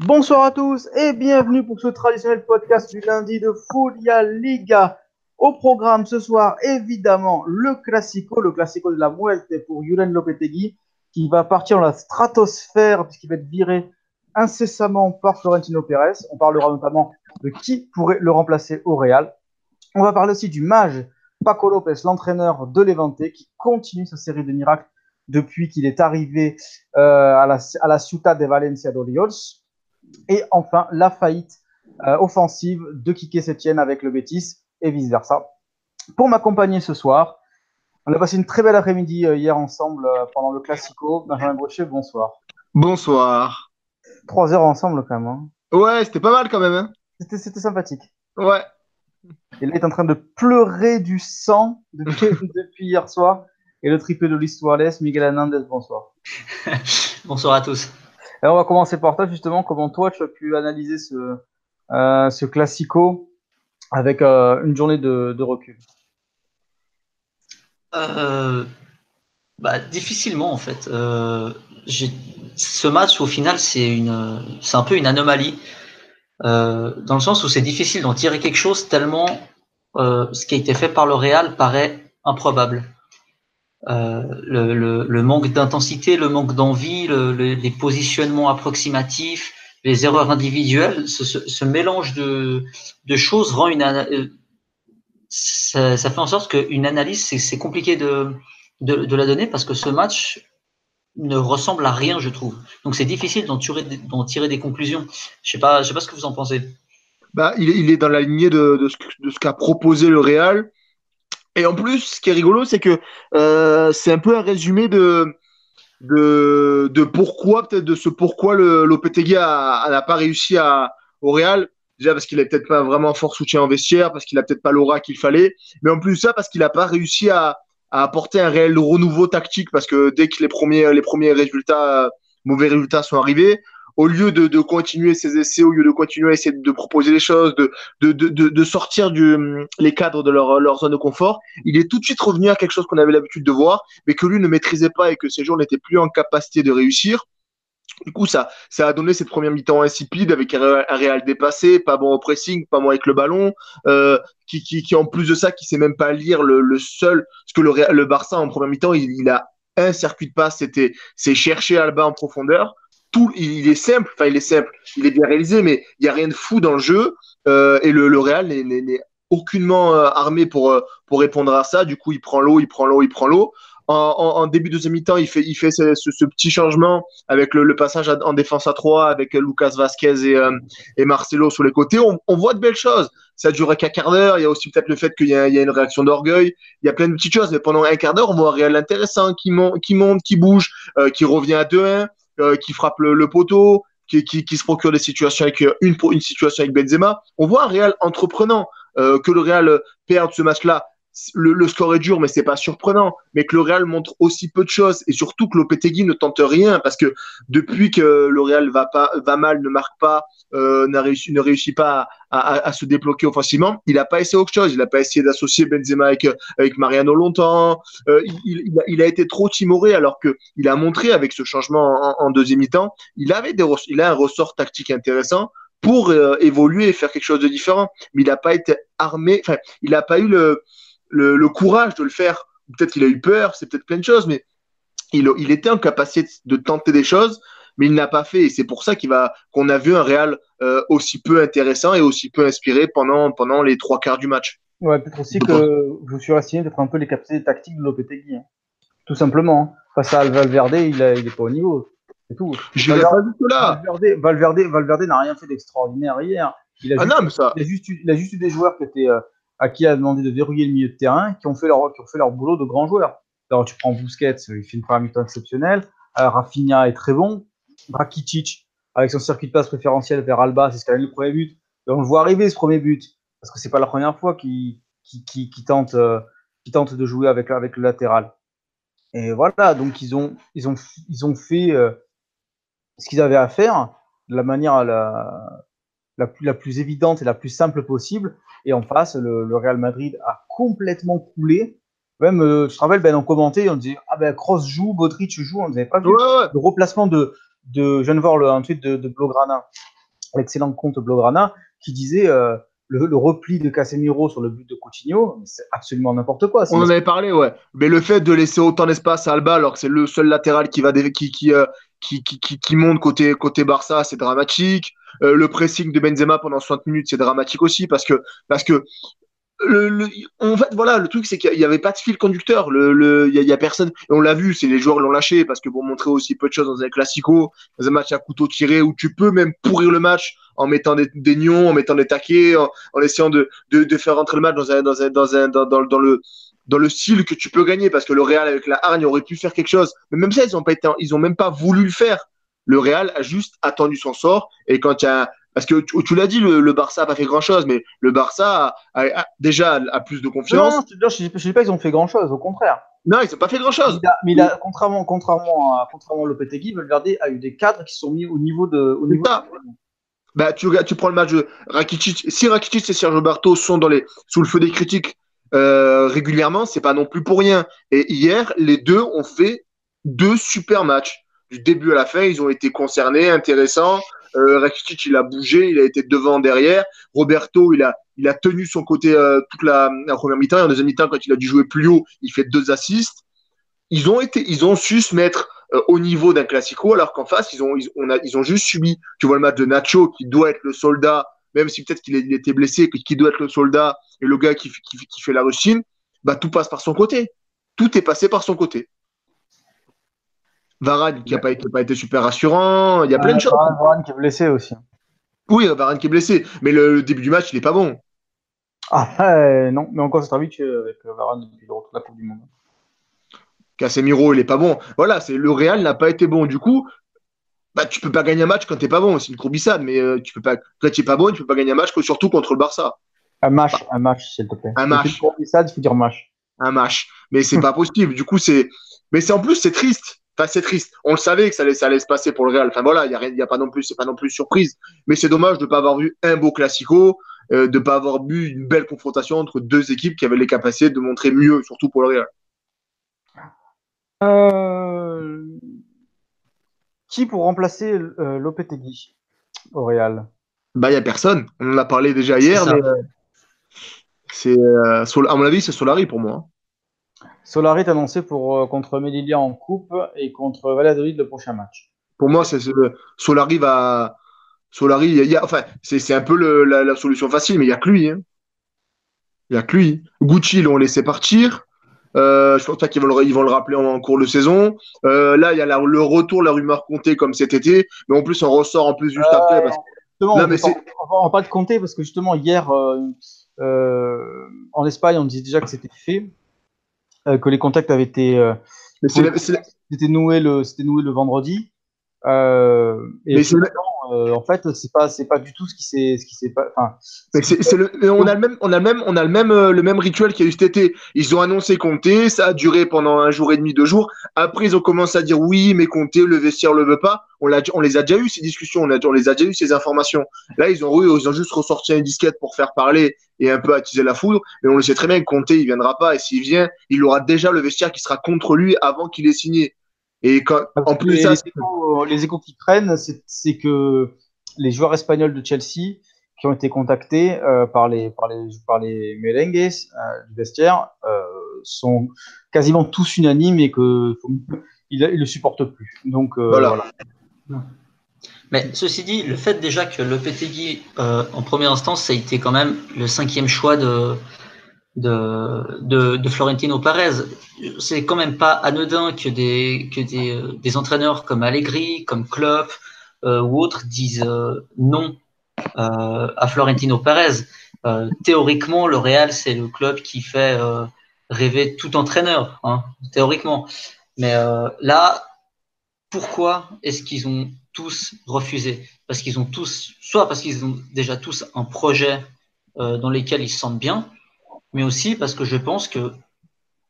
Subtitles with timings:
[0.00, 4.98] Bonsoir à tous et bienvenue pour ce traditionnel podcast du lundi de Folia Liga.
[5.38, 10.76] Au programme ce soir, évidemment, le Classico, le Classico de la Muerte pour Julen Lopetegui,
[11.12, 13.88] qui va partir dans la stratosphère puisqu'il va être viré
[14.34, 16.18] incessamment par Florentino Pérez.
[16.30, 19.32] On parlera notamment de qui pourrait le remplacer au Real.
[19.94, 21.06] On va parler aussi du mage
[21.44, 24.88] Paco Lopez, l'entraîneur de Levante, qui continue sa série de miracles
[25.28, 26.56] depuis qu'il est arrivé
[26.96, 29.30] euh, à, la, à la Ciutat de Valencia d'Orioles.
[30.28, 31.60] Et enfin, la faillite
[32.06, 35.46] euh, offensive de Kike Setien avec le Betis et vice-versa.
[36.16, 37.38] Pour m'accompagner ce soir,
[38.06, 41.24] on a passé une très belle après-midi euh, hier ensemble euh, pendant le Classico.
[41.26, 42.32] Benjamin Brochet, bonsoir.
[42.74, 43.72] Bonsoir.
[44.26, 45.28] Trois heures ensemble quand même.
[45.28, 45.48] Hein.
[45.72, 46.72] Ouais, c'était pas mal quand même.
[46.72, 46.92] Hein.
[47.20, 48.02] C'était, c'était sympathique.
[48.36, 48.62] ouais.
[49.60, 53.44] Et là, il est en train de pleurer du sang depuis, depuis hier soir.
[53.82, 56.14] Et le triplé de l'histoire laisse, Miguel Hernandez, bonsoir.
[57.24, 57.90] bonsoir à tous.
[58.50, 59.62] On va commencer par toi, justement.
[59.62, 61.36] Comment toi, tu as pu analyser ce,
[61.92, 63.30] euh, classico
[63.90, 65.78] avec euh, une journée de, recul?
[67.94, 68.64] Euh,
[69.60, 70.90] bah, Difficilement, en fait.
[72.56, 75.58] Ce match, au final, c'est un peu une anomalie.
[76.40, 79.26] Dans le sens où c'est difficile d'en tirer quelque chose tellement
[79.96, 82.82] ce qui a été fait par le Real paraît improbable.
[83.88, 89.52] Euh, le, manque d'intensité, le manque d'envie, le, les positionnements approximatifs,
[89.84, 92.64] les erreurs individuelles, ce, mélange de,
[93.16, 94.26] choses rend une euh,
[95.28, 98.32] ça, fait en sorte qu'une analyse c'est compliqué de,
[98.80, 100.46] de, la donner parce que ce match
[101.16, 102.56] ne ressemble à rien, je trouve.
[102.84, 103.84] Donc c'est difficile d'en tirer,
[104.26, 105.06] tirer, des conclusions.
[105.42, 106.62] Je sais sais pas ce que vous en pensez.
[107.34, 108.88] Bah, il est dans la lignée de,
[109.20, 110.70] de ce qu'a proposé le Real.
[111.56, 112.98] Et en plus, ce qui est rigolo, c'est que
[113.34, 115.26] euh, c'est un peu un résumé de,
[116.00, 118.86] de, de pourquoi, peut-être de ce pourquoi le
[119.90, 121.68] n'a pas réussi à, au Real.
[122.00, 124.62] Déjà parce qu'il n'a peut-être pas vraiment fort soutien en vestiaire, parce qu'il n'a peut-être
[124.62, 127.58] pas l'aura qu'il fallait, mais en plus de ça, parce qu'il n'a pas réussi à,
[127.92, 132.10] à, apporter un réel renouveau tactique, parce que dès que les premiers, les premiers résultats,
[132.44, 133.60] mauvais résultats sont arrivés,
[133.96, 137.12] au lieu de, de, continuer ses essais, au lieu de continuer à essayer de proposer
[137.12, 139.36] les choses, de, de, de, de sortir du,
[139.78, 142.56] les cadres de leur, leur zone de confort, il est tout de suite revenu à
[142.56, 145.28] quelque chose qu'on avait l'habitude de voir, mais que lui ne maîtrisait pas et que
[145.28, 147.24] ces joueurs n'étaient plus en capacité de réussir.
[148.04, 151.78] Du coup, ça, ça a donné cette première mi-temps insipide avec un, un Real dépassé,
[151.78, 153.52] pas bon au pressing, pas bon avec le ballon,
[153.86, 156.78] euh, qui, qui, qui, en plus de ça, qui sait même pas lire le, le
[156.78, 160.32] seul, parce que le, le Barça en première mi-temps, il, il a un circuit de
[160.32, 162.74] passe, c'était c'est chercher Alba en profondeur
[163.36, 166.12] il est simple, enfin il est simple, il est bien réalisé, mais il n'y a
[166.12, 167.16] rien de fou dans le jeu.
[167.46, 171.84] Euh, et le, Real n'est aucunement euh, armé pour, euh, pour répondre à ça.
[171.84, 173.52] Du coup, il prend l'eau, il prend l'eau, il prend l'eau.
[173.86, 178.08] En, début de deuxième mi-temps, il fait, il fait ce, petit changement avec le, passage
[178.08, 180.14] en défense à 3 avec Lucas Vasquez
[180.96, 181.98] et, Marcelo sur les côtés.
[181.98, 183.10] On, voit de belles choses.
[183.36, 184.38] Ça dure qu'un quart d'heure.
[184.38, 186.54] Il y a aussi peut-être le fait qu'il y, y, a une réaction d'orgueil.
[186.82, 187.50] Il y a plein de petites choses.
[187.52, 190.36] Mais pendant un quart d'heure, on voit un Real intéressant qui, monte, qui monte, qui
[190.36, 190.70] bouge,
[191.12, 192.08] qui revient à 2-1
[192.40, 195.74] euh, qui frappe le, le poteau, qui, qui, qui, se procure des situations avec euh,
[195.80, 197.22] une, une situation avec Benzema.
[197.38, 198.66] On voit un Real entreprenant.
[198.96, 200.86] Euh, que le Real perde ce match-là,
[201.34, 203.16] le, le, score est dur, mais c'est pas surprenant.
[203.34, 206.40] Mais que le Real montre aussi peu de choses et surtout que Lopetegui ne tente
[206.40, 207.14] rien parce que
[207.48, 211.76] depuis que le Real va pas, va mal, ne marque pas, euh, réussi, ne réussit
[211.76, 214.72] pas à, à, à, se débloquer offensivement, il n'a pas essayé autre chose.
[214.72, 216.26] Il n'a pas essayé d'associer Benzema avec,
[216.58, 217.80] avec Mariano longtemps.
[218.08, 221.32] Euh, il, il, a, il, a, été trop timoré alors que il a montré avec
[221.32, 225.50] ce changement en, en deuxième mi-temps, il avait des, il a un ressort tactique intéressant
[225.80, 227.88] pour euh, évoluer et faire quelque chose de différent.
[228.14, 230.62] Mais il n'a pas été armé, enfin, il n'a pas eu le,
[231.08, 232.46] le, le, courage de le faire.
[232.76, 234.44] Peut-être qu'il a eu peur, c'est peut-être plein de choses, mais
[235.12, 237.40] il, il, était en capacité de tenter des choses,
[237.76, 238.42] mais il n'a pas fait.
[238.42, 241.94] Et c'est pour ça qu'il va qu'on a vu un Real euh, aussi peu intéressant
[241.94, 244.60] et aussi peu inspiré pendant, pendant les trois quarts du match.
[244.80, 248.36] Ouais, peut-être aussi Donc, que vous surestimez peut-être un peu les capacités tactiques de Lopetegui.
[248.36, 248.44] Hein.
[249.06, 249.74] Tout simplement.
[249.94, 251.88] Face à Valverde, il n'est pas au niveau.
[252.28, 252.54] C'est tout.
[252.74, 253.82] Je Valverde, là.
[253.86, 256.52] Valverde, Valverde, Valverde n'a rien fait d'extraordinaire hier.
[256.82, 257.52] Il a, ah juste, non, mais ça...
[257.56, 259.20] il, a juste, il a juste eu des joueurs qui étaient, euh,
[259.68, 262.06] qui a demandé de verrouiller le milieu de terrain, qui ont fait leur, qui ont
[262.06, 263.20] fait leur boulot de grands joueurs.
[263.50, 265.86] Alors, tu prends Busquets, il fait une première mi-temps exceptionnelle.
[266.18, 267.46] Euh, Rafinha est très bon.
[267.92, 271.58] Rakitic, avec son circuit de passe préférentiel vers Alba, c'est ce qu'a le premier but.
[271.86, 273.02] Et on le voit arriver ce premier but,
[273.40, 276.20] parce que c'est pas la première fois qu'il qu qu qu tente, euh,
[276.72, 278.32] tente de jouer avec, avec le latéral.
[279.12, 280.74] Et voilà, donc ils ont, ils ont,
[281.08, 281.92] ils ont fait euh,
[282.98, 283.94] ce qu'ils avaient à faire
[284.28, 285.66] de la manière la,
[286.16, 288.36] la, plus, la plus évidente et la plus simple possible.
[288.64, 291.78] Et en face, le, le Real Madrid a complètement coulé.
[292.20, 295.32] Même, euh, je te rappelle, ben, on commentait, on disait, ah ben, Cross joue, Modric
[295.32, 296.48] joue, on n'avait pas vu ouais, ouais.
[296.52, 297.34] le replacement de,
[297.72, 299.66] de, je viens de voir le, un tweet de, de Blograna,
[300.36, 302.56] l'excellent compte Blograna, qui disait euh,
[302.88, 306.64] le, le, repli de Casemiro sur le but de Coutinho, c'est absolument n'importe quoi.
[306.70, 307.52] On en avait parlé, ouais.
[307.74, 310.68] Mais le fait de laisser autant d'espace à Alba alors que c'est le seul latéral
[310.68, 311.66] qui va qui qui, euh,
[312.00, 314.94] qui, qui, qui, qui, monte côté côté Barça, c'est dramatique.
[315.22, 318.84] Euh, le pressing de Benzema pendant 60 minutes, c'est dramatique aussi parce que parce que
[319.60, 320.08] le, le,
[320.40, 322.70] en fait, voilà, le truc, c'est qu'il n'y avait pas de fil conducteur.
[322.70, 323.88] Le, le, il y, a, a personne.
[323.88, 326.48] Et on l'a vu, c'est les joueurs l'ont lâché parce que pour montrer aussi peu
[326.48, 329.52] de choses dans un classico, dans un match à couteau tiré où tu peux même
[329.62, 332.68] pourrir le match en mettant des, des nions, en mettant des taquets, en,
[333.00, 335.66] essayant de, de, de, faire rentrer le match dans un, dans un, dans un, dans,
[335.66, 336.20] dans le,
[336.66, 339.22] dans le style que tu peux gagner parce que le Real avec la hargne aurait
[339.22, 339.92] pu faire quelque chose.
[340.10, 342.24] Mais même ça, ils ont pas été, ils ont même pas voulu le faire.
[342.66, 346.02] Le Real a juste attendu son sort et quand il y a parce que tu,
[346.02, 349.20] tu l'as dit, le, le, Barça n'a pas fait grand-chose, mais le Barça a, a,
[349.20, 350.74] a, déjà a plus de confiance.
[350.74, 352.80] Non, non je ne dis pas qu'ils ont fait grand-chose, au contraire.
[353.06, 354.00] Non, ils n'ont pas fait grand-chose.
[354.24, 357.94] Mais, il a, contrairement, contrairement à, contrairement à Lopetegui, Valverde a eu des cadres qui
[357.94, 358.78] sont mis au niveau de.
[358.78, 359.28] Au niveau de...
[360.34, 362.24] Bah, tu, tu prends le match de Rakitic.
[362.28, 365.16] Si Rakitic et Sergio Barto sont dans les, sous le feu des critiques
[365.54, 367.66] euh, régulièrement, c'est pas non plus pour rien.
[367.92, 369.64] Et hier, les deux ont fait
[370.04, 371.23] deux super matchs.
[371.54, 374.00] Du début à la fin, ils ont été concernés, intéressants.
[374.34, 376.84] Euh, Rakitic, il a bougé, il a été devant, derrière.
[377.14, 380.58] Roberto, il a, il a tenu son côté euh, toute la, première mi-temps.
[380.58, 383.22] Et en deuxième mi-temps, quand il a dû jouer plus haut, il fait deux assists.
[383.90, 387.24] Ils ont été, ils ont su se mettre euh, au niveau d'un classico, alors qu'en
[387.24, 388.98] face, ils ont, on a, ils ont juste subi.
[389.20, 391.24] Tu vois le match de Nacho, qui doit être le soldat,
[391.54, 394.72] même si peut-être qu'il était blessé, qui doit être le soldat et le gars qui,
[395.22, 395.84] fait la rushine.
[396.24, 397.28] Bah, tout passe par son côté.
[397.76, 398.88] Tout est passé par son côté.
[400.80, 403.04] Varane qui n'a pas, été, pas été super rassurant.
[403.04, 403.52] Il y a plein de choses.
[403.52, 404.74] Varane qui est blessé aussi.
[405.48, 406.44] Oui, Varane qui est blessé.
[406.62, 407.98] Mais le, le début du match, il n'est pas bon.
[408.90, 412.16] Ah, euh, non, mais encore, c'est habitué avec Varane depuis le retour de la Coupe
[412.16, 412.40] du Monde.
[413.76, 414.78] Casemiro, il est pas bon.
[414.96, 416.46] Voilà, c'est le Real n'a pas été bon.
[416.46, 416.88] Du coup,
[417.74, 419.18] bah, tu peux pas gagner un match quand t'es pas bon.
[419.18, 420.56] C'est une courbissade, mais euh, tu peux pas.
[420.78, 422.98] Quand tu pas bon, tu peux pas gagner un match, surtout contre le Barça.
[423.42, 424.72] Un match, un match, s'il te plaît.
[424.76, 425.18] Un match.
[425.18, 426.32] courbissade, il faut dire match.
[426.60, 427.08] Un match.
[427.30, 428.14] Mais c'est pas possible.
[428.14, 428.68] Du coup, c'est.
[429.12, 430.20] Mais c'est en plus, c'est triste.
[430.36, 430.94] Enfin, c'est triste.
[431.04, 432.68] On le savait que ça allait, ça allait se passer pour le Real.
[432.68, 434.76] Enfin voilà, il y a, y a pas non plus, c'est pas non plus surprise.
[435.06, 437.18] Mais c'est dommage de pas avoir vu un beau classico,
[437.52, 440.90] euh, de pas avoir vu une belle confrontation entre deux équipes qui avaient les capacités
[440.90, 442.26] de montrer mieux, surtout pour le Real.
[444.22, 445.44] Euh...
[447.08, 449.14] Qui pour remplacer euh, Lopetegui
[449.72, 450.26] au Real?
[450.74, 451.46] Bah, il y a personne.
[451.60, 452.80] On en a parlé déjà hier, mais
[454.32, 456.48] c'est euh, à mon avis, c'est Solari pour moi.
[457.44, 461.92] Solari est annoncé pour euh, contre Melilla en coupe et contre Valladolid le prochain match.
[462.18, 462.58] Pour moi, c'est
[463.16, 464.16] Solari va
[464.70, 465.08] Solari.
[465.08, 467.72] Il y a, enfin, c'est un peu le, la, la, solution facile, mais il y
[467.72, 468.08] a que lui.
[468.08, 468.20] Hein.
[469.50, 470.02] Il y a que lui.
[470.22, 471.66] Gucci l'ont laissé partir.
[472.16, 474.26] Euh, je pense pas qu'ils vont le, ils vont le rappeler en, en cours de
[474.26, 474.76] saison.
[475.04, 478.16] Euh, là, il y a la, le retour, la rumeur comptée comme cet été, mais
[478.16, 479.62] en plus on ressort en plus juste Euh, après.
[479.62, 479.76] Parce...
[480.12, 480.56] Justement, Non, on mais
[481.10, 483.14] on va pas te compter parce que justement hier en
[484.86, 486.30] Espagne, on disait déjà que c'était fait,
[487.24, 488.54] que les contacts avaient été euh,
[489.08, 491.72] c'était noué le c'était noué le vendredi.
[492.26, 493.56] Euh, et Mais c'est-
[494.12, 496.50] euh, en fait, c'est pas c'est pas du tout ce qui s'est ce qui s'est
[496.50, 496.66] pas.
[496.76, 496.96] Enfin,
[498.02, 499.98] on a le même, on a le même, on a le même, euh, le même
[499.98, 500.94] rituel qu'il y a eu cet été.
[501.14, 504.10] Ils ont annoncé Comté, ça a duré pendant un jour et demi, deux jours.
[504.36, 507.24] Après, ils ont commencé à dire oui, mais Comté, le vestiaire le veut pas.
[507.40, 509.50] On l'a, on les a déjà eu ces discussions, on, a, on les a déjà
[509.50, 510.24] eu ces informations.
[510.56, 513.74] Là, ils ont, ils ont juste ressorti une disquette pour faire parler et un peu
[513.74, 514.40] attiser la foudre.
[514.62, 516.14] Mais on le sait très bien Comté, il viendra pas.
[516.14, 519.32] Et s'il vient, il aura déjà le vestiaire qui sera contre lui avant qu'il ait
[519.32, 519.74] signé.
[520.26, 524.10] Et quand, en plus, les, ça, les échos, les échos qui traînent, c'est que
[524.58, 525.98] les joueurs espagnols de Chelsea
[526.40, 529.68] qui ont été contactés euh, par les par les par les merengues euh,
[530.28, 531.22] du vestiaire euh,
[531.62, 532.08] sont
[532.52, 534.32] quasiment tous unanimes et que faut-
[534.90, 535.90] ils, ils le supportent plus.
[536.06, 536.68] Donc euh, Voilà.
[537.48, 537.64] voilà.
[538.50, 542.16] Mais ceci dit, le fait déjà que le PTG, euh, en première instance, ça a
[542.16, 544.14] été quand même le cinquième choix de,
[544.96, 547.24] de, de, de Florentino Perez.
[547.78, 552.28] C'est quand même pas anodin que des, que des, euh, des entraîneurs comme Allegri, comme
[552.28, 552.72] Klopp
[553.24, 555.16] euh, ou autres disent euh, non
[555.76, 557.44] euh, à Florentino Perez.
[557.86, 560.84] Euh, théoriquement, le Real, c'est le club qui fait euh,
[561.30, 563.66] rêver tout entraîneur, hein, théoriquement.
[564.16, 564.32] Mais
[564.80, 565.24] là,
[566.08, 568.88] pourquoi est-ce qu'ils ont tous refusé?
[569.08, 572.24] Parce qu'ils ont tous, soit parce qu'ils ont déjà tous un projet
[572.76, 574.08] dans lequel ils se sentent bien,
[574.74, 576.12] mais aussi parce que je pense que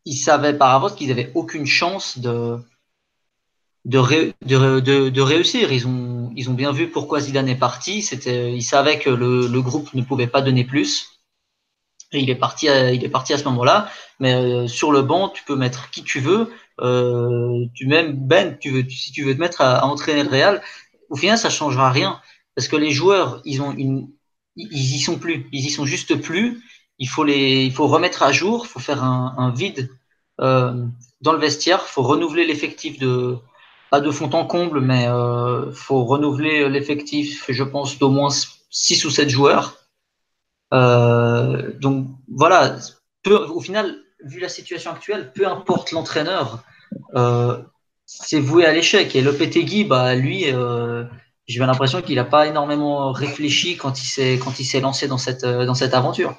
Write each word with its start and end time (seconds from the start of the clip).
ils 0.05 0.17
savaient 0.17 0.57
par 0.59 0.75
avance 0.75 0.95
qu'ils 0.95 1.09
n'avaient 1.09 1.31
aucune 1.35 1.67
chance 1.67 2.19
de 2.19 2.59
de, 3.85 4.33
de, 4.47 5.11
de, 5.11 5.21
réussir. 5.21 5.71
Ils 5.71 5.87
ont, 5.87 6.33
ils 6.37 6.49
ont 6.49 6.55
bien 6.55 6.73
vu 6.73 6.91
pourquoi 6.91 7.21
Zidane 7.21 7.49
est 7.49 7.55
parti. 7.55 8.01
C'était, 8.01 8.53
ils 8.53 8.63
savaient 8.63 8.99
que 8.99 9.11
le, 9.11 9.47
le 9.47 9.63
groupe 9.63 9.93
ne 9.93 10.03
pouvait 10.03 10.27
pas 10.27 10.41
donner 10.41 10.65
plus. 10.65 11.21
Et 12.13 12.21
il 12.21 12.31
est 12.31 12.35
parti, 12.35 12.69
à, 12.69 12.93
il 12.93 13.05
est 13.05 13.11
parti 13.11 13.35
à 13.35 13.39
ce 13.39 13.45
moment-là. 13.45 13.91
Mais 14.21 14.35
euh, 14.35 14.67
sur 14.69 14.91
le 14.91 15.03
banc, 15.03 15.29
tu 15.29 15.45
peux 15.45 15.57
mettre 15.57 15.91
qui 15.91 16.03
tu 16.03 16.21
veux. 16.21 16.51
Euh, 16.81 17.67
tu 17.75 17.87
même 17.87 18.15
Ben, 18.15 18.57
tu 18.59 18.71
veux, 18.71 18.89
si 18.89 19.13
tu 19.13 19.23
veux 19.25 19.35
te 19.35 19.41
mettre 19.41 19.61
à, 19.61 19.85
entraîner 19.85 20.23
le 20.23 20.31
Real, 20.31 20.63
au 21.11 21.17
final, 21.17 21.37
ça 21.37 21.51
changera 21.51 21.91
rien 21.91 22.21
parce 22.55 22.69
que 22.69 22.77
les 22.77 22.91
joueurs, 22.91 23.43
ils 23.45 23.61
ont 23.61 23.75
ils 23.77 24.97
y 24.97 25.01
sont 25.01 25.19
plus, 25.19 25.47
ils 25.53 25.67
y 25.67 25.71
sont 25.71 25.85
juste 25.85 26.15
plus. 26.21 26.63
Il 26.99 27.09
faut 27.09 27.25
les, 27.25 27.65
il 27.65 27.73
faut 27.73 27.87
remettre 27.87 28.23
à 28.23 28.33
jour, 28.33 28.65
il 28.67 28.69
faut 28.69 28.81
faire 28.81 29.03
un, 29.03 29.53
vide 29.55 29.91
euh, 30.41 30.85
dans 31.21 31.33
le 31.33 31.39
vestiaire, 31.39 31.81
il 31.87 31.91
faut 31.91 32.03
renouveler 32.03 32.47
l'effectif 32.47 32.99
de, 32.99 33.37
pas 33.91 34.01
de 34.01 34.11
fond 34.11 34.31
en 34.33 34.47
comble, 34.47 34.81
mais 34.81 35.07
euh, 35.09 35.73
faut 35.73 36.05
renouveler 36.05 36.69
l'effectif, 36.69 37.47
je 37.49 37.65
pense, 37.65 37.99
d'au 37.99 38.11
moins 38.11 38.31
6 38.71 39.05
ou 39.05 39.11
7 39.11 39.29
joueurs. 39.29 39.79
Euh, 40.73 41.73
donc 41.81 42.09
voilà, 42.29 42.77
au 43.27 43.61
final, 43.61 43.97
vu 44.25 44.41
la 44.41 44.49
situation 44.49 44.91
actuelle, 44.91 45.33
peu 45.35 45.47
importe 45.49 45.93
l'entraîneur, 45.93 46.63
c'est 48.07 48.41
voué 48.41 48.67
à 48.67 48.73
l'échec. 48.73 49.17
Et 49.17 49.23
le 49.23 49.35
Petegui, 49.35 49.85
bah, 49.85 50.15
lui, 50.15 50.47
j'ai 51.47 51.61
l'impression 51.61 52.03
qu'il 52.03 52.17
n'a 52.17 52.25
pas 52.25 52.47
énormément 52.47 53.13
réfléchi 53.13 53.77
quand 53.77 54.01
il 54.01 54.07
s'est 54.07 54.35
il 54.37 54.81
lancé 54.81 55.09
dans 55.09 55.19
cette 55.19 55.95
aventure. 55.95 56.37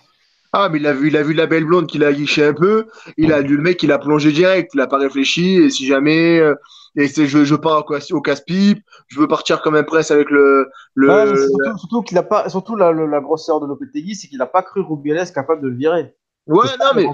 Ah, 0.58 0.70
mais 0.70 0.80
il 0.80 0.88
a 0.88 0.94
vu, 0.94 1.10
il 1.10 1.18
a 1.18 1.24
vu 1.24 1.34
la 1.34 1.48
belle 1.48 1.66
blonde 1.66 1.86
qu'il 1.86 2.06
a 2.06 2.14
guiché 2.14 2.46
un 2.46 2.54
peu. 2.54 2.88
Il 3.18 3.34
a 3.34 3.42
vu 3.42 3.58
le 3.58 3.62
mec, 3.62 3.84
il 3.84 3.92
a 3.92 4.00
plongé 4.00 4.32
direct. 4.32 4.72
Il 4.74 4.78
n'a 4.78 4.88
pas 4.88 4.98
réfléchi. 4.98 5.58
Et 5.58 5.70
si 5.70 5.86
jamais, 5.86 6.40
euh, 6.40 6.56
et 6.96 7.10
c'est, 7.10 7.28
je, 7.28 7.44
je 7.44 7.56
pars 7.56 7.84
au, 8.12 8.22
casse-pipe, 8.22 8.82
je 9.08 9.20
veux 9.20 9.28
partir 9.28 9.62
comme 9.62 9.76
un 9.76 9.84
presse 9.84 10.12
avec 10.12 10.30
le. 10.30 10.70
le 10.94 11.10
surtout, 11.36 11.78
surtout, 11.78 12.02
qu'il 12.04 12.18
a 12.18 12.24
pas, 12.24 12.48
surtout 12.48 12.78
la, 12.78 12.94
la, 12.94 13.20
grosseur 13.20 13.60
de 13.60 13.68
Lopetegui, 13.68 14.16
c'est 14.16 14.30
qu'il 14.30 14.38
n'a 14.38 14.46
pas 14.46 14.64
cru 14.64 14.80
Rubiales 14.80 15.30
capable 15.34 15.62
de 15.62 15.68
le 15.68 15.76
virer. 15.76 16.16
Ouais, 16.48 16.68
non, 16.80 16.92
mais. 16.96 17.06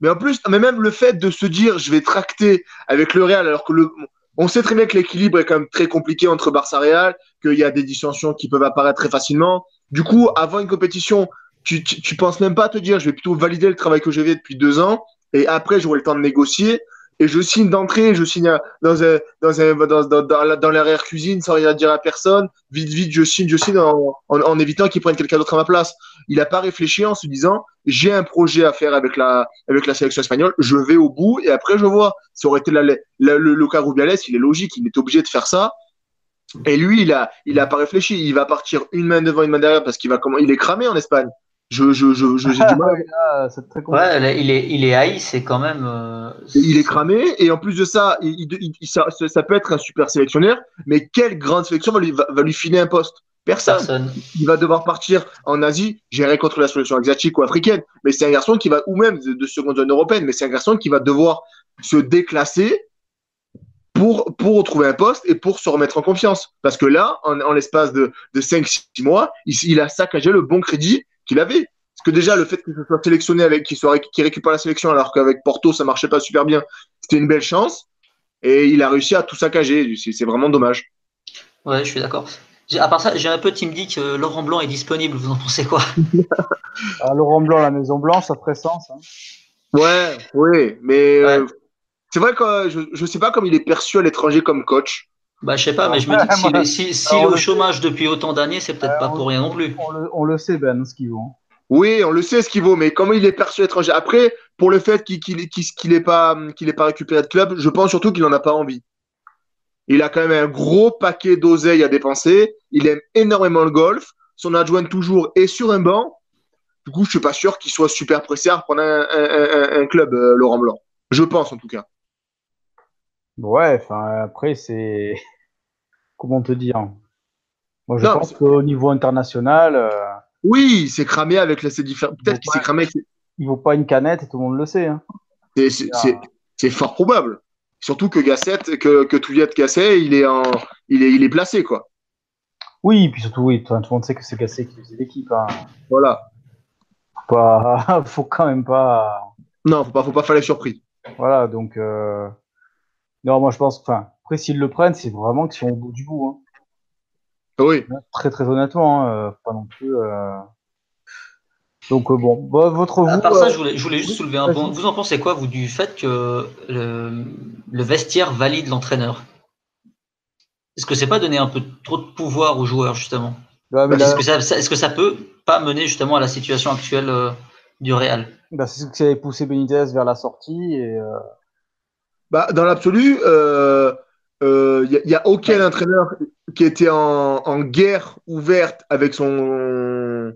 Mais 0.00 0.10
en 0.10 0.16
plus, 0.16 0.38
mais 0.50 0.58
même 0.58 0.82
le 0.82 0.90
fait 0.90 1.14
de 1.14 1.30
se 1.30 1.46
dire, 1.46 1.78
je 1.78 1.90
vais 1.90 2.02
tracter 2.02 2.64
avec 2.86 3.14
le 3.14 3.24
Real, 3.24 3.48
alors 3.48 3.64
que 3.64 3.72
le, 3.72 3.88
on 4.36 4.46
sait 4.46 4.62
très 4.62 4.74
bien 4.74 4.84
que 4.84 4.94
l'équilibre 4.94 5.38
est 5.38 5.46
quand 5.46 5.58
même 5.58 5.68
très 5.68 5.86
compliqué 5.86 6.28
entre 6.28 6.50
Barça 6.50 6.76
et 6.84 6.90
Real, 6.90 7.16
qu'il 7.40 7.54
y 7.54 7.64
a 7.64 7.70
des 7.70 7.82
dissensions 7.82 8.34
qui 8.34 8.50
peuvent 8.50 8.62
apparaître 8.62 9.00
très 9.00 9.08
facilement. 9.08 9.64
Du 9.90 10.02
coup, 10.02 10.28
avant 10.36 10.58
une 10.58 10.68
compétition, 10.68 11.28
tu, 11.66 11.82
tu, 11.82 12.16
penses 12.16 12.40
même 12.40 12.54
pas 12.54 12.68
te 12.68 12.78
dire, 12.78 13.00
je 13.00 13.06
vais 13.06 13.12
plutôt 13.12 13.34
valider 13.34 13.68
le 13.68 13.74
travail 13.74 14.00
que 14.00 14.10
j'ai 14.10 14.24
fait 14.24 14.36
depuis 14.36 14.56
deux 14.56 14.78
ans, 14.78 15.04
et 15.32 15.46
après, 15.46 15.80
j'aurai 15.80 15.98
le 15.98 16.04
temps 16.04 16.14
de 16.14 16.20
négocier, 16.20 16.80
et 17.18 17.28
je 17.28 17.40
signe 17.40 17.70
d'entrée, 17.70 18.14
je 18.14 18.24
signe 18.24 18.58
dans 18.82 19.02
un, 19.02 19.18
dans 19.40 19.60
un, 19.60 19.74
dans, 19.74 20.04
dans, 20.04 20.56
dans, 20.56 20.70
l'arrière 20.70 21.02
cuisine 21.02 21.40
sans 21.40 21.54
rien 21.54 21.72
dire 21.72 21.90
à 21.90 21.98
personne. 21.98 22.48
Vite, 22.70 22.90
vite, 22.90 23.10
je 23.10 23.24
signe, 23.24 23.48
je 23.48 23.56
signe 23.56 23.78
en, 23.78 24.14
en, 24.28 24.58
évitant 24.58 24.88
qu'ils 24.88 25.00
prennent 25.00 25.16
quelqu'un 25.16 25.38
d'autre 25.38 25.54
à 25.54 25.56
ma 25.56 25.64
place. 25.64 25.94
Il 26.28 26.36
n'a 26.36 26.44
pas 26.44 26.60
réfléchi 26.60 27.06
en 27.06 27.14
se 27.14 27.26
disant, 27.26 27.64
j'ai 27.86 28.12
un 28.12 28.22
projet 28.22 28.66
à 28.66 28.72
faire 28.74 28.92
avec 28.92 29.16
la, 29.16 29.48
avec 29.66 29.86
la 29.86 29.94
sélection 29.94 30.20
espagnole, 30.20 30.52
je 30.58 30.76
vais 30.76 30.96
au 30.96 31.08
bout 31.08 31.40
et 31.42 31.50
après 31.50 31.78
je 31.78 31.86
vois. 31.86 32.12
Ça 32.34 32.48
aurait 32.48 32.60
été 32.60 32.70
le, 32.70 32.98
le 33.18 33.66
cas 33.68 33.80
Rubiales, 33.80 34.18
il 34.28 34.36
est 34.36 34.38
logique, 34.38 34.76
il 34.76 34.86
est 34.86 34.98
obligé 34.98 35.22
de 35.22 35.28
faire 35.28 35.46
ça. 35.46 35.72
Et 36.64 36.76
lui, 36.76 37.02
il 37.02 37.12
a, 37.12 37.30
il 37.44 37.58
a 37.58 37.66
pas 37.66 37.76
réfléchi. 37.76 38.24
Il 38.24 38.34
va 38.34 38.44
partir 38.44 38.84
une 38.92 39.06
main 39.06 39.22
devant, 39.22 39.42
une 39.42 39.50
main 39.50 39.58
derrière 39.58 39.84
parce 39.84 39.96
qu'il 39.96 40.10
va 40.10 40.18
comment, 40.18 40.38
il 40.38 40.50
est 40.50 40.56
cramé 40.56 40.86
en 40.86 40.94
Espagne. 40.94 41.28
Je, 41.68 41.92
je, 41.92 42.14
je, 42.14 42.38
j'ai 42.38 42.52
du 42.52 42.76
mal. 42.76 43.04
Très 43.70 43.82
ouais, 43.86 44.40
il 44.40 44.50
est, 44.50 44.68
il 44.68 44.84
est 44.84 44.94
haï, 44.94 45.18
c'est 45.18 45.42
quand 45.42 45.58
même. 45.58 45.84
Euh, 45.84 46.30
il 46.54 46.78
est 46.78 46.84
cramé 46.84 47.24
et 47.38 47.50
en 47.50 47.58
plus 47.58 47.76
de 47.76 47.84
ça, 47.84 48.18
il, 48.22 48.46
il, 48.80 48.86
ça, 48.86 49.06
ça, 49.10 49.42
peut 49.42 49.54
être 49.54 49.72
un 49.72 49.78
super 49.78 50.08
sélectionneur, 50.08 50.58
mais 50.86 51.08
quelle 51.08 51.38
grande 51.38 51.64
sélection 51.64 51.92
va 51.92 51.98
lui, 51.98 52.12
va, 52.12 52.42
lui 52.42 52.52
filer 52.52 52.78
un 52.78 52.86
poste? 52.86 53.16
Personne. 53.44 53.78
Personne. 53.78 54.12
Il 54.38 54.46
va 54.46 54.56
devoir 54.56 54.84
partir 54.84 55.24
en 55.44 55.60
Asie, 55.62 56.02
gérer 56.10 56.38
contre 56.38 56.60
la 56.60 56.68
solution 56.68 56.98
asiatique 56.98 57.36
ou 57.38 57.42
africaine, 57.42 57.82
mais 58.04 58.12
c'est 58.12 58.26
un 58.26 58.30
garçon 58.30 58.58
qui 58.58 58.68
va, 58.68 58.82
ou 58.86 58.96
même 58.96 59.18
de, 59.18 59.32
de 59.32 59.46
seconde 59.46 59.76
zone 59.76 59.90
européenne, 59.90 60.24
mais 60.24 60.32
c'est 60.32 60.44
un 60.44 60.50
garçon 60.50 60.76
qui 60.76 60.88
va 60.88 61.00
devoir 61.00 61.42
se 61.82 61.96
déclasser 61.96 62.80
pour, 63.92 64.36
pour 64.36 64.56
retrouver 64.56 64.86
un 64.86 64.94
poste 64.94 65.24
et 65.26 65.34
pour 65.34 65.58
se 65.58 65.68
remettre 65.68 65.98
en 65.98 66.02
confiance. 66.02 66.54
Parce 66.62 66.76
que 66.76 66.86
là, 66.86 67.18
en, 67.24 67.40
en 67.40 67.52
l'espace 67.52 67.92
de, 67.92 68.12
de 68.34 68.40
5-6 68.40 69.02
mois, 69.02 69.32
il, 69.46 69.56
il 69.64 69.80
a 69.80 69.88
saccagé 69.88 70.30
le 70.30 70.42
bon 70.42 70.60
crédit 70.60 71.04
qu'il 71.26 71.40
avait. 71.40 71.66
Parce 71.96 72.04
que 72.04 72.10
déjà, 72.10 72.36
le 72.36 72.44
fait 72.44 72.62
qu'il 72.62 72.74
soit 72.86 73.00
sélectionné 73.02 73.42
avec, 73.42 73.64
qu'il 73.64 73.76
soit, 73.76 73.98
qu'il 73.98 74.24
récupère 74.24 74.52
la 74.52 74.58
sélection 74.58 74.90
alors 74.90 75.12
qu'avec 75.12 75.42
Porto, 75.44 75.72
ça 75.72 75.84
marchait 75.84 76.08
pas 76.08 76.20
super 76.20 76.44
bien, 76.44 76.62
c'était 77.00 77.16
une 77.16 77.28
belle 77.28 77.42
chance. 77.42 77.88
Et 78.42 78.66
il 78.66 78.82
a 78.82 78.90
réussi 78.90 79.14
à 79.14 79.22
tout 79.22 79.36
saccager. 79.36 79.94
C'est 79.96 80.24
vraiment 80.24 80.48
dommage. 80.48 80.92
Ouais, 81.64 81.84
je 81.84 81.90
suis 81.90 82.00
d'accord. 82.00 82.28
À 82.78 82.88
part 82.88 83.00
ça, 83.00 83.16
j'ai 83.16 83.28
un 83.28 83.38
peu 83.38 83.50
qui 83.50 83.66
me 83.66 83.72
dit 83.72 83.86
que 83.86 84.16
Laurent 84.16 84.42
Blanc 84.42 84.60
est 84.60 84.66
disponible. 84.66 85.16
Vous 85.16 85.30
en 85.30 85.36
pensez 85.36 85.64
quoi? 85.64 85.82
Ah, 87.00 87.14
Laurent 87.14 87.40
Blanc, 87.40 87.56
la 87.56 87.70
Maison 87.70 87.98
Blanche, 87.98 88.26
ça 88.26 88.34
ferait 88.34 88.54
sens. 88.54 88.90
Hein. 88.90 88.98
Ouais, 89.72 90.18
oui, 90.34 90.76
mais 90.82 91.20
euh, 91.20 91.46
c'est 92.10 92.20
vrai 92.20 92.34
que 92.34 92.68
je, 92.68 92.80
je 92.92 93.06
sais 93.06 93.18
pas 93.18 93.30
comme 93.30 93.46
il 93.46 93.54
est 93.54 93.60
perçu 93.60 93.96
à 93.98 94.02
l'étranger 94.02 94.42
comme 94.42 94.66
coach. 94.66 95.08
Bah, 95.42 95.56
je 95.56 95.64
sais 95.64 95.76
pas, 95.76 95.88
mais 95.88 96.00
je 96.00 96.08
me 96.08 96.16
dis 96.16 96.26
que 96.26 96.64
s'il 96.64 96.94
si, 96.94 97.14
est 97.14 97.26
au 97.26 97.36
chômage 97.36 97.80
depuis 97.80 98.08
autant 98.08 98.32
d'années, 98.32 98.60
c'est 98.60 98.74
peut-être 98.74 98.98
pas 98.98 99.08
pour 99.08 99.28
rien 99.28 99.40
non 99.40 99.50
plus. 99.50 99.76
On 100.12 100.24
le, 100.24 100.38
sait, 100.38 100.56
Ben, 100.56 100.84
ce 100.84 100.94
qu'il 100.94 101.10
vaut. 101.10 101.32
Oui, 101.68 102.02
on 102.04 102.10
le 102.10 102.22
sait 102.22 102.42
ce 102.42 102.48
qu'il 102.48 102.62
vaut, 102.62 102.76
mais 102.76 102.92
comment 102.92 103.12
il 103.12 103.24
est 103.24 103.32
perçu 103.32 103.62
étranger 103.62 103.92
Après, 103.92 104.34
pour 104.56 104.70
le 104.70 104.78
fait 104.78 105.04
qu'il 105.04 105.36
n'ait 105.36 106.00
pas, 106.00 106.36
récupéré 106.78 107.22
de 107.22 107.26
club, 107.26 107.54
je 107.58 107.68
pense 107.68 107.90
surtout 107.90 108.12
qu'il 108.12 108.22
n'en 108.22 108.32
a 108.32 108.40
pas 108.40 108.52
envie. 108.52 108.82
Il 109.88 110.02
a 110.02 110.08
quand 110.08 110.26
même 110.26 110.44
un 110.44 110.48
gros 110.48 110.90
paquet 110.90 111.36
d'oseille 111.36 111.84
à 111.84 111.88
dépenser. 111.88 112.56
Il 112.72 112.86
aime 112.86 113.00
énormément 113.14 113.64
le 113.64 113.70
golf. 113.70 114.12
Son 114.36 114.54
adjoint 114.54 114.84
toujours 114.84 115.30
est 115.36 115.46
sur 115.46 115.70
un 115.70 115.80
banc. 115.80 116.18
Du 116.86 116.92
coup, 116.92 117.04
je 117.04 117.10
suis 117.10 117.20
pas 117.20 117.32
sûr 117.32 117.58
qu'il 117.58 117.70
soit 117.70 117.88
super 117.88 118.22
pressé 118.22 118.48
à 118.48 118.56
reprendre 118.56 118.82
un, 118.82 119.86
club, 119.86 120.14
euh, 120.14 120.34
Laurent 120.36 120.58
Blanc. 120.58 120.78
Je 121.10 121.22
pense 121.22 121.52
en 121.52 121.56
tout 121.56 121.68
cas. 121.68 121.86
Ouais, 123.38 123.78
enfin 123.80 124.22
après 124.22 124.54
c'est 124.54 125.14
comment 126.16 126.42
te 126.42 126.52
dire. 126.52 126.88
Moi 127.88 127.98
je 127.98 128.06
pense 128.06 128.32
qu'au 128.32 128.62
niveau 128.62 128.90
international. 128.90 129.76
Euh, 129.76 129.90
oui, 130.42 130.88
c'est 130.88 131.04
cramé 131.04 131.38
avec 131.38 131.62
la 131.62 131.70
Peut-être 131.70 132.40
qu'il 132.40 132.52
s'est 132.52 132.60
cramé. 132.60 132.86
Il 133.38 133.46
vaut 133.46 133.56
pas 133.56 133.74
une 133.74 133.86
canette 133.86 134.22
et 134.22 134.28
tout 134.28 134.38
le 134.38 134.44
monde 134.44 134.56
le 134.56 134.66
sait. 134.66 134.86
Hein. 134.86 135.02
C'est 136.56 136.70
fort 136.70 136.94
probable. 136.94 137.40
Surtout 137.80 138.08
que 138.08 138.18
Gasset, 138.18 138.58
que, 138.78 139.04
que 139.04 139.16
Touliette 139.16 139.54
Gasset, 139.54 140.00
il 140.00 140.14
est 140.14 140.26
en, 140.26 140.42
il 140.88 141.02
est, 141.02 141.12
il 141.12 141.22
est 141.22 141.28
placé 141.28 141.62
quoi. 141.62 141.88
Oui, 142.82 143.08
puis 143.08 143.20
surtout 143.20 143.42
oui, 143.42 143.62
tout 143.62 143.74
le 143.74 143.80
monde 143.90 144.04
sait 144.04 144.14
que 144.14 144.24
c'est 144.24 144.38
Gasset 144.38 144.66
qui 144.66 144.76
faisait 144.76 144.96
l'équipe. 144.96 145.30
Hein. 145.32 145.46
Voilà. 145.90 146.30
Faut 147.14 147.34
pas, 147.34 148.02
faut 148.06 148.24
quand 148.24 148.46
même 148.46 148.64
pas. 148.64 149.34
Non, 149.64 149.84
faut 149.84 149.90
pas, 149.90 150.02
faut 150.04 150.12
pas 150.12 150.22
faire 150.22 150.36
les 150.36 150.42
surprises. 150.42 150.80
Voilà, 151.18 151.46
donc. 151.46 151.76
Euh... 151.76 152.28
Non, 153.26 153.40
moi 153.40 153.50
je 153.50 153.58
pense, 153.58 153.80
enfin, 153.80 154.06
après 154.24 154.38
s'ils 154.38 154.58
le 154.58 154.70
prennent, 154.70 154.94
c'est 154.94 155.10
vraiment 155.10 155.48
qu'ils 155.48 155.58
sont 155.58 155.68
au 155.68 155.74
bout 155.74 155.92
du 155.92 156.04
bout. 156.04 156.28
Hein. 156.28 156.36
Oui. 157.58 157.84
Très 158.12 158.30
très 158.30 158.44
honnêtement, 158.44 159.02
hein, 159.02 159.08
euh, 159.10 159.30
pas 159.44 159.52
non 159.52 159.64
plus. 159.64 159.96
Euh... 159.96 160.38
Donc 161.90 162.10
euh, 162.10 162.16
bon, 162.16 162.36
bah, 162.36 162.68
votre 162.68 163.02
vous. 163.02 163.08
À 163.08 163.18
part 163.18 163.34
ça, 163.34 163.46
euh, 163.46 163.50
je 163.50 163.56
voulais, 163.56 163.76
je 163.76 163.82
voulais 163.82 163.98
juste 163.98 164.14
soulever 164.14 164.38
un 164.38 164.52
point. 164.52 164.70
Vous 164.70 164.86
en 164.86 164.92
pensez 164.92 165.18
quoi, 165.18 165.34
vous, 165.34 165.48
du 165.48 165.66
fait 165.66 165.96
que 165.96 166.48
le, 166.68 167.24
le 167.70 167.82
vestiaire 167.82 168.32
valide 168.32 168.68
l'entraîneur? 168.68 169.24
Est-ce 170.76 170.86
que 170.86 170.94
c'est 170.94 171.08
pas 171.08 171.18
donner 171.18 171.38
un 171.38 171.48
peu 171.48 171.62
trop 171.82 171.98
de 171.98 172.04
pouvoir 172.04 172.58
aux 172.58 172.66
joueurs 172.66 172.94
justement? 172.94 173.34
Est-ce 173.74 174.14
que, 174.14 174.22
ça, 174.22 174.36
est-ce 174.36 174.70
que 174.70 174.76
ça 174.76 174.88
peut 174.88 175.16
pas 175.44 175.58
mener 175.58 175.88
justement 175.88 176.14
à 176.14 176.20
la 176.20 176.28
situation 176.28 176.70
actuelle 176.70 177.10
du 177.80 177.92
Real? 177.92 178.28
Bah, 178.52 178.68
C'est 178.68 178.82
ce 178.82 178.86
qui 178.86 179.02
avait 179.02 179.16
poussé 179.16 179.46
Benitez 179.46 179.86
vers 179.92 180.04
la 180.04 180.14
sortie 180.14 180.74
et 180.74 181.00
bah, 182.30 182.48
dans 182.52 182.64
l'absolu, 182.64 183.14
il 183.14 183.20
euh, 183.24 184.86
n'y 184.86 185.14
euh, 185.14 185.16
a, 185.16 185.26
aucun 185.26 185.64
entraîneur 185.66 186.14
qui 186.54 186.64
était 186.64 186.88
en, 186.88 187.42
en, 187.44 187.60
guerre 187.60 188.18
ouverte 188.26 188.82
avec 188.90 189.14
son, 189.14 190.32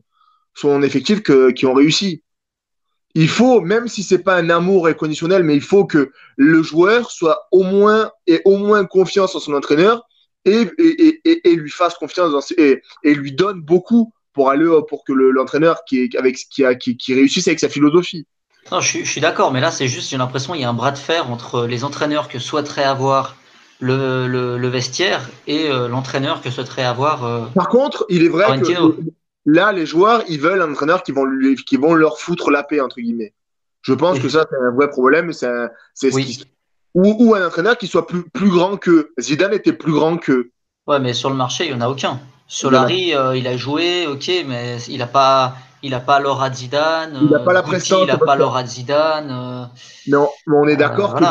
son 0.55 0.83
effectif 0.83 1.23
que, 1.23 1.51
qui 1.51 1.67
ont 1.67 1.75
réussi. 1.75 2.23
Il 3.15 3.29
faut, 3.29 3.61
même 3.61 3.89
si 3.89 4.03
c'est 4.05 4.23
pas 4.23 4.37
un 4.37 4.51
amour 4.51 4.87
inconditionnel, 4.87 5.43
mais 5.43 5.57
il 5.57 5.63
faut 5.63 5.85
que 5.85 6.13
le 6.37 6.63
joueur 6.63 7.11
soit 7.11 7.49
au 7.51 7.65
moins 7.65 8.13
et 8.27 8.41
au 8.45 8.57
moins 8.57 8.85
confiance 8.85 9.35
en 9.35 9.41
son 9.41 9.55
entraîneur 9.55 10.07
et, 10.45 10.69
et, 10.79 11.21
et, 11.25 11.51
et 11.51 11.57
lui 11.57 11.71
fasse 11.71 11.95
confiance 11.95 12.31
dans, 12.31 12.41
et, 12.57 12.81
et 13.03 13.15
lui 13.15 13.33
donne 13.33 13.61
beaucoup 13.61 14.13
pour 14.33 14.49
aller 14.51 14.67
pour 14.89 15.05
que 15.05 15.13
l'entraîneur 15.13 15.85
qui, 15.85 16.09
avec, 16.17 16.37
qui, 16.37 16.65
a, 16.65 16.77
qui, 16.77 16.97
qui 16.97 17.15
réussisse 17.15 17.49
avec 17.49 17.59
sa 17.59 17.69
philosophie. 17.69 18.27
Non, 18.73 18.81
je, 18.81 19.05
suis 19.05 19.21
d'accord, 19.21 19.53
mais 19.53 19.61
là, 19.61 19.71
c'est 19.71 19.89
juste, 19.89 20.11
j'ai 20.11 20.17
l'impression 20.17 20.53
qu'il 20.53 20.63
y 20.63 20.65
a 20.65 20.69
un 20.69 20.75
bras 20.75 20.93
de 20.93 20.99
fer 20.99 21.31
entre 21.31 21.67
les 21.67 21.85
entraîneurs 21.85 22.29
que 22.29 22.39
souhaiterait 22.39 22.85
avoir 22.85 23.37
le, 23.81 24.29
le, 24.29 24.69
vestiaire 24.69 25.29
et 25.47 25.69
euh, 25.69 25.89
l'entraîneur 25.89 26.41
que 26.41 26.51
souhaiterait 26.51 26.85
avoir. 26.85 27.25
Euh, 27.25 27.47
Par 27.55 27.69
contre, 27.69 28.07
il 28.09 28.25
est 28.25 28.29
vrai 28.29 28.61
que 28.61 28.97
là, 29.45 29.73
les 29.73 29.87
joueurs, 29.87 30.23
ils 30.29 30.41
veulent 30.41 30.63
un 30.63 30.71
entraîneur 30.71 31.03
qui 31.03 31.13
vont, 31.13 31.25
lui, 31.25 31.57
qui 31.57 31.77
vont 31.77 31.95
leur 31.95 32.19
foutre 32.19 32.51
la 32.51 32.63
paix, 32.63 32.81
entre 32.81 32.97
guillemets. 33.01 33.33
Je 33.83 33.95
pense 33.95 34.19
que 34.19 34.29
ça, 34.29 34.47
c'est 34.49 34.57
un 34.57 34.73
vrai 34.73 34.91
problème. 34.91 35.33
C'est 35.33 35.49
oui. 36.13 36.45
ou, 36.95 37.17
ou, 37.19 37.35
un 37.35 37.47
entraîneur 37.47 37.79
qui 37.79 37.87
soit 37.87 38.07
plus, 38.07 38.29
plus 38.29 38.51
grand 38.51 38.77
que. 38.77 39.13
Zidane 39.19 39.55
était 39.55 39.73
plus 39.73 39.93
grand 39.93 40.19
que. 40.19 40.51
Ouais, 40.87 41.01
mais 41.01 41.15
sur 41.15 41.31
le 41.31 41.37
marché, 41.37 41.65
il 41.65 41.71
n'y 41.71 41.77
en 41.77 41.81
a 41.81 41.89
aucun. 41.89 42.21
Solari, 42.47 43.15
euh, 43.15 43.37
il 43.37 43.47
a 43.47 43.57
joué, 43.57 44.07
ok, 44.07 44.29
mais 44.47 44.79
il 44.89 44.99
n'a 44.99 45.07
pas 45.07 45.55
Il 45.83 45.91
n'a 45.91 46.01
pas 46.01 46.21
l'aura 46.21 46.51
de 46.51 46.55
Zidane. 46.57 47.19
Il 47.23 47.31
n'a 47.31 47.39
pas 47.39 47.53
la 47.53 47.63
prestance. 47.63 48.03
Il 48.03 48.07
n'a 48.07 48.19
pas 48.19 48.37
l'aura 48.37 48.63
de 48.63 48.69
Zidane. 48.69 49.71
Non, 50.09 50.29
mais 50.47 50.57
on 50.57 50.69
est 50.69 50.77
d'accord 50.77 51.15
que 51.15 51.25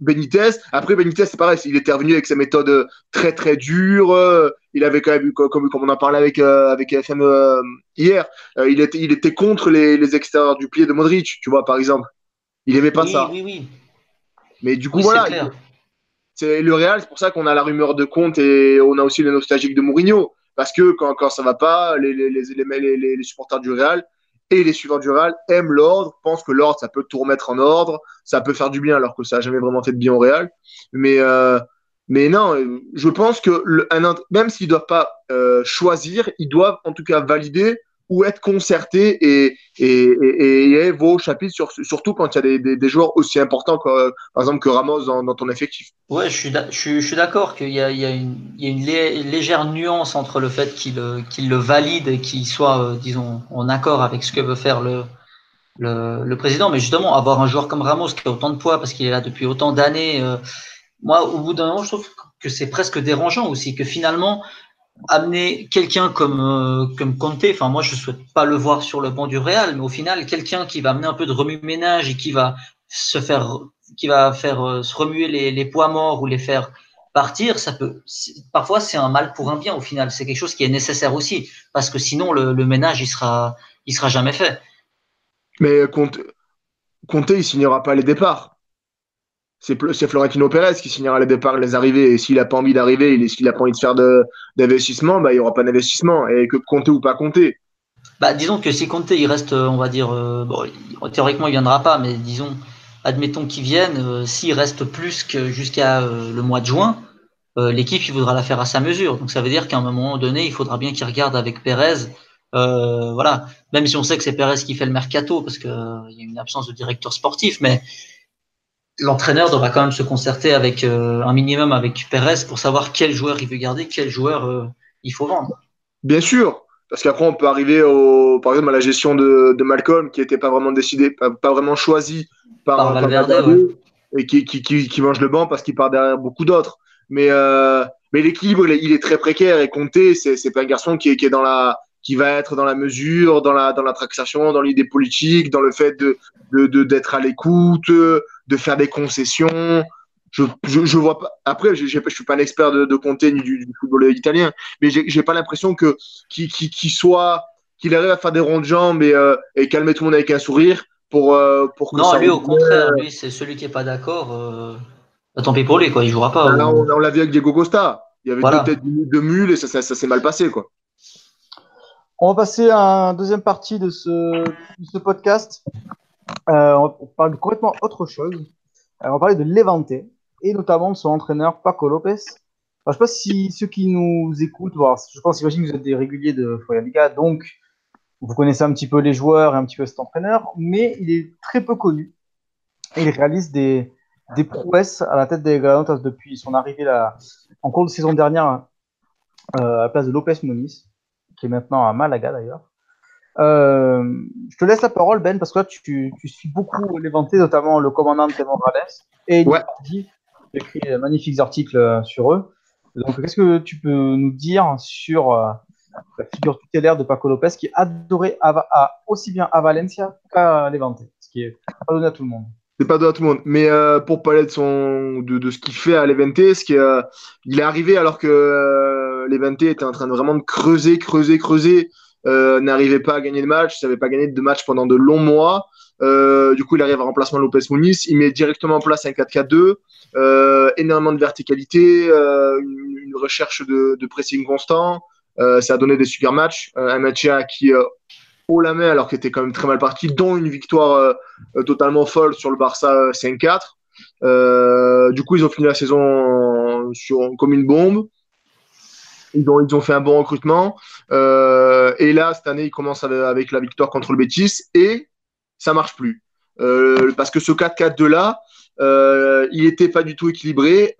Benitez, 0.00 0.50
après 0.72 0.94
Benitez, 0.94 1.26
c'est 1.26 1.36
pareil, 1.36 1.58
il 1.64 1.76
était 1.76 1.92
revenu 1.92 2.12
avec 2.12 2.26
sa 2.26 2.36
méthode 2.36 2.86
très 3.10 3.32
très 3.32 3.56
dure. 3.56 4.16
Il 4.74 4.84
avait 4.84 5.00
quand 5.00 5.12
même, 5.12 5.32
comme, 5.32 5.68
comme 5.68 5.82
on 5.82 5.88
en 5.88 5.96
parlait 5.96 6.18
avec, 6.18 6.38
avec 6.38 6.92
FM 6.92 7.22
hier, 7.96 8.24
il, 8.56 8.80
était, 8.80 8.98
il 8.98 9.12
était 9.12 9.34
contre 9.34 9.70
les, 9.70 9.96
les 9.96 10.14
extérieurs 10.14 10.56
du 10.56 10.68
pied 10.68 10.86
de 10.86 10.92
Modric, 10.92 11.38
tu 11.42 11.50
vois, 11.50 11.64
par 11.64 11.76
exemple. 11.76 12.08
Il 12.66 12.76
aimait 12.76 12.90
pas 12.90 13.06
ça. 13.06 13.28
Oui, 13.32 13.42
oui. 13.42 13.68
Mais 14.62 14.76
du 14.76 14.90
coup, 14.90 15.00
voilà. 15.00 15.50
C'est 16.34 16.62
le 16.62 16.72
Real, 16.72 17.00
c'est 17.00 17.08
pour 17.08 17.18
ça 17.18 17.32
qu'on 17.32 17.48
a 17.48 17.54
la 17.54 17.64
rumeur 17.64 17.96
de 17.96 18.04
compte 18.04 18.38
et 18.38 18.80
on 18.80 18.96
a 18.98 19.02
aussi 19.02 19.22
le 19.22 19.32
nostalgique 19.32 19.74
de 19.74 19.80
Mourinho. 19.80 20.34
Parce 20.58 20.72
que 20.72 20.90
quand, 20.90 21.14
quand 21.14 21.30
ça 21.30 21.44
va 21.44 21.54
pas, 21.54 21.96
les, 21.98 22.12
les, 22.12 22.30
les, 22.30 22.96
les, 22.96 23.22
supporters 23.22 23.60
du 23.60 23.70
Real 23.70 24.04
et 24.50 24.64
les 24.64 24.72
suivants 24.72 24.98
du 24.98 25.08
Real 25.08 25.32
aiment 25.48 25.70
l'ordre, 25.70 26.18
pensent 26.24 26.42
que 26.42 26.50
l'ordre, 26.50 26.80
ça 26.80 26.88
peut 26.88 27.04
tout 27.08 27.20
remettre 27.20 27.50
en 27.50 27.58
ordre, 27.58 28.00
ça 28.24 28.40
peut 28.40 28.54
faire 28.54 28.68
du 28.68 28.80
bien, 28.80 28.96
alors 28.96 29.14
que 29.14 29.22
ça 29.22 29.36
n'a 29.36 29.40
jamais 29.40 29.60
vraiment 29.60 29.84
fait 29.84 29.92
de 29.92 29.98
bien 29.98 30.12
au 30.14 30.18
Real. 30.18 30.50
Mais, 30.92 31.20
euh, 31.20 31.60
mais 32.08 32.28
non, 32.28 32.56
je 32.92 33.08
pense 33.08 33.40
que 33.40 33.86
même 34.32 34.50
s'ils 34.50 34.66
ne 34.66 34.70
doivent 34.70 34.86
pas 34.88 35.12
euh, 35.30 35.62
choisir, 35.64 36.28
ils 36.40 36.48
doivent 36.48 36.78
en 36.82 36.92
tout 36.92 37.04
cas 37.04 37.20
valider 37.20 37.80
ou 38.08 38.24
être 38.24 38.40
concerté 38.40 39.18
et, 39.20 39.58
et, 39.78 40.16
et, 40.20 40.90
vos 40.92 41.18
chapitres, 41.18 41.54
sur, 41.54 41.70
surtout 41.82 42.14
quand 42.14 42.34
il 42.34 42.36
y 42.36 42.38
a 42.38 42.58
des, 42.58 42.76
des, 42.76 42.88
joueurs 42.88 43.16
aussi 43.16 43.38
importants 43.38 43.78
que, 43.78 44.12
par 44.34 44.42
exemple 44.42 44.60
que 44.60 44.68
Ramos 44.68 45.04
dans, 45.04 45.34
ton 45.34 45.48
effectif. 45.48 45.90
Ouais, 46.08 46.30
je 46.30 46.36
suis, 46.36 46.52
je, 46.70 47.00
suis 47.00 47.16
d'accord 47.16 47.54
qu'il 47.54 47.70
y 47.70 47.80
a, 47.80 47.90
il 47.90 47.98
y, 47.98 48.04
a 48.04 48.10
une, 48.10 48.36
il 48.58 48.64
y 48.64 48.96
a 48.96 49.10
une 49.10 49.30
légère 49.30 49.64
nuance 49.66 50.14
entre 50.14 50.40
le 50.40 50.48
fait 50.48 50.74
qu'il 50.74 51.00
qu'il 51.30 51.48
le 51.48 51.56
valide 51.56 52.08
et 52.08 52.18
qu'il 52.18 52.46
soit, 52.46 52.82
euh, 52.82 52.96
disons, 52.96 53.42
en 53.50 53.68
accord 53.68 54.02
avec 54.02 54.24
ce 54.24 54.32
que 54.32 54.40
veut 54.40 54.54
faire 54.54 54.80
le, 54.80 55.04
le, 55.78 56.24
le, 56.24 56.36
président. 56.36 56.70
Mais 56.70 56.80
justement, 56.80 57.14
avoir 57.14 57.42
un 57.42 57.46
joueur 57.46 57.68
comme 57.68 57.82
Ramos 57.82 58.08
qui 58.08 58.26
a 58.26 58.30
autant 58.30 58.50
de 58.50 58.56
poids 58.56 58.78
parce 58.78 58.92
qu'il 58.92 59.06
est 59.06 59.10
là 59.10 59.20
depuis 59.20 59.46
autant 59.46 59.72
d'années, 59.72 60.22
euh, 60.22 60.36
moi, 61.02 61.22
au 61.22 61.38
bout 61.38 61.54
d'un 61.54 61.68
moment, 61.68 61.82
je 61.82 61.88
trouve 61.88 62.08
que 62.40 62.48
c'est 62.48 62.70
presque 62.70 62.98
dérangeant 62.98 63.48
aussi, 63.48 63.74
que 63.74 63.84
finalement, 63.84 64.42
amener 65.08 65.68
quelqu'un 65.68 66.08
comme 66.08 66.40
euh, 66.40 66.86
comme 66.96 67.16
Conte, 67.16 67.44
enfin 67.50 67.68
moi 67.68 67.82
je 67.82 67.94
souhaite 67.94 68.20
pas 68.34 68.44
le 68.44 68.56
voir 68.56 68.82
sur 68.82 69.00
le 69.00 69.10
banc 69.10 69.26
du 69.26 69.38
Real, 69.38 69.76
mais 69.76 69.82
au 69.82 69.88
final 69.88 70.26
quelqu'un 70.26 70.66
qui 70.66 70.80
va 70.80 70.90
amener 70.90 71.06
un 71.06 71.14
peu 71.14 71.26
de 71.26 71.32
remue-ménage 71.32 72.10
et 72.10 72.16
qui 72.16 72.32
va 72.32 72.56
se 72.88 73.20
faire 73.20 73.58
qui 73.96 74.06
va 74.08 74.32
faire 74.32 74.66
euh, 74.66 74.82
se 74.82 74.94
remuer 74.96 75.28
les, 75.28 75.50
les 75.50 75.64
poids 75.64 75.88
morts 75.88 76.22
ou 76.22 76.26
les 76.26 76.38
faire 76.38 76.72
partir, 77.14 77.58
ça 77.58 77.72
peut 77.72 78.02
parfois 78.52 78.80
c'est 78.80 78.98
un 78.98 79.08
mal 79.08 79.32
pour 79.34 79.50
un 79.50 79.56
bien 79.56 79.74
au 79.74 79.80
final, 79.80 80.10
c'est 80.10 80.26
quelque 80.26 80.36
chose 80.36 80.54
qui 80.54 80.64
est 80.64 80.68
nécessaire 80.68 81.14
aussi 81.14 81.50
parce 81.72 81.90
que 81.90 81.98
sinon 81.98 82.32
le, 82.32 82.52
le 82.52 82.66
ménage 82.66 83.00
il 83.00 83.06
sera 83.06 83.56
il 83.86 83.94
sera 83.94 84.08
jamais 84.08 84.32
fait. 84.32 84.60
Mais 85.60 85.88
Conte 85.90 86.18
Conte 87.06 87.30
il 87.30 87.44
signera 87.44 87.82
pas 87.82 87.94
les 87.94 88.02
départs 88.02 88.57
c'est 89.60 90.06
Florentino 90.06 90.48
Pérez 90.48 90.74
qui 90.80 90.88
signera 90.88 91.18
les 91.18 91.26
départs, 91.26 91.58
les 91.58 91.74
arrivées. 91.74 92.12
Et 92.12 92.18
s'il 92.18 92.36
n'a 92.36 92.44
pas 92.44 92.56
envie 92.56 92.74
d'arriver, 92.74 93.28
s'il 93.28 93.46
n'a 93.46 93.52
pas 93.52 93.60
envie 93.60 93.72
de 93.72 93.76
faire 93.76 93.94
d'investissement, 94.56 95.20
bah, 95.20 95.32
il 95.32 95.36
n'y 95.36 95.40
aura 95.40 95.54
pas 95.54 95.64
d'investissement. 95.64 96.28
Et 96.28 96.46
que 96.46 96.56
compter 96.56 96.90
ou 96.90 97.00
pas 97.00 97.14
compter? 97.14 97.58
Bah, 98.20 98.34
disons 98.34 98.60
que 98.60 98.72
si 98.72 98.88
compter, 98.88 99.20
il 99.20 99.26
reste, 99.26 99.52
on 99.52 99.76
va 99.76 99.88
dire, 99.88 100.10
euh, 100.12 100.44
théoriquement, 101.12 101.46
il 101.46 101.52
viendra 101.52 101.82
pas, 101.82 101.98
mais 101.98 102.14
disons, 102.14 102.56
admettons 103.04 103.46
qu'il 103.46 103.62
vienne, 103.64 103.96
euh, 103.98 104.26
s'il 104.26 104.52
reste 104.54 104.84
plus 104.84 105.24
que 105.24 105.48
jusqu'à 105.48 106.02
euh, 106.02 106.32
le 106.32 106.42
mois 106.42 106.60
de 106.60 106.66
juin, 106.66 107.02
l'équipe, 107.56 108.06
il 108.06 108.12
voudra 108.12 108.34
la 108.34 108.44
faire 108.44 108.60
à 108.60 108.66
sa 108.66 108.78
mesure. 108.78 109.18
Donc 109.18 109.32
ça 109.32 109.42
veut 109.42 109.48
dire 109.48 109.66
qu'à 109.66 109.78
un 109.78 109.80
moment 109.80 110.16
donné, 110.16 110.46
il 110.46 110.52
faudra 110.52 110.78
bien 110.78 110.92
qu'il 110.92 111.04
regarde 111.04 111.34
avec 111.34 111.64
Pérez. 111.64 112.06
voilà, 112.52 113.46
même 113.72 113.84
si 113.88 113.96
on 113.96 114.04
sait 114.04 114.16
que 114.16 114.22
c'est 114.22 114.36
Pérez 114.36 114.62
qui 114.64 114.76
fait 114.76 114.86
le 114.86 114.92
mercato, 114.92 115.42
parce 115.42 115.58
qu'il 115.58 115.68
y 115.68 116.20
a 116.20 116.24
une 116.24 116.38
absence 116.38 116.68
de 116.68 116.72
directeur 116.72 117.12
sportif, 117.12 117.60
mais 117.60 117.82
l'entraîneur 118.98 119.50
devra 119.50 119.70
quand 119.70 119.82
même 119.82 119.92
se 119.92 120.02
concerter 120.02 120.52
avec 120.52 120.84
euh, 120.84 121.22
un 121.22 121.32
minimum 121.32 121.72
avec 121.72 122.06
Perez 122.10 122.46
pour 122.46 122.58
savoir 122.58 122.92
quel 122.92 123.12
joueur 123.12 123.40
il 123.40 123.48
veut 123.48 123.56
garder, 123.56 123.86
quel 123.86 124.08
joueur 124.08 124.44
euh, 124.44 124.64
il 125.02 125.10
faut 125.10 125.26
vendre. 125.26 125.58
Bien 126.02 126.20
sûr, 126.20 126.62
parce 126.90 127.02
qu'après 127.02 127.26
on 127.26 127.34
peut 127.34 127.46
arriver 127.46 127.82
au, 127.82 128.40
par 128.40 128.52
exemple 128.52 128.70
à 128.70 128.72
la 128.72 128.80
gestion 128.80 129.14
de, 129.14 129.54
de 129.56 129.64
Malcolm 129.64 130.10
qui 130.10 130.20
n'était 130.20 130.38
pas 130.38 130.50
vraiment 130.50 130.72
décidé, 130.72 131.10
pas, 131.10 131.52
vraiment 131.52 131.76
choisi 131.76 132.28
par, 132.64 132.92
Valverde, 132.92 133.70
et 134.16 134.26
qui, 134.26 134.44
qui, 134.44 134.62
qui, 134.62 134.88
qui, 134.88 135.02
mange 135.02 135.20
le 135.20 135.28
banc 135.28 135.46
parce 135.46 135.62
qu'il 135.62 135.74
part 135.74 135.90
derrière 135.90 136.18
beaucoup 136.18 136.44
d'autres. 136.44 136.78
Mais, 137.10 137.28
euh, 137.30 137.84
mais 138.12 138.20
l'équilibre 138.22 138.68
il, 138.68 138.92
est 138.92 139.02
très 139.02 139.18
précaire 139.18 139.60
et 139.60 139.68
compté, 139.68 140.14
c'est 140.14 140.50
pas 140.50 140.62
un 140.62 140.66
garçon 140.66 140.96
qui 140.96 141.10
est, 141.10 141.16
qui 141.16 141.26
est 141.26 141.30
dans 141.30 141.42
la 141.42 141.78
qui 142.02 142.14
va 142.14 142.30
être 142.30 142.56
dans 142.56 142.64
la 142.64 142.74
mesure, 142.74 143.42
dans 143.42 143.52
la 143.52 143.72
dans 143.72 143.82
la 143.82 143.94
dans 144.52 144.62
l'idée 144.62 144.84
politique, 144.84 145.50
dans 145.50 145.60
le 145.60 145.72
fait 145.72 145.98
de 145.98 146.16
d'être 146.52 147.12
de, 147.12 147.16
à 147.16 147.20
l'écoute, 147.20 147.90
de 147.90 148.56
faire 148.56 148.76
des 148.76 148.88
concessions. 148.88 149.84
Je, 150.30 150.44
je, 150.66 150.84
je 150.84 150.98
vois 150.98 151.18
pas. 151.18 151.30
Après, 151.46 151.74
je, 151.74 151.86
je 151.86 152.00
suis 152.10 152.24
pas 152.24 152.34
un 152.34 152.38
expert 152.38 152.70
de, 152.70 152.84
de 152.84 152.96
compter 152.96 153.32
ni 153.32 153.40
du, 153.40 153.64
du, 153.64 153.72
football 153.80 154.12
italien, 154.14 154.52
mais 154.82 154.90
j'ai 154.90 155.22
pas 155.22 155.32
l'impression 155.32 155.74
que 155.74 155.96
qu'il 156.28 156.48
qui 156.50 156.90
soit 156.90 157.44
qu'il 157.78 157.94
arrive 157.94 158.10
à 158.10 158.16
faire 158.16 158.32
des 158.32 158.40
ronds 158.40 158.60
de 158.60 158.64
jambes 158.64 159.02
et, 159.02 159.14
euh, 159.14 159.36
et 159.54 159.68
calmer 159.68 159.94
tout 159.94 160.04
le 160.04 160.06
monde 160.06 160.14
avec 160.14 160.30
un 160.30 160.38
sourire 160.38 160.84
pour 161.10 161.34
euh, 161.34 161.66
pour 161.76 161.92
que 161.92 161.96
non 161.96 162.18
lui 162.18 162.28
au 162.28 162.40
contraire 162.40 162.90
lui 162.92 163.10
c'est 163.10 163.30
celui 163.30 163.56
qui 163.56 163.64
est 163.64 163.70
pas 163.70 163.84
d'accord 163.84 164.32
euh... 164.32 164.76
Bah, 165.34 165.42
tant 165.42 165.52
pis 165.52 165.64
pour 165.64 165.78
lui 165.78 165.90
quoi 165.90 166.04
il 166.04 166.10
jouera 166.10 166.32
pas 166.32 166.54
là, 166.54 166.68
on, 166.68 166.86
on 166.88 166.98
l'a 166.98 167.10
vu 167.10 167.20
avec 167.20 167.30
Diego 167.30 167.52
Costa 167.52 168.04
il 168.24 168.30
y 168.30 168.32
avait 168.32 168.40
voilà. 168.40 168.60
peut-être 168.60 168.80
de 168.84 169.20
mule 169.20 169.52
et 169.52 169.56
ça, 169.56 169.68
ça, 169.68 169.80
ça 169.80 169.94
s'est 169.94 170.06
mal 170.06 170.20
passé 170.20 170.50
quoi 170.50 170.70
on 172.18 172.28
va 172.28 172.34
passer 172.34 172.70
à 172.70 173.10
une 173.10 173.16
deuxième 173.16 173.42
partie 173.42 173.78
de 173.78 173.90
ce, 173.90 174.98
podcast 174.98 175.64
euh, 176.50 176.74
on 176.74 177.06
parle 177.06 177.32
de 177.32 177.36
complètement 177.36 177.72
autre 177.82 178.06
chose. 178.06 178.34
Euh, 179.02 179.08
on 179.08 179.12
va 179.12 179.18
parler 179.18 179.34
de 179.34 179.44
Levante 179.44 179.92
et 179.92 180.54
notamment 180.54 180.90
de 180.90 180.96
son 180.96 181.10
entraîneur 181.10 181.62
Paco 181.62 181.88
Lopez. 181.88 182.16
Je 182.16 182.90
ne 182.90 182.92
sais 182.92 182.98
pas 182.98 183.06
si 183.06 183.50
ceux 183.50 183.66
qui 183.66 183.88
nous 183.88 184.34
écoutent, 184.42 184.74
je 184.74 185.20
pense, 185.20 185.38
j'imagine 185.38 185.64
que 185.64 185.70
vous 185.70 185.76
êtes 185.76 185.82
des 185.82 185.94
réguliers 185.94 186.32
de 186.32 186.58
Foya 186.66 186.80
Liga, 186.80 187.08
donc 187.08 187.44
vous 188.20 188.34
connaissez 188.34 188.64
un 188.64 188.72
petit 188.72 188.88
peu 188.88 189.00
les 189.00 189.12
joueurs 189.12 189.54
et 189.54 189.58
un 189.58 189.64
petit 189.64 189.76
peu 189.76 189.86
cet 189.86 190.00
entraîneur, 190.00 190.52
mais 190.56 190.96
il 191.00 191.10
est 191.10 191.34
très 191.42 191.60
peu 191.60 191.76
connu. 191.76 192.14
Il 192.96 193.08
réalise 193.10 193.52
des, 193.52 193.92
des 194.36 194.44
prouesses 194.44 195.02
à 195.02 195.16
la 195.16 195.26
tête 195.26 195.42
des 195.42 195.60
Granotas 195.60 195.98
depuis 195.98 196.36
son 196.38 196.54
arrivée 196.54 196.84
là, 196.84 197.16
en 197.62 197.70
cours 197.70 197.84
de 197.84 197.90
saison 197.90 198.12
dernière 198.14 198.66
euh, 199.60 199.78
à 199.78 199.82
la 199.82 199.88
place 199.90 200.06
de 200.06 200.12
Lopez 200.12 200.38
Moniz, 200.42 200.88
qui 201.38 201.46
est 201.46 201.48
maintenant 201.48 201.86
à 201.86 201.92
Malaga 201.92 202.32
d'ailleurs. 202.32 202.62
Euh, 203.38 204.02
je 204.50 204.56
te 204.56 204.64
laisse 204.64 204.82
la 204.82 204.88
parole, 204.88 205.20
Ben, 205.20 205.38
parce 205.38 205.52
que 205.52 205.60
là, 205.60 205.64
tu, 205.64 206.12
tu 206.18 206.28
suis 206.28 206.50
beaucoup 206.50 206.98
l'éventé, 206.98 207.36
notamment 207.36 207.78
le 207.78 207.90
commandant 207.90 208.26
de 208.26 208.44
Morales 208.44 208.82
et 209.28 209.46
ouais. 209.46 209.60
qui 209.86 210.08
écrit 210.54 210.80
de 210.80 210.96
magnifiques 210.96 211.38
articles 211.38 211.76
euh, 211.76 212.02
sur 212.02 212.32
eux. 212.32 212.52
Donc, 212.96 213.20
qu'est-ce 213.20 213.36
que 213.36 213.58
tu 213.58 213.78
peux 213.78 213.90
nous 213.90 214.32
dire 214.32 214.74
sur 214.78 215.32
euh, 215.32 215.52
la 216.18 216.24
figure 216.24 216.58
tutélaire 216.58 216.96
de 216.96 217.04
Paco 217.04 217.28
Lopez 217.28 217.50
qui 217.56 217.70
adorait 217.74 218.38
à, 218.40 218.66
à, 218.72 218.90
aussi 219.06 219.32
bien 219.32 219.48
à 219.52 219.60
Valencia 219.60 220.18
qu'à 220.32 220.68
Levante, 220.70 221.02
ce 221.20 221.30
qui 221.30 221.42
est 221.42 221.56
pas 221.86 221.94
donné 221.94 222.06
à 222.06 222.10
tout 222.10 222.24
le 222.24 222.30
monde. 222.30 222.46
C'est 222.80 222.86
pas 222.86 222.98
donné 222.98 223.10
à 223.10 223.12
tout 223.12 223.22
le 223.22 223.28
monde. 223.28 223.40
Mais 223.44 223.68
euh, 223.68 224.00
pour 224.00 224.22
parler 224.22 224.44
de, 224.44 224.50
son, 224.50 225.20
de, 225.20 225.38
de 225.38 225.50
ce 225.50 225.58
qu'il 225.58 225.74
fait 225.74 225.96
à 225.96 226.06
Levante, 226.06 226.36
ce 226.54 226.64
qui, 226.64 226.76
euh, 226.76 227.02
il 227.44 227.60
est 227.60 227.64
arrivé 227.64 227.96
alors 227.96 228.18
que 228.18 228.26
euh, 228.26 229.07
Levante 229.26 229.62
était 229.62 229.84
en 229.84 229.92
train 229.92 230.06
de 230.06 230.12
vraiment 230.12 230.34
de 230.34 230.42
creuser, 230.42 230.98
creuser, 230.98 231.38
creuser 231.38 231.90
euh, 232.26 232.60
n'arrivait 232.60 233.00
pas 233.00 233.14
à 233.14 233.20
gagner 233.20 233.40
de 233.40 233.46
match, 233.46 233.78
savait 233.78 233.96
pas 233.96 234.08
gagner 234.08 234.28
de 234.28 234.40
match 234.40 234.64
pendant 234.66 234.86
de 234.86 234.96
longs 234.96 235.20
mois. 235.20 235.66
Euh, 236.00 236.54
du 236.54 236.64
coup, 236.64 236.76
il 236.76 236.82
arrive 236.82 237.00
à 237.00 237.04
remplacement 237.04 237.38
Lopez 237.38 237.60
Muniz. 237.70 238.06
Il 238.06 238.16
met 238.16 238.30
directement 238.30 238.76
en 238.76 238.80
place 238.80 239.06
un 239.06 239.10
4-4-2, 239.10 239.76
euh, 240.16 240.70
énormément 240.76 241.12
de 241.12 241.18
verticalité, 241.18 242.08
euh, 242.08 242.60
une, 242.60 243.14
recherche 243.14 243.66
de, 243.66 243.96
de, 243.98 244.06
pressing 244.06 244.44
constant. 244.44 245.02
Euh, 245.40 245.60
ça 245.60 245.74
a 245.74 245.76
donné 245.76 245.96
des 245.96 246.04
super 246.04 246.32
matchs. 246.32 246.70
Euh, 246.76 246.88
un 246.88 247.00
match 247.00 247.28
qui 247.48 247.72
haut 248.46 248.60
la 248.60 248.74
main 248.74 248.90
alors 248.90 249.08
qu'il 249.08 249.16
était 249.16 249.32
quand 249.32 249.42
même 249.42 249.52
très 249.52 249.66
mal 249.66 249.78
parti, 249.78 250.06
dont 250.06 250.36
une 250.36 250.48
victoire 250.48 251.16
totalement 251.66 252.06
folle 252.06 252.34
sur 252.34 252.50
le 252.50 252.56
Barça 252.56 253.10
5-4. 253.10 255.12
du 255.12 255.24
coup, 255.24 255.36
ils 255.36 255.44
ont 255.44 255.48
fini 255.48 255.66
la 255.66 255.74
saison 255.74 256.92
sur, 256.94 257.30
comme 257.38 257.52
une 257.52 257.66
bombe. 257.66 258.06
Ils 259.34 259.48
ont, 259.48 259.64
ils 259.64 259.74
ont 259.74 259.80
fait 259.80 259.92
un 259.92 260.00
bon 260.00 260.18
recrutement. 260.18 260.76
Euh, 261.10 261.94
et 261.98 262.12
là, 262.12 262.34
cette 262.34 262.46
année, 262.46 262.64
ils 262.64 262.70
commencent 262.70 263.04
avec 263.04 263.52
la 263.52 263.60
victoire 263.60 263.90
contre 263.90 264.12
le 264.12 264.18
Betis 264.18 264.62
et 264.74 265.08
ça 265.58 265.74
marche 265.74 265.96
plus. 265.96 266.22
Euh, 266.60 267.12
parce 267.16 267.30
que 267.30 267.40
ce 267.40 267.52
4-4-2 267.52 268.06
là, 268.06 268.40
euh, 268.80 269.48
il 269.52 269.64
n'était 269.64 269.88
pas 269.88 270.02
du 270.02 270.16
tout 270.16 270.28
équilibré. 270.28 270.94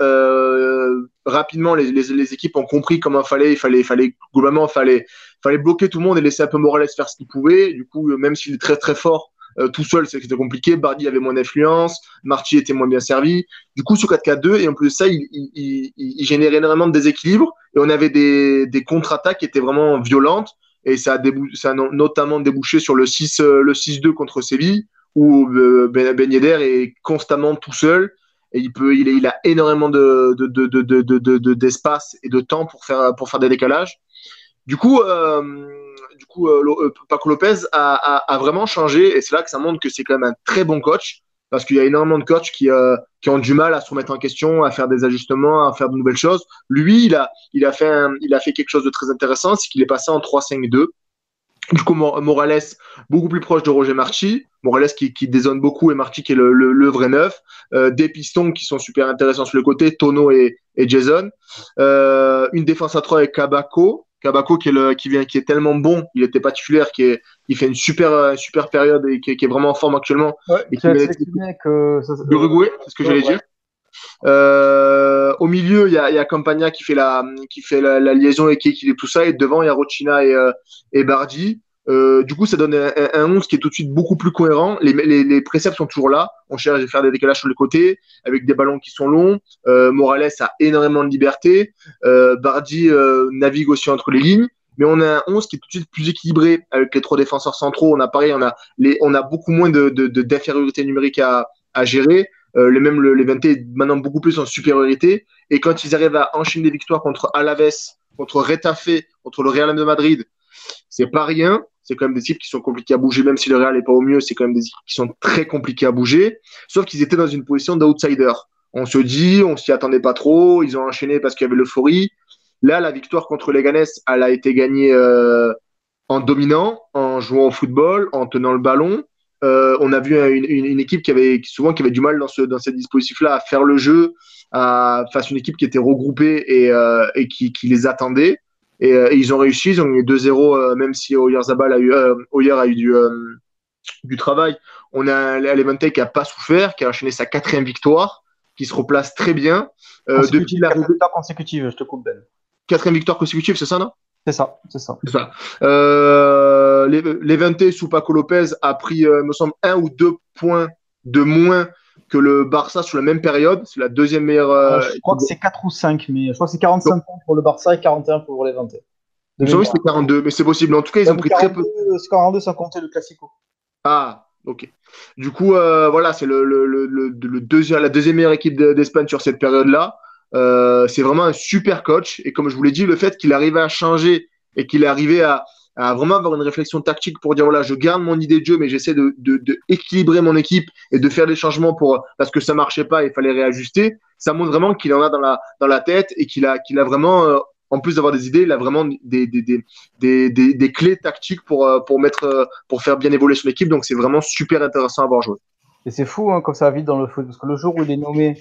Rapidement, 1.26 1.74
les, 1.74 1.92
les, 1.92 2.34
équipes 2.34 2.56
ont 2.56 2.64
compris 2.64 3.00
comment 3.00 3.22
fallait. 3.22 3.52
Il 3.52 3.58
fallait, 3.58 3.82
fallait 3.82 4.16
globalement, 4.34 4.66
fallait, 4.66 5.06
fallait 5.42 5.58
bloquer 5.58 5.88
tout 5.88 5.98
le 5.98 6.04
monde 6.04 6.18
et 6.18 6.22
laisser 6.22 6.42
un 6.42 6.46
peu 6.46 6.56
Morales 6.58 6.88
faire 6.94 7.08
ce 7.08 7.16
qu'il 7.16 7.26
pouvait. 7.26 7.74
Du 7.74 7.86
coup, 7.86 8.06
même 8.16 8.34
s'il 8.34 8.54
est 8.54 8.60
très 8.60 8.76
très 8.76 8.94
fort, 8.94 9.32
euh, 9.58 9.68
tout 9.68 9.84
seul, 9.84 10.06
c'était 10.06 10.34
compliqué. 10.36 10.76
Bardi 10.76 11.08
avait 11.08 11.18
moins 11.18 11.34
d'influence, 11.34 12.00
Marty 12.22 12.58
était 12.58 12.72
moins 12.72 12.86
bien 12.86 13.00
servi. 13.00 13.44
Du 13.76 13.82
coup, 13.82 13.96
sur 13.96 14.08
4-4-2, 14.08 14.60
et 14.60 14.68
en 14.68 14.74
plus 14.74 14.88
de 14.88 14.92
ça, 14.92 15.06
il, 15.08 15.26
il, 15.32 15.50
il, 15.54 15.92
il, 15.96 16.24
générait 16.24 16.56
énormément 16.56 16.86
de 16.86 16.92
déséquilibre. 16.92 17.52
Et 17.74 17.78
on 17.80 17.88
avait 17.88 18.10
des, 18.10 18.84
contre-attaques 18.86 19.38
qui 19.38 19.44
étaient 19.44 19.60
vraiment 19.60 20.00
violentes. 20.00 20.50
et 20.84 20.96
ça 20.96 21.14
a, 21.14 21.22
ça 21.54 21.70
a 21.70 21.74
notamment 21.74 22.40
débouché 22.40 22.80
sur 22.80 22.94
le 22.94 23.06
6 23.06 23.40
le 23.40 23.72
6-2 23.72 24.12
contre 24.12 24.40
Séville 24.40 24.86
où 25.14 25.48
Ben, 25.48 26.14
ben 26.14 26.32
Yedder 26.32 26.58
est 26.60 26.94
constamment 27.02 27.56
tout 27.56 27.72
seul 27.72 28.12
et 28.52 28.60
il 28.60 28.72
peut 28.72 28.94
il, 28.96 29.26
a 29.26 29.36
énormément 29.44 29.88
de 29.88 30.34
d'espace 31.54 32.14
de, 32.14 32.18
de, 32.18 32.26
et 32.26 32.28
de 32.30 32.40
temps 32.40 32.66
pour 32.66 32.84
faire 32.84 33.14
pour 33.16 33.28
faire 33.28 33.40
des 33.40 33.48
décalages. 33.48 34.00
Du 34.66 34.76
coup, 34.76 35.00
du 36.18 36.26
coup, 36.26 36.48
Paco 37.08 37.28
Lopez 37.28 37.66
a, 37.72 38.38
vraiment 38.38 38.66
changé 38.66 39.16
et 39.16 39.20
c'est 39.20 39.34
là 39.34 39.42
que 39.42 39.50
ça 39.50 39.58
montre 39.58 39.80
que 39.80 39.88
c'est 39.88 40.04
quand 40.04 40.18
même 40.18 40.30
un 40.30 40.34
très 40.44 40.64
bon 40.64 40.80
coach 40.80 41.22
parce 41.50 41.64
qu'il 41.64 41.76
y 41.76 41.80
a 41.80 41.84
énormément 41.84 42.18
de 42.18 42.24
coachs 42.24 42.50
qui, 42.50 42.70
euh, 42.70 42.96
ont 43.26 43.38
du 43.38 43.54
mal 43.54 43.74
à 43.74 43.80
se 43.80 43.90
remettre 43.90 44.12
en 44.12 44.18
question, 44.18 44.64
à 44.64 44.70
faire 44.70 44.88
des 44.88 45.04
ajustements, 45.04 45.68
à 45.68 45.72
faire 45.72 45.88
de 45.88 45.96
nouvelles 45.96 46.16
choses. 46.16 46.44
Lui, 46.68 47.06
il 47.06 47.14
a, 47.14 47.30
fait, 47.72 48.52
quelque 48.52 48.68
chose 48.68 48.84
de 48.84 48.90
très 48.90 49.10
intéressant, 49.10 49.56
c'est 49.56 49.68
qu'il 49.68 49.82
est 49.82 49.86
passé 49.86 50.10
en 50.10 50.18
3-5-2. 50.18 50.86
Du 51.72 51.82
coup, 51.84 51.94
Morales, 51.94 52.62
beaucoup 53.10 53.28
plus 53.28 53.40
proche 53.40 53.62
de 53.62 53.70
Roger 53.70 53.92
Marchi. 53.92 54.46
Morales 54.62 54.88
qui, 54.96 55.12
qui 55.12 55.28
dézone 55.28 55.60
beaucoup 55.60 55.90
et 55.92 55.94
Marchi 55.94 56.22
qui 56.22 56.32
est 56.32 56.34
le, 56.34 56.88
vrai 56.88 57.08
neuf. 57.08 57.40
Euh, 57.74 57.90
des 57.90 58.08
pistons 58.08 58.52
qui 58.52 58.64
sont 58.64 58.78
super 58.78 59.06
intéressants 59.08 59.44
sur 59.44 59.58
le 59.58 59.62
côté, 59.62 59.94
Tono 59.96 60.30
et, 60.30 60.58
Jason. 60.76 61.30
Euh, 61.78 62.48
une 62.52 62.64
défense 62.64 62.94
à 62.94 63.00
3 63.00 63.18
avec 63.18 63.32
Kabako, 63.32 64.06
Kabako 64.20 64.58
qui 64.58 64.70
est, 64.70 64.72
le, 64.72 64.94
qui, 64.94 65.08
vient, 65.08 65.24
qui 65.24 65.38
est 65.38 65.46
tellement 65.46 65.74
bon, 65.74 66.04
il 66.14 66.22
était 66.24 66.40
pas 66.40 66.52
titulaire, 66.52 66.90
qui 66.90 67.04
est, 67.04 67.22
il 67.48 67.56
fait 67.56 67.66
une 67.66 67.74
super, 67.74 68.10
euh, 68.12 68.36
super 68.36 68.68
période 68.68 69.06
et 69.08 69.20
qui, 69.20 69.36
qui 69.36 69.44
est 69.44 69.48
vraiment 69.48 69.70
en 69.70 69.74
forme 69.74 69.94
actuellement. 69.94 70.36
Ouais, 70.48 70.64
et 70.72 70.76
qui 70.76 70.88
que 71.62 72.00
ça, 72.02 72.14
Uruguay, 72.30 72.70
c'est 72.82 72.90
ce 72.90 72.94
que 72.94 73.04
j'allais 73.04 73.22
dire. 73.22 73.40
Euh, 74.24 75.34
au 75.40 75.46
milieu, 75.46 75.88
il 75.88 75.94
y 75.94 75.98
a, 75.98 76.10
y 76.10 76.18
a 76.18 76.24
Campagna 76.24 76.70
qui 76.70 76.84
fait 76.84 76.94
la, 76.94 77.24
qui 77.50 77.62
fait 77.62 77.80
la, 77.80 78.00
la 78.00 78.14
liaison 78.14 78.48
et 78.48 78.56
qui 78.56 78.70
équilibre 78.70 78.98
tout 78.98 79.06
ça. 79.06 79.24
Et 79.24 79.32
devant, 79.32 79.62
il 79.62 79.66
y 79.66 79.68
a 79.68 79.72
Rochina 79.72 80.24
et, 80.24 80.34
euh, 80.34 80.52
et 80.92 81.04
Bardi. 81.04 81.60
Euh, 81.88 82.22
du 82.22 82.34
coup, 82.34 82.46
ça 82.46 82.56
donne 82.56 82.74
un, 82.74 82.92
un, 83.14 83.30
11 83.30 83.46
qui 83.46 83.56
est 83.56 83.58
tout 83.58 83.68
de 83.68 83.74
suite 83.74 83.92
beaucoup 83.92 84.16
plus 84.16 84.30
cohérent. 84.30 84.78
Les, 84.82 85.40
préceptes 85.42 85.76
sont 85.76 85.86
toujours 85.86 86.10
là. 86.10 86.30
On 86.50 86.56
cherche 86.56 86.82
à 86.82 86.86
faire 86.86 87.02
des 87.02 87.10
décalages 87.10 87.38
sur 87.38 87.48
les 87.48 87.54
côtés 87.54 87.98
avec 88.24 88.44
des 88.44 88.54
ballons 88.54 88.78
qui 88.78 88.90
sont 88.90 89.08
longs. 89.08 89.38
Euh, 89.66 89.90
Morales 89.90 90.30
a 90.40 90.52
énormément 90.60 91.04
de 91.04 91.08
liberté. 91.08 91.72
Euh, 92.04 92.36
Bardi 92.36 92.90
euh, 92.90 93.28
navigue 93.32 93.70
aussi 93.70 93.88
entre 93.90 94.10
les 94.10 94.20
lignes. 94.20 94.48
Mais 94.76 94.84
on 94.86 95.00
a 95.00 95.16
un 95.16 95.22
11 95.26 95.46
qui 95.46 95.56
est 95.56 95.58
tout 95.58 95.66
de 95.66 95.72
suite 95.72 95.90
plus 95.90 96.08
équilibré 96.08 96.60
avec 96.70 96.94
les 96.94 97.00
trois 97.00 97.16
défenseurs 97.16 97.54
centraux. 97.54 97.96
On 97.96 98.00
a 98.00 98.06
pareil, 98.06 98.32
on 98.32 98.42
a, 98.42 98.54
on 99.00 99.14
a 99.14 99.22
beaucoup 99.22 99.50
moins 99.50 99.70
de, 99.70 99.88
de, 99.88 100.06
de 100.06 100.22
d'infériorité 100.22 100.84
numérique 100.84 101.18
à, 101.18 101.46
gérer. 101.84 102.28
Les 102.54 102.80
mêmes 102.80 103.00
le, 103.00 103.14
les 103.14 103.24
20 103.24 103.38
maintenant 103.74 103.96
beaucoup 103.96 104.20
plus 104.20 104.38
en 104.38 104.46
supériorité. 104.46 105.26
Et 105.50 105.60
quand 105.60 105.84
ils 105.84 105.94
arrivent 105.94 106.16
à 106.16 106.30
enchaîner 106.34 106.64
des 106.64 106.70
victoires 106.72 107.02
contre 107.02 107.30
Alaves, 107.34 107.70
contre 108.16 108.42
Retafe, 108.42 108.88
contre 109.22 109.42
le 109.42 109.50
Real 109.50 109.74
Madrid, 109.84 110.24
c'est 110.88 111.10
pas 111.10 111.24
rien 111.24 111.62
c'est 111.88 111.96
quand 111.96 112.04
même 112.04 112.14
des 112.14 112.20
équipes 112.20 112.38
qui 112.38 112.50
sont 112.50 112.60
compliquées 112.60 112.92
à 112.92 112.98
bouger, 112.98 113.22
même 113.22 113.38
si 113.38 113.48
le 113.48 113.56
Real 113.56 113.74
n'est 113.74 113.82
pas 113.82 113.92
au 113.92 114.02
mieux, 114.02 114.20
c'est 114.20 114.34
quand 114.34 114.44
même 114.44 114.52
des 114.52 114.60
équipes 114.60 114.86
qui 114.86 114.94
sont 114.94 115.08
très 115.20 115.46
compliquées 115.46 115.86
à 115.86 115.90
bouger, 115.90 116.38
sauf 116.68 116.84
qu'ils 116.84 117.02
étaient 117.02 117.16
dans 117.16 117.26
une 117.26 117.46
position 117.46 117.76
d'outsider. 117.76 118.32
On 118.74 118.84
se 118.84 118.98
dit, 118.98 119.42
on 119.42 119.56
s'y 119.56 119.72
attendait 119.72 120.00
pas 120.00 120.12
trop, 120.12 120.62
ils 120.62 120.76
ont 120.76 120.82
enchaîné 120.82 121.18
parce 121.18 121.34
qu'il 121.34 121.46
y 121.46 121.48
avait 121.48 121.56
l'euphorie. 121.56 122.10
Là, 122.60 122.80
la 122.80 122.90
victoire 122.90 123.26
contre 123.26 123.52
les 123.52 123.62
Ganes, 123.62 123.86
elle 124.06 124.22
a 124.22 124.28
été 124.28 124.52
gagnée 124.52 124.92
euh, 124.92 125.54
en 126.08 126.20
dominant, 126.20 126.78
en 126.92 127.20
jouant 127.20 127.46
au 127.46 127.50
football, 127.50 128.10
en 128.12 128.26
tenant 128.26 128.52
le 128.52 128.58
ballon. 128.58 129.02
Euh, 129.42 129.78
on 129.80 129.94
a 129.94 130.00
vu 130.00 130.14
une, 130.18 130.80
équipe 130.80 131.00
qui 131.00 131.10
avait 131.10 131.40
souvent 131.44 131.72
du 131.72 132.00
mal 132.02 132.18
dans 132.18 132.28
ce 132.28 132.42
dans 132.42 132.58
ces 132.58 132.72
dispositifs-là 132.72 133.36
à 133.36 133.40
faire 133.40 133.62
le 133.62 133.78
jeu, 133.78 134.12
face 134.52 135.14
à 135.14 135.30
une 135.30 135.38
équipe 135.38 135.56
qui 135.56 135.64
était 135.64 135.78
regroupée 135.78 136.44
et, 136.48 136.70
euh, 136.70 137.06
qui 137.30 137.52
les 137.62 137.86
attendait. 137.86 138.40
Et, 138.80 138.92
euh, 138.92 139.12
ils 139.12 139.34
ont 139.34 139.38
réussi, 139.38 139.70
ils 139.70 139.80
ont 139.80 139.86
eu 139.86 140.02
2-0, 140.02 140.56
euh, 140.56 140.74
même 140.74 140.94
si 140.94 141.16
Oyarzabal 141.16 141.72
a 141.72 141.78
eu, 141.78 141.92
euh, 141.92 142.14
Oyer 142.30 142.52
a 142.52 142.66
eu 142.66 142.74
du, 142.74 142.92
du 144.04 144.16
travail. 144.16 144.56
On 144.92 145.06
a 145.08 145.38
Levante 145.38 145.90
qui 145.90 146.00
a 146.00 146.06
pas 146.06 146.24
souffert, 146.24 146.74
qui 146.74 146.84
a 146.84 146.88
enchaîné 146.88 147.10
sa 147.10 147.26
quatrième 147.26 147.64
victoire, 147.64 148.22
qui 148.56 148.66
se 148.66 148.74
replace 148.74 149.14
très 149.14 149.34
bien. 149.34 149.70
depuis 150.06 150.58
la 150.58 150.74
victoire 150.74 151.10
consécutive, 151.12 151.70
je 151.70 151.76
te 151.76 151.84
coupe 151.84 152.04
Ben. 152.04 152.22
Quatrième 152.66 152.94
victoire 152.94 153.18
consécutive, 153.18 153.56
c'est 153.56 153.66
ça, 153.66 153.78
non? 153.78 153.90
C'est 154.26 154.32
ça, 154.32 154.58
c'est 154.68 154.78
ça. 154.78 154.98
C'est 155.04 155.10
ça. 155.10 155.30
Euh, 155.62 156.86
Levante 156.86 157.70
sous 157.70 157.88
Paco 157.88 158.12
Lopez 158.12 158.48
a 158.60 158.74
pris, 158.74 159.06
euh, 159.06 159.22
me 159.24 159.32
semble, 159.32 159.54
un 159.62 159.76
ou 159.76 159.88
deux 159.88 160.16
points 160.34 160.68
de 161.04 161.22
moins 161.22 161.68
que 162.08 162.18
le 162.18 162.44
Barça 162.44 162.82
sur 162.82 162.98
la 162.98 163.02
même 163.02 163.20
période. 163.20 163.62
C'est 163.64 163.80
la 163.80 163.88
deuxième 163.88 164.24
meilleure. 164.24 164.50
Euh, 164.50 164.80
je 164.80 165.00
crois 165.00 165.16
que 165.16 165.22
c'est 165.22 165.38
4 165.38 165.64
ou 165.64 165.70
5, 165.70 166.06
mais 166.08 166.28
je 166.28 166.32
crois 166.32 166.46
que 166.46 166.52
c'est 166.52 166.58
45 166.58 167.04
points 167.04 167.18
pour 167.24 167.34
le 167.34 167.42
Barça 167.42 167.74
et 167.74 167.80
41 167.80 168.20
pour 168.20 168.44
les 168.44 168.52
20. 168.52 168.68
Je 169.40 169.56
que 169.56 169.64
c'était 169.64 169.78
42, 169.84 170.22
mais 170.22 170.30
c'est 170.30 170.44
possible. 170.44 170.74
En 170.74 170.82
tout 170.82 170.92
cas, 170.92 171.00
ils 171.00 171.10
ont 171.10 171.16
pris 171.16 171.28
42, 171.28 171.48
très 171.48 171.54
peu. 171.54 171.98
C'est 171.98 172.08
42 172.08 172.40
sans 172.40 172.54
compter 172.54 172.80
le 172.80 172.88
Classico. 172.88 173.30
Ah, 173.84 174.26
ok. 174.46 174.68
Du 175.16 175.30
coup, 175.30 175.54
euh, 175.54 175.88
voilà, 175.90 176.12
c'est 176.12 176.26
le, 176.26 176.42
le, 176.44 176.66
le, 176.66 176.86
le, 176.86 177.40
deuxième, 177.40 177.82
la 177.82 177.88
deuxième 177.88 178.16
meilleure 178.16 178.32
équipe 178.32 178.56
d'Espagne 178.56 179.06
sur 179.06 179.20
cette 179.20 179.38
période-là. 179.38 179.98
Euh, 180.34 180.88
c'est 180.88 181.02
vraiment 181.02 181.24
un 181.24 181.32
super 181.32 181.82
coach. 181.82 182.20
Et 182.24 182.32
comme 182.32 182.48
je 182.48 182.56
vous 182.56 182.62
l'ai 182.62 182.72
dit, 182.72 182.84
le 182.84 182.96
fait 182.96 183.16
qu'il 183.16 183.32
arrivait 183.32 183.60
à 183.60 183.68
changer 183.68 184.28
et 184.56 184.66
qu'il 184.66 184.82
est 184.82 184.88
arrivé 184.88 185.22
à, 185.22 185.44
à 185.78 185.94
vraiment 185.94 186.16
avoir 186.16 186.34
une 186.34 186.42
réflexion 186.42 186.80
tactique 186.80 187.20
pour 187.20 187.34
dire 187.34 187.44
voilà, 187.44 187.62
je 187.62 187.74
garde 187.74 188.02
mon 188.02 188.18
idée 188.18 188.40
de 188.40 188.44
jeu, 188.44 188.58
mais 188.58 188.68
j'essaie 188.68 188.94
de, 188.94 189.14
de, 189.18 189.38
de, 189.38 189.58
équilibrer 189.68 190.20
mon 190.20 190.36
équipe 190.36 190.68
et 190.92 190.98
de 190.98 191.08
faire 191.08 191.26
des 191.26 191.36
changements 191.36 191.74
pour 191.74 192.04
parce 192.18 192.30
que 192.30 192.40
ça 192.40 192.52
marchait 192.52 192.84
pas, 192.84 193.04
il 193.04 193.12
fallait 193.12 193.32
réajuster. 193.32 193.96
Ça 194.18 194.32
montre 194.32 194.50
vraiment 194.50 194.74
qu'il 194.74 194.92
en 194.92 195.00
a 195.02 195.08
dans 195.08 195.20
la 195.20 195.40
dans 195.60 195.68
la 195.68 195.80
tête 195.80 196.12
et 196.16 196.26
qu'il 196.26 196.46
a 196.46 196.58
qu'il 196.58 196.78
a 196.78 196.84
vraiment 196.84 197.24
euh, 197.24 197.38
en 197.70 197.80
plus 197.80 197.96
d'avoir 197.96 198.12
des 198.12 198.26
idées, 198.26 198.42
il 198.42 198.52
a 198.52 198.56
vraiment 198.56 198.84
des, 198.84 199.26
des, 199.26 199.42
des, 199.42 199.62
des, 200.00 200.54
des, 200.54 200.72
clés 200.72 200.96
tactiques 200.96 201.44
pour, 201.44 201.66
euh, 201.66 201.80
pour, 201.80 202.00
mettre, 202.00 202.24
euh, 202.24 202.44
pour 202.66 202.82
faire 202.82 202.96
bien 202.96 203.12
évoluer 203.12 203.34
son 203.34 203.48
équipe. 203.48 203.68
Donc, 203.68 203.84
c'est 203.84 203.94
vraiment 203.94 204.22
super 204.22 204.62
intéressant 204.62 205.04
à 205.04 205.06
voir 205.06 205.20
jouer. 205.20 205.36
Et 205.86 205.90
c'est 205.90 206.04
fou 206.04 206.32
hein, 206.32 206.40
comme 206.40 206.54
ça 206.54 206.66
va 206.66 206.76
vite 206.76 206.84
dans 206.84 206.98
le 206.98 207.06
foot, 207.06 207.26
parce 207.26 207.38
que 207.38 207.46
le 207.46 207.56
jour 207.56 207.74
où 207.76 207.82
il 207.82 207.90
est 207.90 207.96
nommé 207.96 208.36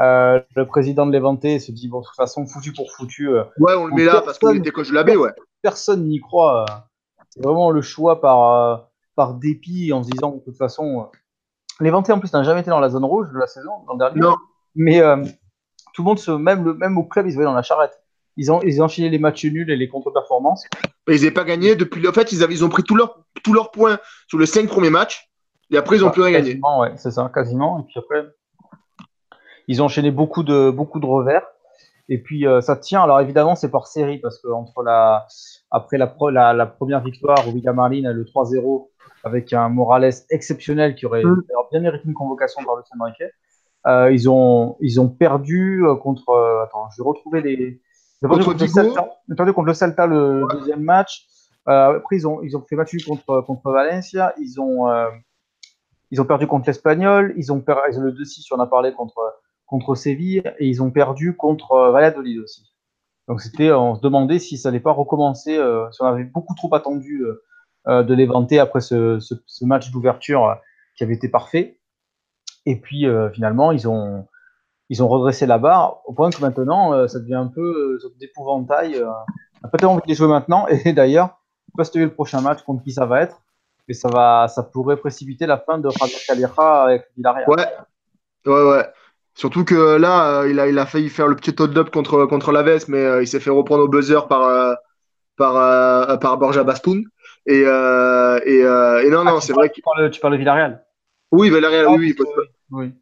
euh, 0.00 0.40
le 0.56 0.66
président 0.66 1.06
de 1.06 1.12
l'Eventé 1.12 1.58
se 1.58 1.70
dit, 1.70 1.88
bon, 1.88 2.00
de 2.00 2.06
toute 2.06 2.16
façon, 2.16 2.46
foutu 2.46 2.72
pour 2.72 2.90
foutu. 2.92 3.28
Euh, 3.28 3.44
ouais, 3.58 3.74
on 3.74 3.86
le 3.86 3.94
met 3.94 4.04
là 4.04 4.20
parce 4.22 4.38
qu'il 4.38 4.56
était 4.56 4.70
coach 4.70 4.88
de 4.88 4.94
la 4.94 5.04
baie, 5.04 5.16
ouais 5.16 5.30
personne 5.62 6.06
n'y 6.08 6.20
croit. 6.20 6.66
C'est 7.30 7.42
vraiment 7.42 7.70
le 7.70 7.80
choix 7.80 8.20
par, 8.20 8.52
euh, 8.52 8.76
par 9.16 9.34
dépit 9.34 9.92
en 9.92 10.02
se 10.02 10.10
disant 10.10 10.32
de 10.32 10.40
toute 10.40 10.56
façon. 10.56 11.00
Euh, 11.00 11.18
les 11.80 11.90
en 11.90 12.02
plus 12.02 12.32
n'a 12.32 12.42
jamais 12.42 12.60
été 12.60 12.70
dans 12.70 12.80
la 12.80 12.90
zone 12.90 13.04
rouge 13.04 13.28
de 13.32 13.38
la 13.38 13.46
saison 13.46 13.70
l'an 13.88 13.96
dernier. 13.96 14.20
Non. 14.20 14.36
Mais 14.74 15.00
euh, 15.00 15.16
tout 15.94 16.02
le 16.02 16.06
monde 16.06 16.18
se 16.18 16.30
même 16.30 16.64
le 16.64 16.74
même 16.74 16.96
au 16.98 17.04
club 17.04 17.26
ils 17.26 17.30
se 17.30 17.36
voyaient 17.36 17.48
dans 17.48 17.54
la 17.54 17.62
charrette. 17.62 17.98
Ils 18.36 18.52
ont 18.52 18.60
ils 18.62 18.80
ont 18.80 18.84
enchaîné 18.84 19.08
les 19.08 19.18
matchs 19.18 19.44
nuls 19.44 19.70
et 19.70 19.76
les 19.76 19.88
contre-performances. 19.88 20.66
Ils 21.08 21.14
n'avaient 21.14 21.30
pas 21.30 21.44
gagné 21.44 21.74
depuis. 21.74 22.06
En 22.06 22.12
fait 22.12 22.30
ils 22.32 22.42
avaient 22.42 22.54
ils 22.54 22.64
ont 22.64 22.68
pris 22.68 22.82
tous 22.82 22.94
leurs 22.94 23.70
points 23.72 23.98
sur 24.28 24.38
les 24.38 24.46
cinq 24.46 24.68
premiers 24.68 24.90
matchs 24.90 25.30
et 25.70 25.76
après 25.76 25.96
ils 25.96 26.04
ont 26.04 26.10
plus 26.10 26.22
rien 26.22 26.32
gagné. 26.32 26.60
Ouais, 26.78 26.92
c'est 26.96 27.10
ça 27.10 27.30
quasiment 27.34 27.80
et 27.80 27.82
puis 27.84 27.98
après 27.98 28.26
ils 29.66 29.82
ont 29.82 29.86
enchaîné 29.86 30.10
beaucoup 30.10 30.42
de 30.42 30.70
beaucoup 30.70 31.00
de 31.00 31.06
revers. 31.06 31.46
Et 32.08 32.18
puis 32.18 32.46
euh, 32.46 32.60
ça 32.60 32.76
tient. 32.76 33.02
Alors 33.02 33.20
évidemment, 33.20 33.54
c'est 33.54 33.70
par 33.70 33.86
série 33.86 34.18
parce 34.18 34.38
que 34.40 34.48
entre 34.48 34.82
la 34.82 35.26
après 35.70 35.98
la, 35.98 36.14
la, 36.30 36.52
la 36.52 36.66
première 36.66 37.00
victoire 37.00 37.38
au 37.48 37.72
Marlin, 37.72 38.12
le 38.12 38.24
3-0 38.24 38.88
avec 39.24 39.52
un 39.52 39.68
Morales 39.68 40.12
exceptionnel 40.30 40.94
qui 40.94 41.06
aurait 41.06 41.24
mm. 41.24 41.42
bien 41.70 41.80
mérité 41.80 42.04
une 42.06 42.14
convocation 42.14 42.62
par 42.64 42.76
le 42.76 42.82
Saint 42.82 42.98
euh, 43.86 44.12
ils 44.12 44.30
ont 44.30 44.76
ils 44.80 45.00
ont 45.00 45.08
perdu 45.08 45.84
euh, 45.84 45.96
contre. 45.96 46.28
Euh, 46.30 46.62
attends, 46.62 46.88
je 46.90 47.02
vais 47.02 47.08
retrouver 47.08 47.40
les. 47.42 47.80
Ils 48.22 48.26
ont 48.26 48.28
perdu 48.28 48.44
contre, 48.44 48.64
le 49.26 49.34
perdu 49.34 49.52
contre 49.52 50.06
le 50.06 50.46
deuxième 50.52 50.82
match. 50.82 51.26
Euh, 51.68 51.96
après 51.96 52.16
ils 52.16 52.26
ont 52.26 52.42
ils 52.42 52.56
ont 52.56 52.62
fait 52.62 52.76
match 52.76 52.94
contre 53.04 53.40
contre 53.40 53.70
Valencia. 53.72 54.34
Ils 54.38 54.60
ont 54.60 54.86
ils 56.12 56.20
ont 56.20 56.24
perdu 56.24 56.46
contre 56.46 56.68
l'Espagnol. 56.68 57.34
Ils 57.36 57.52
ont 57.52 57.60
perdu 57.60 58.00
le 58.00 58.12
2-6 58.12 58.46
on 58.52 58.60
a 58.60 58.66
parlé 58.66 58.92
contre 58.92 59.20
contre 59.72 59.94
Séville 59.94 60.42
et 60.58 60.68
ils 60.68 60.82
ont 60.82 60.90
perdu 60.90 61.34
contre 61.34 61.72
euh, 61.72 61.90
Valladolid 61.92 62.40
aussi. 62.40 62.62
Donc 63.26 63.40
c'était, 63.40 63.72
on 63.72 63.94
se 63.94 64.02
demandait 64.02 64.38
si 64.38 64.58
ça 64.58 64.68
n'allait 64.68 64.82
pas 64.82 64.92
recommencer, 64.92 65.56
euh, 65.56 65.90
si 65.92 66.02
on 66.02 66.06
avait 66.06 66.24
beaucoup 66.24 66.54
trop 66.54 66.72
attendu 66.74 67.24
euh, 67.88 68.02
de 68.02 68.14
l'éventer 68.14 68.58
après 68.58 68.82
ce, 68.82 69.18
ce, 69.18 69.64
match 69.64 69.90
d'ouverture 69.90 70.58
qui 70.94 71.04
avait 71.04 71.14
été 71.14 71.28
parfait. 71.28 71.80
Et 72.66 72.76
puis 72.76 73.06
finalement, 73.32 73.72
ils 73.72 73.88
ont, 73.88 74.28
ils 74.88 75.02
ont 75.02 75.08
redressé 75.08 75.46
la 75.46 75.58
barre 75.58 76.00
au 76.04 76.12
point 76.12 76.30
que 76.30 76.40
maintenant, 76.40 77.08
ça 77.08 77.18
devient 77.18 77.34
un 77.34 77.48
peu 77.48 77.98
d'épouvantail. 78.20 79.02
on 79.02 79.66
a 79.66 79.68
peut-être 79.68 79.84
envie 79.88 80.02
de 80.02 80.06
les 80.06 80.14
jouer 80.14 80.28
maintenant. 80.28 80.68
Et 80.84 80.92
d'ailleurs, 80.92 81.40
je 81.66 81.82
ne 81.82 81.84
pas 81.84 81.98
le 81.98 82.14
prochain 82.14 82.40
match 82.40 82.62
contre 82.62 82.84
qui 82.84 82.92
ça 82.92 83.04
va 83.04 83.22
être, 83.22 83.40
mais 83.88 83.94
ça 83.94 84.08
va, 84.08 84.46
ça 84.46 84.62
pourrait 84.62 84.96
précipiter 84.96 85.46
la 85.46 85.58
fin 85.58 85.78
de 85.78 85.90
Javier 85.90 86.18
Calera 86.24 86.84
avec 86.84 87.06
Villarreal. 87.16 87.48
Ouais, 87.48 87.66
ouais, 88.46 88.70
ouais. 88.70 88.86
Surtout 89.34 89.64
que 89.64 89.96
là, 89.96 90.40
euh, 90.40 90.50
il, 90.50 90.60
a, 90.60 90.68
il 90.68 90.78
a 90.78 90.86
failli 90.86 91.08
faire 91.08 91.26
le 91.26 91.36
petit 91.36 91.54
hold-up 91.58 91.90
contre, 91.90 92.26
contre 92.26 92.52
Laves, 92.52 92.84
mais 92.88 92.98
euh, 92.98 93.22
il 93.22 93.26
s'est 93.26 93.40
fait 93.40 93.50
reprendre 93.50 93.84
au 93.84 93.88
buzzer 93.88 94.26
par, 94.28 94.42
euh, 94.42 94.74
par, 95.36 96.18
par 96.18 96.38
Borja 96.38 96.64
Bastoun. 96.64 97.04
Et, 97.46 97.60
et, 97.60 97.62
et, 97.62 99.10
non, 99.10 99.20
ah, 99.20 99.24
non, 99.24 99.40
c'est 99.40 99.52
vrai 99.52 99.68
que. 99.68 99.74
Tu 99.74 99.82
parles, 99.82 100.10
tu 100.10 100.20
parles 100.20 100.34
de 100.34 100.38
Villarreal 100.38 100.84
Oui, 101.32 101.50
Villarreal, 101.50 101.88
oui, 101.88 102.14
oui. 102.18 102.26
oui. 102.70 102.92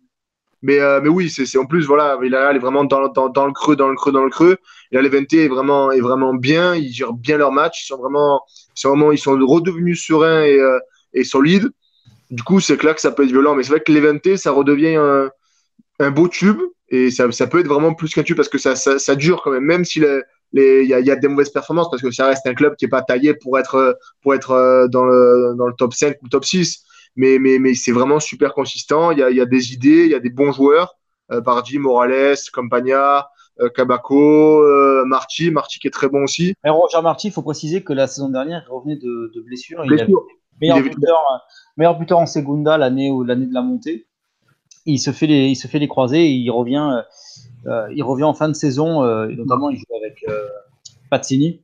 Mais, 0.63 0.79
euh, 0.79 1.01
mais 1.03 1.09
oui, 1.09 1.31
c'est 1.31 1.59
en 1.59 1.65
plus, 1.65 1.87
voilà, 1.87 2.19
Villarreal 2.19 2.57
est 2.57 2.61
vraiment 2.61 2.85
dans, 2.85 3.09
dans, 3.09 3.29
dans, 3.31 3.47
le 3.47 3.53
creux, 3.53 3.77
dans 3.77 3.89
le 3.89 3.95
creux, 3.95 4.13
dans 4.13 4.25
le 4.25 4.31
creux. 4.31 4.59
Et 4.93 4.97
là, 4.97 5.03
Levante 5.03 5.33
est 5.33 5.49
vraiment, 5.49 5.91
est 5.91 6.01
vraiment 6.01 6.35
bien. 6.35 6.75
Ils 6.75 6.93
gèrent 6.93 7.15
bien 7.15 7.39
leur 7.39 7.53
match. 7.53 7.85
Ils 7.85 7.87
sont 7.87 7.97
vraiment, 7.97 8.43
ils 8.77 8.81
sont, 8.81 8.91
vraiment, 8.91 9.13
ils 9.13 9.19
sont 9.19 9.39
redevenus 9.47 10.05
sereins 10.05 10.43
et, 10.43 10.59
euh, 10.59 10.79
et 11.15 11.25
solides. 11.25 11.71
Du 12.31 12.43
coup, 12.43 12.61
c'est 12.61 12.77
clair 12.77 12.95
que 12.95 13.01
ça 13.01 13.11
peut 13.11 13.25
être 13.25 13.31
violent. 13.31 13.55
Mais 13.55 13.63
c'est 13.63 13.71
vrai 13.71 13.81
que 13.81 13.91
Levante, 13.91 14.37
ça 14.37 14.53
redevient 14.53 14.97
un 16.01 16.11
beau 16.11 16.29
tube. 16.29 16.61
Et 16.89 17.11
ça, 17.11 17.31
ça, 17.31 17.47
peut 17.47 17.61
être 17.61 17.69
vraiment 17.69 17.95
plus 17.95 18.13
qu'un 18.13 18.25
tube 18.25 18.37
parce 18.37 18.49
que 18.49 18.59
ça, 18.59 18.75
ça, 18.75 18.99
ça, 18.99 19.15
dure 19.15 19.43
quand 19.43 19.53
même, 19.53 19.63
même 19.63 19.85
si 19.85 20.01
il 20.01 20.23
y, 20.55 20.93
a, 20.93 20.99
y 20.99 21.11
a 21.11 21.17
des 21.17 21.29
mauvaises 21.29 21.51
performances, 21.51 21.89
parce 21.89 22.03
que 22.03 22.11
ça 22.11 22.27
reste 22.27 22.45
un 22.49 22.55
club 22.55 22.75
qui 22.75 22.85
n'est 22.85 22.91
pas 22.91 23.03
taillé 23.03 23.35
pour 23.35 23.59
être, 23.61 23.97
pour 24.23 24.35
être 24.35 24.51
euh, 24.51 24.89
dans, 24.89 25.05
le, 25.05 25.55
dans 25.57 25.69
le 25.69 25.75
top 25.75 25.95
5 25.95 26.17
ou 26.21 26.25
le 26.25 26.31
top 26.31 26.45
6 26.45 26.85
mais, 27.17 27.39
mais, 27.39 27.59
mais 27.59 27.75
c'est 27.75 27.93
vraiment 27.93 28.21
super 28.21 28.55
consistant. 28.55 29.11
Il 29.11 29.19
y 29.19 29.23
a, 29.23 29.31
il 29.31 29.37
y 29.37 29.41
a 29.41 29.47
des 29.47 29.73
idées, 29.73 30.05
il 30.05 30.11
y 30.11 30.15
a 30.15 30.21
des 30.21 30.31
bons 30.31 30.53
joueurs. 30.53 30.97
Euh, 31.33 31.41
Bardi, 31.41 31.79
Morales, 31.79 32.37
Campagna, 32.53 33.29
euh, 33.61 33.69
Kabako, 33.69 34.63
euh, 34.63 35.05
Marty, 35.05 35.51
Marty 35.51 35.79
qui 35.79 35.87
est 35.87 35.93
très 35.93 36.09
bon 36.09 36.25
aussi. 36.25 36.55
Mais 36.65 36.71
Roger 36.71 37.01
Marty, 37.03 37.29
il 37.29 37.33
faut 37.33 37.43
préciser 37.43 37.85
que 37.85 37.93
la 37.93 38.07
saison 38.07 38.29
dernière, 38.29 38.65
il 38.67 38.73
revenait 38.73 38.97
de, 38.97 39.31
de 39.35 39.41
blessure. 39.41 39.85
Il 39.85 39.93
avait 39.93 40.13
meilleur, 40.61 40.79
il 40.79 40.83
buteur, 40.83 41.19
meilleur 41.77 41.99
buteur 41.99 42.19
en 42.19 42.27
Segunda 42.27 42.79
l'année 42.79 43.13
l'année 43.27 43.47
de 43.47 43.55
la 43.55 43.63
montée. 43.63 44.09
Il 44.87 44.99
se 44.99 45.13
fait 45.13 45.27
les, 45.27 45.49
il 45.49 45.57
se 45.57 45.69
fait 45.69 45.79
les 45.79 45.89
croisés 45.89 46.25
et 46.25 46.33
il 46.33 46.51
revient, 46.51 47.03
euh, 47.67 47.87
il 47.95 48.03
revient 48.03 48.25
en 48.25 48.35
fin 48.35 48.49
de 48.49 48.55
saison, 48.55 49.03
euh, 49.03 49.27
notamment 49.29 49.71
il 49.71 49.79
joue 49.79 49.97
avec 50.03 50.25
euh, 50.29 50.49
Pazzini. 51.11 51.63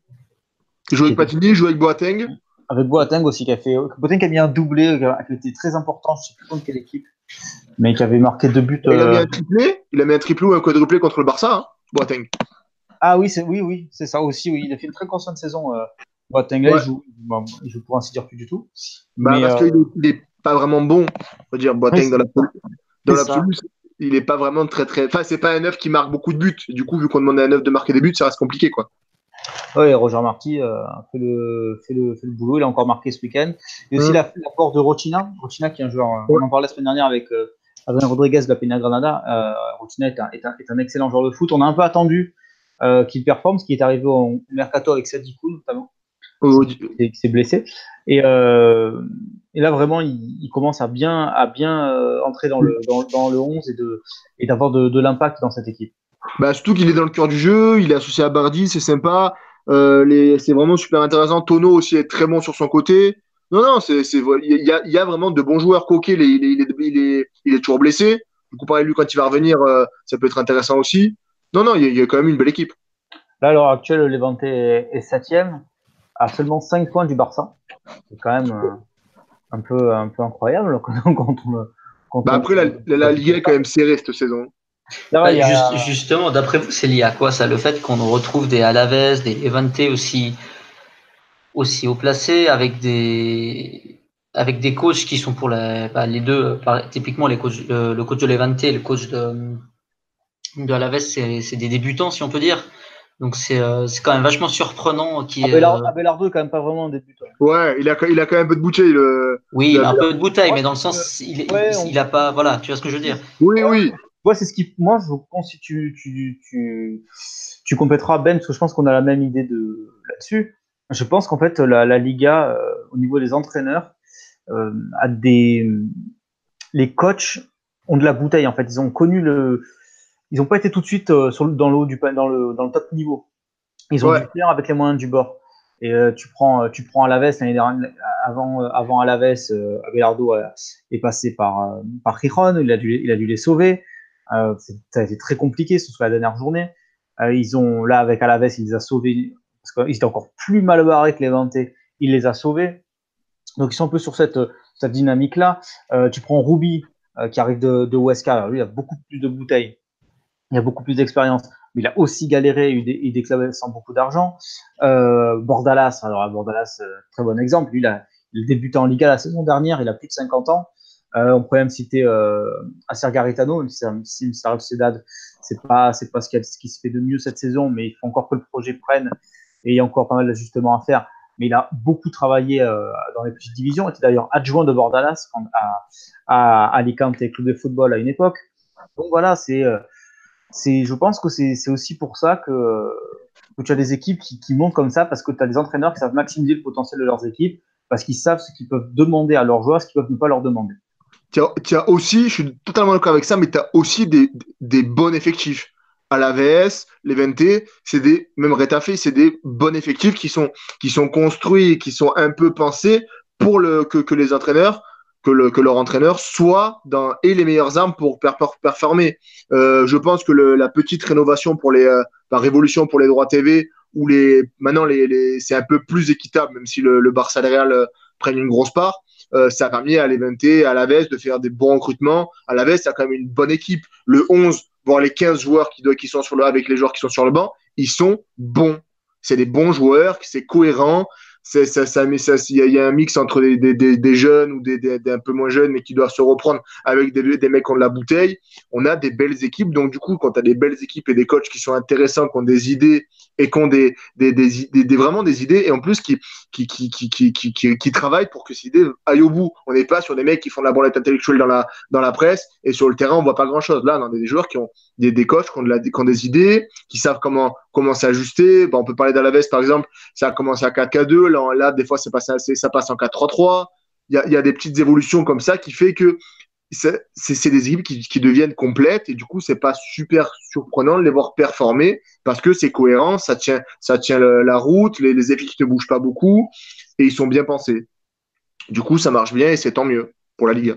Il 0.90 0.98
joue 0.98 1.06
avec 1.06 1.16
Pazzini, 1.16 1.48
il 1.48 1.54
joue 1.54 1.66
avec 1.66 1.78
Boateng. 1.78 2.26
Avec 2.68 2.86
Boateng 2.88 3.24
aussi 3.24 3.44
qui 3.44 3.52
a 3.52 3.56
fait 3.56 3.76
Boateng 3.98 4.18
qui 4.18 4.24
a 4.24 4.28
mis 4.28 4.38
un 4.38 4.48
doublé 4.48 5.00
qui 5.26 5.32
était 5.34 5.52
très 5.52 5.74
important 5.76 6.16
je 6.16 6.28
sais 6.28 6.34
plus 6.36 6.48
contre 6.48 6.64
quelle 6.64 6.76
équipe 6.76 7.06
mais 7.78 7.94
qui 7.94 8.02
avait 8.02 8.18
marqué 8.18 8.48
deux 8.48 8.60
buts 8.60 8.80
il 8.84 8.90
a 8.92 9.10
mis 9.10 9.16
un 9.16 9.26
triplé 9.26 9.84
il 9.92 10.00
a 10.00 10.04
mis 10.04 10.14
un 10.14 10.18
triplé 10.18 10.46
ou 10.46 10.54
un 10.54 10.60
quadruplé 10.60 10.98
contre 10.98 11.20
le 11.20 11.26
Barça 11.26 11.54
hein, 11.54 11.64
Boateng. 11.92 12.28
Ah 13.00 13.18
oui 13.18 13.28
c'est 13.28 13.42
oui 13.42 13.60
oui 13.60 13.88
c'est 13.90 14.06
ça 14.06 14.20
aussi 14.20 14.50
oui. 14.50 14.64
Il 14.66 14.72
a 14.72 14.78
fait 14.78 14.86
une 14.86 14.92
très 14.92 15.06
constante 15.06 15.36
saison 15.36 15.74
euh, 15.74 15.84
Boateng. 16.30 16.64
Ouais. 16.64 16.72
il, 16.74 16.80
joue, 16.80 17.04
bon, 17.18 17.44
il 17.62 17.70
joue 17.70 17.84
pour 17.84 17.96
ainsi 17.96 18.12
dire 18.12 18.26
plus 18.26 18.36
du 18.36 18.46
tout. 18.46 18.68
Bah, 19.16 19.32
mais, 19.32 19.42
parce 19.42 19.62
euh... 19.62 19.70
qu'il 19.94 20.06
est, 20.06 20.22
pas 20.42 20.54
vraiment 20.54 20.80
bon 20.80 21.06
on 21.06 21.44
va 21.52 21.58
dire 21.58 21.74
Boateng 21.74 22.10
dans 22.10 22.18
l'absolu 22.18 22.48
dans 23.06 23.14
l'absolu 23.14 23.56
il 23.98 24.14
est 24.14 24.20
pas 24.20 24.36
vraiment 24.36 24.66
très 24.66 24.84
très 24.84 25.06
enfin 25.06 25.22
c'est 25.22 25.38
pas 25.38 25.52
un 25.52 25.60
neuf 25.60 25.78
qui 25.78 25.88
marque 25.88 26.10
beaucoup 26.10 26.32
de 26.32 26.38
buts 26.38 26.56
du 26.68 26.84
coup 26.84 26.98
vu 26.98 27.08
qu'on 27.08 27.20
demande 27.20 27.40
à 27.40 27.44
un 27.44 27.48
neuf 27.48 27.62
de 27.62 27.70
marquer 27.70 27.92
des 27.92 28.00
buts 28.00 28.14
ça 28.14 28.26
reste 28.26 28.38
compliqué 28.38 28.70
quoi 28.70 28.90
oui, 29.76 29.94
Roger 29.94 30.20
Marty 30.22 30.60
euh, 30.60 30.82
fait, 31.12 31.18
le, 31.18 31.80
fait, 31.86 31.94
le, 31.94 32.14
fait, 32.14 32.26
le, 32.26 32.32
boulot. 32.32 32.58
Il 32.58 32.62
a 32.62 32.66
encore 32.66 32.86
marqué 32.86 33.12
ce 33.12 33.20
week-end. 33.22 33.52
Et 33.92 33.98
aussi 33.98 34.10
mmh. 34.10 34.14
l'apport 34.14 34.72
de 34.72 34.80
Rochina. 34.80 35.30
Rochina, 35.40 35.70
qui 35.70 35.82
est 35.82 35.84
un 35.84 35.90
joueur. 35.90 36.08
Ouais. 36.28 36.36
On 36.40 36.44
en 36.44 36.48
parlait 36.48 36.64
la 36.64 36.68
semaine 36.68 36.86
dernière 36.86 37.04
avec 37.04 37.30
euh, 37.30 37.54
Adrien 37.86 38.08
Rodriguez 38.08 38.40
de 38.40 38.48
la 38.48 38.56
Peña 38.56 38.78
Granada. 38.78 39.22
Euh, 39.28 39.76
Rochina 39.78 40.08
est 40.08 40.18
un, 40.18 40.28
est, 40.32 40.44
un, 40.44 40.54
est 40.58 40.70
un, 40.70 40.78
excellent 40.78 41.10
joueur 41.10 41.22
de 41.24 41.30
foot. 41.30 41.52
On 41.52 41.60
a 41.60 41.64
un 41.64 41.72
peu 41.72 41.82
attendu 41.82 42.34
euh, 42.82 43.04
qu'il 43.04 43.24
performe, 43.24 43.58
ce 43.58 43.64
qui 43.64 43.74
est 43.74 43.82
arrivé 43.82 44.04
au 44.06 44.42
mercato 44.50 44.92
avec 44.92 45.06
Sadikou 45.06 45.50
notamment. 45.50 45.92
Oh, 46.42 46.64
qui 46.64 47.14
s'est 47.14 47.28
blessé. 47.28 47.64
Et, 48.06 48.22
euh, 48.22 49.00
et, 49.56 49.60
là, 49.60 49.70
vraiment, 49.70 50.00
il, 50.00 50.38
il, 50.40 50.48
commence 50.50 50.80
à 50.80 50.86
bien, 50.86 51.24
à 51.24 51.46
bien 51.46 51.90
euh, 51.90 52.20
entrer 52.24 52.48
dans 52.48 52.60
le, 52.60 52.78
dans, 52.86 53.02
dans, 53.04 53.30
le 53.30 53.38
11 53.38 53.68
et 54.38 54.46
d'avoir 54.46 54.70
de, 54.70 54.84
de, 54.84 54.88
de 54.90 55.00
l'impact 55.00 55.38
dans 55.40 55.50
cette 55.50 55.66
équipe. 55.66 55.92
Bah, 56.38 56.54
surtout 56.54 56.74
qu'il 56.74 56.88
est 56.88 56.92
dans 56.92 57.04
le 57.04 57.10
cœur 57.10 57.28
du 57.28 57.38
jeu, 57.38 57.80
il 57.80 57.90
est 57.90 57.94
associé 57.94 58.22
à 58.22 58.28
Bardi, 58.28 58.68
c'est 58.68 58.80
sympa. 58.80 59.34
Euh, 59.68 60.38
c'est 60.38 60.52
vraiment 60.52 60.76
super 60.76 61.00
intéressant. 61.00 61.40
Tono 61.40 61.70
aussi 61.70 61.96
est 61.96 62.08
très 62.08 62.26
bon 62.26 62.40
sur 62.40 62.54
son 62.54 62.68
côté. 62.68 63.16
Non, 63.50 63.62
non, 63.62 63.80
c'est, 63.80 64.02
il 64.02 64.64
y 64.64 64.72
a, 64.72 64.86
y 64.86 64.98
a, 64.98 65.04
vraiment 65.04 65.30
de 65.30 65.40
bons 65.42 65.58
joueurs. 65.58 65.86
Coquet, 65.86 66.14
il 66.14 66.22
est, 66.22 66.26
il, 66.26 66.60
est, 66.60 66.66
il, 66.78 66.98
est, 66.98 67.26
il 67.44 67.54
est 67.54 67.58
toujours 67.60 67.78
blessé. 67.78 68.22
Du 68.52 68.58
coup, 68.58 68.66
pareil, 68.66 68.84
lui, 68.84 68.94
quand 68.94 69.12
il 69.12 69.16
va 69.16 69.26
revenir, 69.26 69.60
euh, 69.60 69.84
ça 70.04 70.18
peut 70.18 70.26
être 70.26 70.38
intéressant 70.38 70.78
aussi. 70.78 71.16
Non, 71.52 71.64
non, 71.64 71.74
il 71.74 71.82
y, 71.82 71.84
a, 71.86 71.88
il 71.88 71.96
y, 71.96 72.02
a 72.02 72.06
quand 72.06 72.16
même 72.18 72.28
une 72.28 72.36
belle 72.36 72.48
équipe. 72.48 72.72
Là, 73.40 73.48
à 73.48 73.52
l'heure 73.52 73.68
actuelle, 73.68 74.00
le 74.00 74.08
Levante 74.08 74.42
est 74.42 75.00
septième, 75.00 75.62
à 76.14 76.28
seulement 76.28 76.60
5 76.60 76.90
points 76.90 77.06
du 77.06 77.14
Barça. 77.14 77.56
C'est 78.10 78.18
quand 78.20 78.32
même 78.32 78.52
euh, 78.52 78.70
un, 79.52 79.60
peu, 79.60 79.94
un 79.94 80.08
peu 80.08 80.22
incroyable 80.22 80.80
quand 80.82 81.36
on, 81.46 81.66
quand 82.10 82.22
bah 82.22 82.34
après, 82.34 82.54
la, 82.54 82.64
la, 82.86 82.96
la 82.96 83.12
Ligue 83.12 83.30
est 83.30 83.42
quand 83.42 83.52
même 83.52 83.64
serrée 83.64 83.96
cette 83.96 84.12
saison. 84.12 84.46
Bah, 85.12 85.24
a... 85.24 85.32
juste, 85.32 85.86
justement, 85.86 86.30
d'après 86.30 86.58
vous, 86.58 86.70
c'est 86.70 86.86
lié 86.86 87.02
à 87.02 87.10
quoi 87.10 87.32
ça 87.32 87.46
Le 87.46 87.56
fait 87.56 87.80
qu'on 87.82 87.96
retrouve 87.96 88.48
des 88.48 88.62
Alaves, 88.62 89.22
des 89.22 89.34
Levante 89.34 89.80
aussi, 89.90 90.34
aussi 91.54 91.88
haut 91.88 91.94
placés, 91.94 92.46
avec 92.46 92.78
des, 92.78 94.00
avec 94.34 94.60
des 94.60 94.74
coachs 94.74 95.04
qui 95.04 95.18
sont 95.18 95.34
pour 95.34 95.48
la, 95.48 95.88
bah, 95.88 96.06
les 96.06 96.20
deux, 96.20 96.60
typiquement 96.90 97.26
les 97.26 97.38
coachs, 97.38 97.66
le, 97.68 97.94
le, 97.94 98.04
coach 98.04 98.18
de 98.20 98.26
Levante 98.26 98.62
et 98.62 98.72
le 98.72 98.80
coach 98.80 99.08
de, 99.08 99.56
de 100.56 100.72
Alaves, 100.72 100.98
c'est 101.00 101.56
des 101.56 101.68
débutants, 101.68 102.10
si 102.10 102.22
on 102.22 102.28
peut 102.28 102.40
dire. 102.40 102.64
Donc 103.18 103.34
c'est 103.34 103.58
euh, 103.58 103.86
quand 104.04 104.12
même 104.12 104.22
vachement 104.22 104.48
surprenant. 104.48 105.24
Qui, 105.24 105.44
Abelard, 105.44 105.82
euh... 105.82 105.88
Abelardo 105.88 106.26
est 106.26 106.30
quand 106.30 106.40
même 106.40 106.50
pas 106.50 106.60
vraiment 106.60 106.86
un 106.86 106.90
débutant. 106.90 107.24
Ouais, 107.40 107.76
il 107.80 107.88
a, 107.88 107.96
il 108.08 108.20
a 108.20 108.26
quand 108.26 108.36
même 108.36 108.46
un 108.46 108.48
peu 108.48 108.56
de 108.56 108.60
bouteille. 108.60 108.92
Le, 108.92 109.42
oui, 109.52 109.72
il 109.74 109.80
a 109.80 109.90
un 109.90 109.94
peu 109.94 110.12
de 110.12 110.18
bouteille, 110.18 110.52
mais 110.52 110.62
dans 110.62 110.70
le 110.70 110.76
sens, 110.76 111.20
il, 111.20 111.50
ouais, 111.50 111.70
il, 111.72 111.78
on... 111.78 111.86
il, 111.86 111.98
a 111.98 112.04
pas. 112.04 112.32
Voilà, 112.32 112.58
tu 112.58 112.70
vois 112.70 112.76
ce 112.76 112.82
que 112.82 112.90
je 112.90 112.96
veux 112.96 113.02
dire 113.02 113.18
Oui, 113.40 113.62
oui. 113.62 113.92
Moi, 114.24 114.34
c'est 114.34 114.44
ce 114.44 114.52
qui, 114.52 114.74
moi, 114.78 114.98
je 114.98 115.14
pense 115.30 115.50
si 115.50 115.60
tu, 115.60 115.96
tu, 115.96 116.40
tu, 116.50 117.04
tu 117.64 117.76
compléteras 117.76 118.18
Ben, 118.18 118.36
parce 118.36 118.48
que 118.48 118.52
je 118.52 118.58
pense 118.58 118.74
qu'on 118.74 118.86
a 118.86 118.92
la 118.92 119.00
même 119.00 119.22
idée 119.22 119.44
de 119.44 119.94
là-dessus. 120.08 120.56
Je 120.90 121.04
pense 121.04 121.26
qu'en 121.26 121.38
fait, 121.38 121.58
la, 121.58 121.86
la 121.86 121.98
Liga, 121.98 122.50
euh, 122.50 122.58
au 122.90 122.98
niveau 122.98 123.18
des 123.18 123.32
entraîneurs, 123.32 123.94
euh, 124.50 124.72
a 125.00 125.08
des, 125.08 125.68
les 126.72 126.94
coachs 126.94 127.38
ont 127.88 127.96
de 127.96 128.04
la 128.04 128.12
bouteille. 128.12 128.46
En 128.46 128.52
fait, 128.52 128.64
ils 128.64 128.80
ont 128.80 128.90
connu 128.90 129.20
le, 129.20 129.62
ils 130.30 130.38
n'ont 130.38 130.46
pas 130.46 130.56
été 130.56 130.70
tout 130.70 130.80
de 130.80 130.86
suite 130.86 131.10
euh, 131.10 131.30
sur 131.30 131.44
le, 131.44 131.54
dans 131.54 131.70
le 131.70 131.86
du, 131.86 131.98
dans 132.14 132.28
le, 132.28 132.54
dans 132.54 132.64
le 132.64 132.72
top 132.72 132.90
niveau. 132.92 133.28
Ils 133.90 134.04
ont 134.04 134.10
ouais. 134.10 134.20
dû 134.20 134.26
faire 134.34 134.48
avec 134.48 134.68
les 134.68 134.74
moyens 134.74 134.98
du 134.98 135.06
bord. 135.06 135.36
Et 135.82 135.92
euh, 135.92 136.12
tu 136.12 136.28
prends, 136.28 136.70
tu 136.70 136.84
prends 136.84 137.04
Alaves 137.04 137.36
l'année 137.40 137.52
dernière, 137.52 137.90
avant, 138.24 138.60
avant 138.62 139.00
Alaves, 139.00 139.36
euh, 139.50 139.78
Abelardo 139.86 140.34
est 140.90 140.98
passé 140.98 141.34
par, 141.34 141.80
par 142.02 142.14
Rijon, 142.14 142.56
il 142.58 142.72
a 142.72 142.76
dû, 142.76 143.00
il 143.02 143.10
a 143.10 143.16
dû 143.16 143.26
les 143.26 143.36
sauver. 143.36 143.84
Euh, 144.32 144.54
ça 144.90 145.00
a 145.00 145.02
été 145.04 145.16
très 145.18 145.36
compliqué, 145.36 145.78
ce 145.78 145.92
soit 145.92 146.08
la 146.08 146.18
dernière 146.18 146.36
journée. 146.36 146.70
Euh, 147.20 147.34
ils 147.34 147.56
ont, 147.56 147.84
là, 147.84 148.00
avec 148.00 148.22
Alaves, 148.22 148.52
il 148.58 148.64
les 148.64 148.74
a 148.74 148.80
sauvés, 148.80 149.34
parce 149.62 149.86
qu'ils 149.86 149.96
étaient 149.96 150.04
encore 150.04 150.30
plus 150.36 150.62
mal 150.62 150.84
barrés 150.84 151.14
que 151.14 151.20
les 151.20 151.26
Levante, 151.26 151.54
il 152.00 152.12
les 152.12 152.26
a 152.26 152.34
sauvés. 152.34 152.84
Donc, 153.56 153.72
ils 153.72 153.76
sont 153.76 153.86
un 153.86 153.88
peu 153.88 153.98
sur 153.98 154.16
cette, 154.16 154.38
cette 154.74 154.92
dynamique-là. 154.92 155.60
Euh, 155.92 156.10
tu 156.10 156.20
prends 156.20 156.42
Ruby, 156.42 156.84
euh, 157.18 157.28
qui 157.28 157.40
arrive 157.40 157.58
de, 157.58 157.84
de 157.84 157.96
Huesca, 157.96 158.34
alors 158.34 158.48
lui, 158.48 158.58
il 158.58 158.62
a 158.62 158.66
beaucoup 158.66 158.96
plus 159.08 159.20
de 159.20 159.28
bouteilles, 159.28 159.78
il 160.50 160.58
a 160.58 160.62
beaucoup 160.62 160.84
plus 160.84 160.96
d'expérience, 160.96 161.42
mais 161.74 161.82
il 161.82 161.86
a 161.86 161.98
aussi 161.98 162.28
galéré, 162.28 162.72
eu 162.72 163.12
des 163.12 163.22
clubs 163.22 163.52
sans 163.52 163.68
beaucoup 163.68 163.92
d'argent. 163.92 164.36
Euh, 164.82 165.40
Bordalas, 165.40 166.00
alors 166.02 166.28
Bordalas, 166.30 166.80
très 167.12 167.22
bon 167.22 167.38
exemple, 167.38 167.72
lui, 167.72 167.80
il 167.80 167.86
a, 167.86 168.04
il 168.32 168.70
a 168.74 168.80
en 168.80 168.86
Liga 168.86 169.08
la 169.08 169.18
saison 169.18 169.42
dernière, 169.42 169.80
il 169.80 169.88
a 169.88 169.94
plus 169.94 170.08
de 170.08 170.12
50 170.12 170.48
ans. 170.48 170.68
Euh, 171.16 171.32
on 171.32 171.42
pourrait 171.42 171.60
même 171.60 171.70
citer 171.70 172.02
euh, 172.02 172.44
Acer 172.88 173.10
Garitano, 173.10 173.62
même 173.62 174.04
si, 174.04 174.32
Real 174.44 174.60
Sociedad, 174.60 175.02
c'est 175.40 175.62
pas, 175.62 175.92
c'est 175.92 176.10
pas 176.10 176.20
ce 176.20 176.28
qui, 176.28 176.44
ce 176.44 176.58
qui, 176.58 176.68
se 176.68 176.80
fait 176.80 176.90
de 176.90 177.00
mieux 177.00 177.18
cette 177.18 177.38
saison, 177.38 177.70
mais 177.70 177.88
il 177.88 177.94
faut 177.98 178.06
encore 178.06 178.28
que 178.28 178.34
le 178.34 178.44
projet 178.44 178.74
prenne 178.74 179.10
et 179.64 179.72
il 179.72 179.76
y 179.76 179.80
a 179.80 179.84
encore 179.84 180.08
pas 180.08 180.16
mal 180.16 180.26
d'ajustements 180.26 180.76
à 180.78 180.84
faire. 180.84 181.06
Mais 181.38 181.46
il 181.46 181.54
a 181.54 181.70
beaucoup 181.72 182.10
travaillé 182.10 182.60
euh, 182.60 182.90
dans 183.14 183.24
les 183.24 183.32
petites 183.32 183.54
divisions. 183.54 183.88
Il 183.88 183.92
était 183.92 184.00
d'ailleurs 184.00 184.28
adjoint 184.32 184.64
de 184.64 184.72
Bordalas 184.72 185.28
à, 185.34 185.86
à, 186.26 186.66
à 186.66 186.76
Alicante 186.76 187.16
Club 187.16 187.46
de 187.46 187.54
football 187.54 187.94
à 187.94 187.98
une 187.98 188.08
époque. 188.08 188.38
Donc 188.96 189.06
voilà, 189.10 189.36
c'est, 189.36 189.62
euh, 189.62 189.78
c'est, 190.56 190.84
je 190.84 190.94
pense 190.94 191.20
que 191.20 191.28
c'est, 191.28 191.54
c'est 191.54 191.70
aussi 191.70 191.96
pour 191.96 192.16
ça 192.16 192.36
que, 192.36 192.90
tu 193.64 193.72
as 193.72 193.76
des 193.76 193.92
équipes 193.92 194.20
qui, 194.20 194.54
montent 194.54 194.74
comme 194.74 194.90
ça 194.90 195.04
parce 195.04 195.22
que 195.22 195.32
tu 195.32 195.42
as 195.42 195.46
des 195.46 195.56
entraîneurs 195.56 195.94
qui 195.94 196.00
savent 196.00 196.14
maximiser 196.14 196.54
le 196.54 196.62
potentiel 196.62 197.00
de 197.00 197.04
leurs 197.04 197.24
équipes 197.26 197.62
parce 197.88 198.04
qu'ils 198.04 198.16
savent 198.16 198.40
ce 198.40 198.52
qu'ils 198.56 198.68
peuvent 198.68 198.90
demander 198.92 199.36
à 199.36 199.44
leurs 199.44 199.62
joueurs, 199.62 199.80
ce 199.80 199.86
qu'ils 199.86 200.00
peuvent 200.00 200.10
ne 200.10 200.16
pas 200.16 200.28
leur 200.28 200.42
demander 200.42 200.74
tu 201.30 201.74
as, 201.76 201.88
aussi, 201.88 202.28
je 202.28 202.34
suis 202.34 202.58
totalement 202.64 202.92
d'accord 202.92 203.12
avec 203.12 203.24
ça, 203.24 203.36
mais 203.36 203.50
tu 203.50 203.58
as 203.58 203.68
aussi 203.74 204.06
des, 204.06 204.30
des 204.60 204.82
bons 204.82 205.14
effectifs. 205.14 205.72
À 206.08 206.18
la 206.18 206.32
VS, 206.32 206.86
les 207.02 207.16
Vente, 207.16 207.42
c'est 207.84 208.00
des, 208.00 208.30
même 208.36 208.52
Retafé, 208.52 208.96
c'est 208.96 209.10
des 209.10 209.40
bons 209.42 209.74
effectifs 209.74 210.14
qui 210.14 210.28
sont, 210.28 210.50
qui 210.80 210.88
sont 210.88 211.08
construits, 211.08 211.78
qui 211.78 211.90
sont 211.90 212.12
un 212.14 212.30
peu 212.30 212.54
pensés 212.54 213.04
pour 213.38 213.58
le, 213.58 213.84
que, 213.84 213.98
que 213.98 214.14
les 214.14 214.32
entraîneurs, 214.32 214.82
que, 215.26 215.32
le, 215.32 215.50
que 215.50 215.60
leur 215.60 215.76
entraîneur 215.76 216.20
soit 216.20 216.80
dans, 216.84 217.14
et 217.24 217.34
les 217.34 217.44
meilleures 217.44 217.76
armes 217.78 217.94
pour 217.98 218.20
per, 218.20 218.32
per, 218.38 218.46
performer. 218.62 219.18
Euh, 219.50 219.84
je 219.84 219.96
pense 219.96 220.22
que 220.22 220.30
la 220.30 220.68
petite 220.68 221.02
rénovation 221.02 221.56
pour 221.56 221.72
les, 221.72 221.84
euh, 221.84 222.04
la 222.30 222.38
révolution 222.38 222.86
pour 222.86 223.00
les 223.00 223.08
droits 223.08 223.26
TV, 223.26 223.68
où 223.92 224.06
les, 224.06 224.44
maintenant 224.60 224.84
les, 224.84 225.40
c'est 225.40 225.56
un 225.56 225.64
peu 225.68 225.82
plus 225.82 226.12
équitable, 226.12 226.54
même 226.54 226.66
si 226.66 226.80
le, 226.80 227.00
le 227.00 227.10
Barça 227.10 227.40
et 227.40 227.48
Real 227.48 227.72
euh, 227.72 227.86
prennent 228.20 228.38
une 228.38 228.48
grosse 228.48 228.72
part 228.72 229.02
euh, 229.34 229.50
ça 229.50 229.66
a 229.66 229.70
permis 229.70 229.96
à 229.96 230.06
l'Evente, 230.06 230.44
à 230.44 230.72
l'Aves 230.72 231.08
de 231.08 231.16
faire 231.16 231.40
des 231.40 231.50
bons 231.50 231.74
recrutements. 231.74 232.30
À 232.46 232.54
l'Aves, 232.54 232.76
ça 232.76 232.90
a 232.90 232.92
quand 232.92 233.02
même 233.02 233.20
une 233.20 233.28
bonne 233.28 233.50
équipe. 233.50 233.84
Le 234.04 234.24
11, 234.28 234.62
voire 234.84 235.00
les 235.00 235.10
15 235.10 235.40
joueurs 235.40 235.68
qui, 235.70 235.82
qui 235.98 236.06
sont 236.06 236.22
sur 236.22 236.36
le, 236.36 236.44
avec 236.44 236.68
les 236.68 236.76
joueurs 236.76 236.92
qui 236.92 237.00
sont 237.00 237.08
sur 237.08 237.24
le 237.24 237.32
banc, 237.32 237.52
ils 237.76 237.90
sont 237.90 238.22
bons. 238.38 238.78
C'est 239.22 239.36
des 239.36 239.44
bons 239.44 239.72
joueurs, 239.72 240.16
c'est 240.22 240.46
cohérent. 240.46 241.08
C'est 241.48 241.64
ça, 241.64 241.86
ça, 241.86 242.04
mais 242.06 242.18
ça, 242.18 242.34
il 242.48 242.72
y, 242.72 242.78
a 242.80 242.88
un 242.88 242.90
mix 242.90 243.16
entre 243.16 243.40
des, 243.40 243.56
des, 243.56 243.96
des, 243.96 244.14
jeunes 244.16 244.50
ou 244.50 244.60
des, 244.60 244.98
un 245.06 245.20
peu 245.20 245.32
moins 245.32 245.48
jeunes, 245.48 245.70
mais 245.70 245.82
qui 245.82 245.94
doivent 245.94 246.10
se 246.10 246.20
reprendre 246.20 246.60
avec 246.84 247.12
des, 247.12 247.48
mecs 247.48 247.64
qui 247.64 247.70
ont 247.70 247.76
de 247.76 247.80
la 247.80 247.88
bouteille. 247.88 248.38
On 248.72 248.84
a 248.84 248.96
des 248.96 249.12
belles 249.12 249.44
équipes. 249.44 249.72
Donc, 249.72 249.92
du 249.92 250.00
coup, 250.00 250.16
quand 250.16 250.32
tu 250.32 250.40
as 250.40 250.42
des 250.42 250.56
belles 250.56 250.76
équipes 250.82 251.08
et 251.08 251.14
des 251.14 251.24
coachs 251.24 251.48
qui 251.48 251.60
sont 251.60 251.72
intéressants, 251.72 252.26
qui 252.26 252.36
ont 252.36 252.42
des 252.42 252.72
idées 252.72 253.06
et 253.38 253.48
qui 253.48 253.58
ont 253.58 253.68
des, 253.68 253.94
vraiment 254.16 255.22
des 255.22 255.44
idées, 255.44 255.62
et 255.66 255.70
en 255.70 255.78
plus 255.78 256.00
qui, 256.00 256.18
qui, 256.50 256.66
qui, 256.66 256.90
qui, 256.90 257.10
qui, 257.10 257.32
qui, 257.32 257.78
qui, 257.78 257.92
travaillent 257.92 258.28
pour 258.28 258.42
que 258.42 258.52
ces 258.52 258.66
idées 258.66 258.84
aillent 259.04 259.22
au 259.22 259.30
bout. 259.30 259.52
On 259.68 259.72
n'est 259.72 259.84
pas 259.84 260.00
sur 260.00 260.16
des 260.16 260.24
mecs 260.24 260.40
qui 260.40 260.50
font 260.50 260.62
de 260.62 260.66
la 260.66 260.72
branlette 260.72 260.96
intellectuelle 260.96 261.38
dans 261.38 261.46
la, 261.46 261.68
dans 261.92 262.00
la 262.00 262.10
presse 262.10 262.44
et 262.64 262.72
sur 262.72 262.88
le 262.88 262.96
terrain, 262.96 263.18
on 263.18 263.22
voit 263.22 263.36
pas 263.36 263.46
grand 263.46 263.60
chose. 263.60 263.84
Là, 263.84 264.00
on 264.00 264.06
a 264.06 264.08
des 264.08 264.26
joueurs 264.26 264.48
qui 264.48 264.58
ont 264.58 264.68
des, 264.98 265.12
des 265.12 265.26
coachs 265.26 265.52
qui 265.52 265.58
ont, 265.58 265.62
de 265.62 265.68
la, 265.68 265.78
qui 265.78 265.90
ont 265.94 266.04
des 266.04 266.26
idées, 266.26 266.66
qui 266.88 266.98
savent 266.98 267.20
comment, 267.22 267.54
comment 267.70 267.94
s'ajuster. 267.94 268.66
Bon, 268.66 268.78
on 268.80 268.84
peut 268.84 268.96
parler 268.96 269.12
d'Alaves, 269.12 269.48
par 269.48 269.60
exemple, 269.60 269.88
ça 270.14 270.28
a 270.28 270.32
commencé 270.32 270.64
à 270.64 270.70
4K2. 270.70 271.35
Là, 271.56 271.72
des 271.72 271.84
fois, 271.84 271.98
passé, 272.12 272.54
ça 272.54 272.70
passe 272.70 272.90
en 272.90 272.96
4-3-3. 272.96 273.66
Il 274.08 274.14
y 274.14 274.36
a, 274.36 274.42
des 274.42 274.52
petites 274.52 274.78
évolutions 274.78 275.24
comme 275.24 275.40
ça 275.40 275.58
qui 275.58 275.72
fait 275.72 275.92
que 275.92 276.18
c'est 276.70 277.50
des 277.50 277.68
équipes 277.68 277.82
qui, 277.82 278.20
deviennent 278.20 278.54
complètes 278.54 279.08
et 279.08 279.14
du 279.14 279.24
coup, 279.24 279.40
c'est 279.40 279.56
pas 279.56 279.74
super 279.74 280.30
surprenant 280.50 280.98
de 280.98 281.02
les 281.02 281.10
voir 281.10 281.34
performer 281.34 282.02
parce 282.24 282.40
que 282.40 282.52
c'est 282.52 282.70
cohérent, 282.70 283.18
ça 283.18 283.34
tient, 283.36 283.62
ça 283.80 283.98
tient 283.98 284.18
la 284.18 284.56
route, 284.56 285.00
les, 285.00 285.12
les 285.12 285.32
effets 285.32 285.44
qui 285.44 285.60
ne 285.62 285.66
bougent 285.66 285.88
pas 285.88 285.98
beaucoup 285.98 286.48
et 286.98 287.04
ils 287.04 287.12
sont 287.12 287.26
bien 287.26 287.44
pensés. 287.44 287.88
Du 288.68 288.82
coup, 288.82 288.98
ça 288.98 289.10
marche 289.10 289.32
bien 289.32 289.50
et 289.50 289.56
c'est 289.56 289.72
tant 289.72 289.84
mieux 289.84 290.12
pour 290.36 290.46
la 290.46 290.54
Liga. 290.54 290.76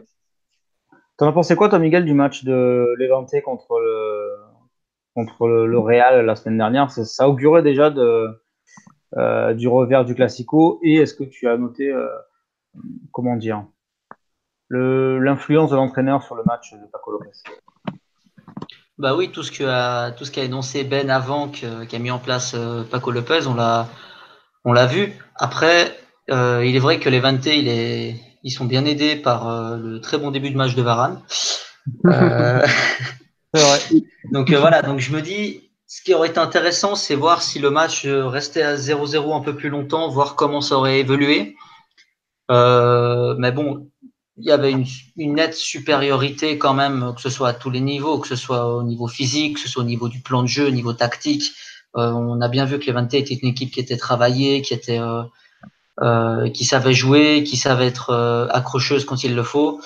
T'en 1.17 1.27
as 1.27 1.33
pensé 1.33 1.55
quoi, 1.55 1.69
toi, 1.69 1.79
Miguel, 1.79 2.05
du 2.05 2.13
match 2.13 2.43
de 2.45 2.95
Levante 2.97 3.33
contre 3.43 3.79
le, 3.79 4.37
contre 5.13 5.47
le, 5.47 5.77
Real 5.77 6.25
la 6.25 6.35
semaine 6.35 6.57
dernière? 6.57 6.91
Ça, 6.91 7.27
augurait 7.27 7.61
déjà 7.61 7.89
de, 7.89 8.29
euh, 9.17 9.53
du 9.53 9.67
revers 9.67 10.05
du 10.05 10.15
Classico 10.15 10.79
et 10.83 10.95
est-ce 10.95 11.13
que 11.13 11.23
tu 11.23 11.47
as 11.47 11.57
noté, 11.57 11.91
euh, 11.91 12.07
comment 13.11 13.35
dire, 13.35 13.65
l'influence 14.69 15.71
de 15.71 15.75
l'entraîneur 15.75 16.23
sur 16.23 16.35
le 16.35 16.43
match 16.45 16.73
de 16.73 16.85
Paco 16.91 17.11
Lopez? 17.11 17.31
Bah 18.99 19.15
oui, 19.15 19.29
tout 19.31 19.43
ce 19.43 19.51
qu'a 19.53 20.11
tout 20.11 20.25
ce 20.25 20.31
qu'a 20.31 20.43
énoncé 20.43 20.83
Ben 20.83 21.09
avant, 21.09 21.47
qui 21.47 21.65
a 21.65 21.99
mis 21.99 22.11
en 22.11 22.19
place 22.19 22.53
euh, 22.53 22.83
Paco 22.83 23.11
Lopez, 23.11 23.47
on 23.47 23.55
l'a 23.55 23.87
on 24.65 24.73
l'a 24.73 24.87
vu. 24.87 25.13
Après, 25.35 25.97
euh, 26.29 26.65
il 26.65 26.75
est 26.75 26.79
vrai 26.79 26.99
que 26.99 27.07
les 27.07 27.21
Vante, 27.21 27.45
il 27.45 27.69
est, 27.69 28.15
ils 28.43 28.51
sont 28.51 28.65
bien 28.65 28.83
aidés 28.83 29.15
par 29.15 29.47
euh, 29.47 29.77
le 29.77 30.01
très 30.01 30.17
bon 30.17 30.31
début 30.31 30.49
de 30.49 30.57
match 30.57 30.75
de 30.75 30.81
Varane. 30.81 31.21
vrai. 32.03 32.61
donc 34.33 34.51
voilà, 34.51 34.81
donc 34.81 34.99
je 34.99 35.13
me 35.13 35.21
dis, 35.21 35.68
ce 35.89 36.01
qui 36.01 36.13
aurait 36.13 36.29
été 36.29 36.39
intéressant, 36.39 36.95
c'est 36.95 37.15
voir 37.15 37.41
si 37.41 37.59
le 37.59 37.69
match 37.69 38.05
restait 38.05 38.61
à 38.61 38.75
0-0 38.75 39.35
un 39.35 39.41
peu 39.41 39.55
plus 39.55 39.69
longtemps, 39.69 40.07
voir 40.07 40.35
comment 40.35 40.61
ça 40.61 40.77
aurait 40.77 40.99
évolué. 40.99 41.57
mais 42.49 43.51
bon, 43.51 43.89
il 44.39 44.45
y 44.45 44.51
avait 44.51 44.71
une, 44.71 44.85
nette 45.33 45.53
supériorité 45.53 46.57
quand 46.57 46.73
même, 46.73 47.13
que 47.15 47.21
ce 47.21 47.29
soit 47.29 47.49
à 47.49 47.53
tous 47.53 47.69
les 47.69 47.81
niveaux, 47.81 48.19
que 48.19 48.27
ce 48.27 48.35
soit 48.37 48.73
au 48.73 48.83
niveau 48.83 49.07
physique, 49.07 49.55
que 49.55 49.59
ce 49.59 49.67
soit 49.67 49.83
au 49.83 49.85
niveau 49.85 50.07
du 50.07 50.21
plan 50.21 50.41
de 50.41 50.47
jeu, 50.47 50.67
au 50.67 50.71
niveau 50.71 50.93
tactique. 50.93 51.51
Euh, 51.97 52.11
on 52.11 52.39
a 52.39 52.47
bien 52.47 52.65
vu 52.65 52.79
que 52.79 52.89
Levante 52.89 53.13
était 53.13 53.33
une 53.33 53.49
équipe 53.49 53.71
qui 53.71 53.79
était 53.79 53.97
travaillée, 53.97 54.61
qui 54.61 54.73
était, 54.73 54.99
euh, 54.99 55.23
euh, 56.01 56.49
qui 56.49 56.63
savait 56.63 56.93
jouer, 56.93 57.43
qui 57.43 57.57
savait 57.57 57.87
être 57.87 58.11
euh, 58.11 58.47
accrocheuse 58.49 59.05
quand 59.05 59.23
il 59.23 59.35
le 59.35 59.43
faut. 59.43 59.81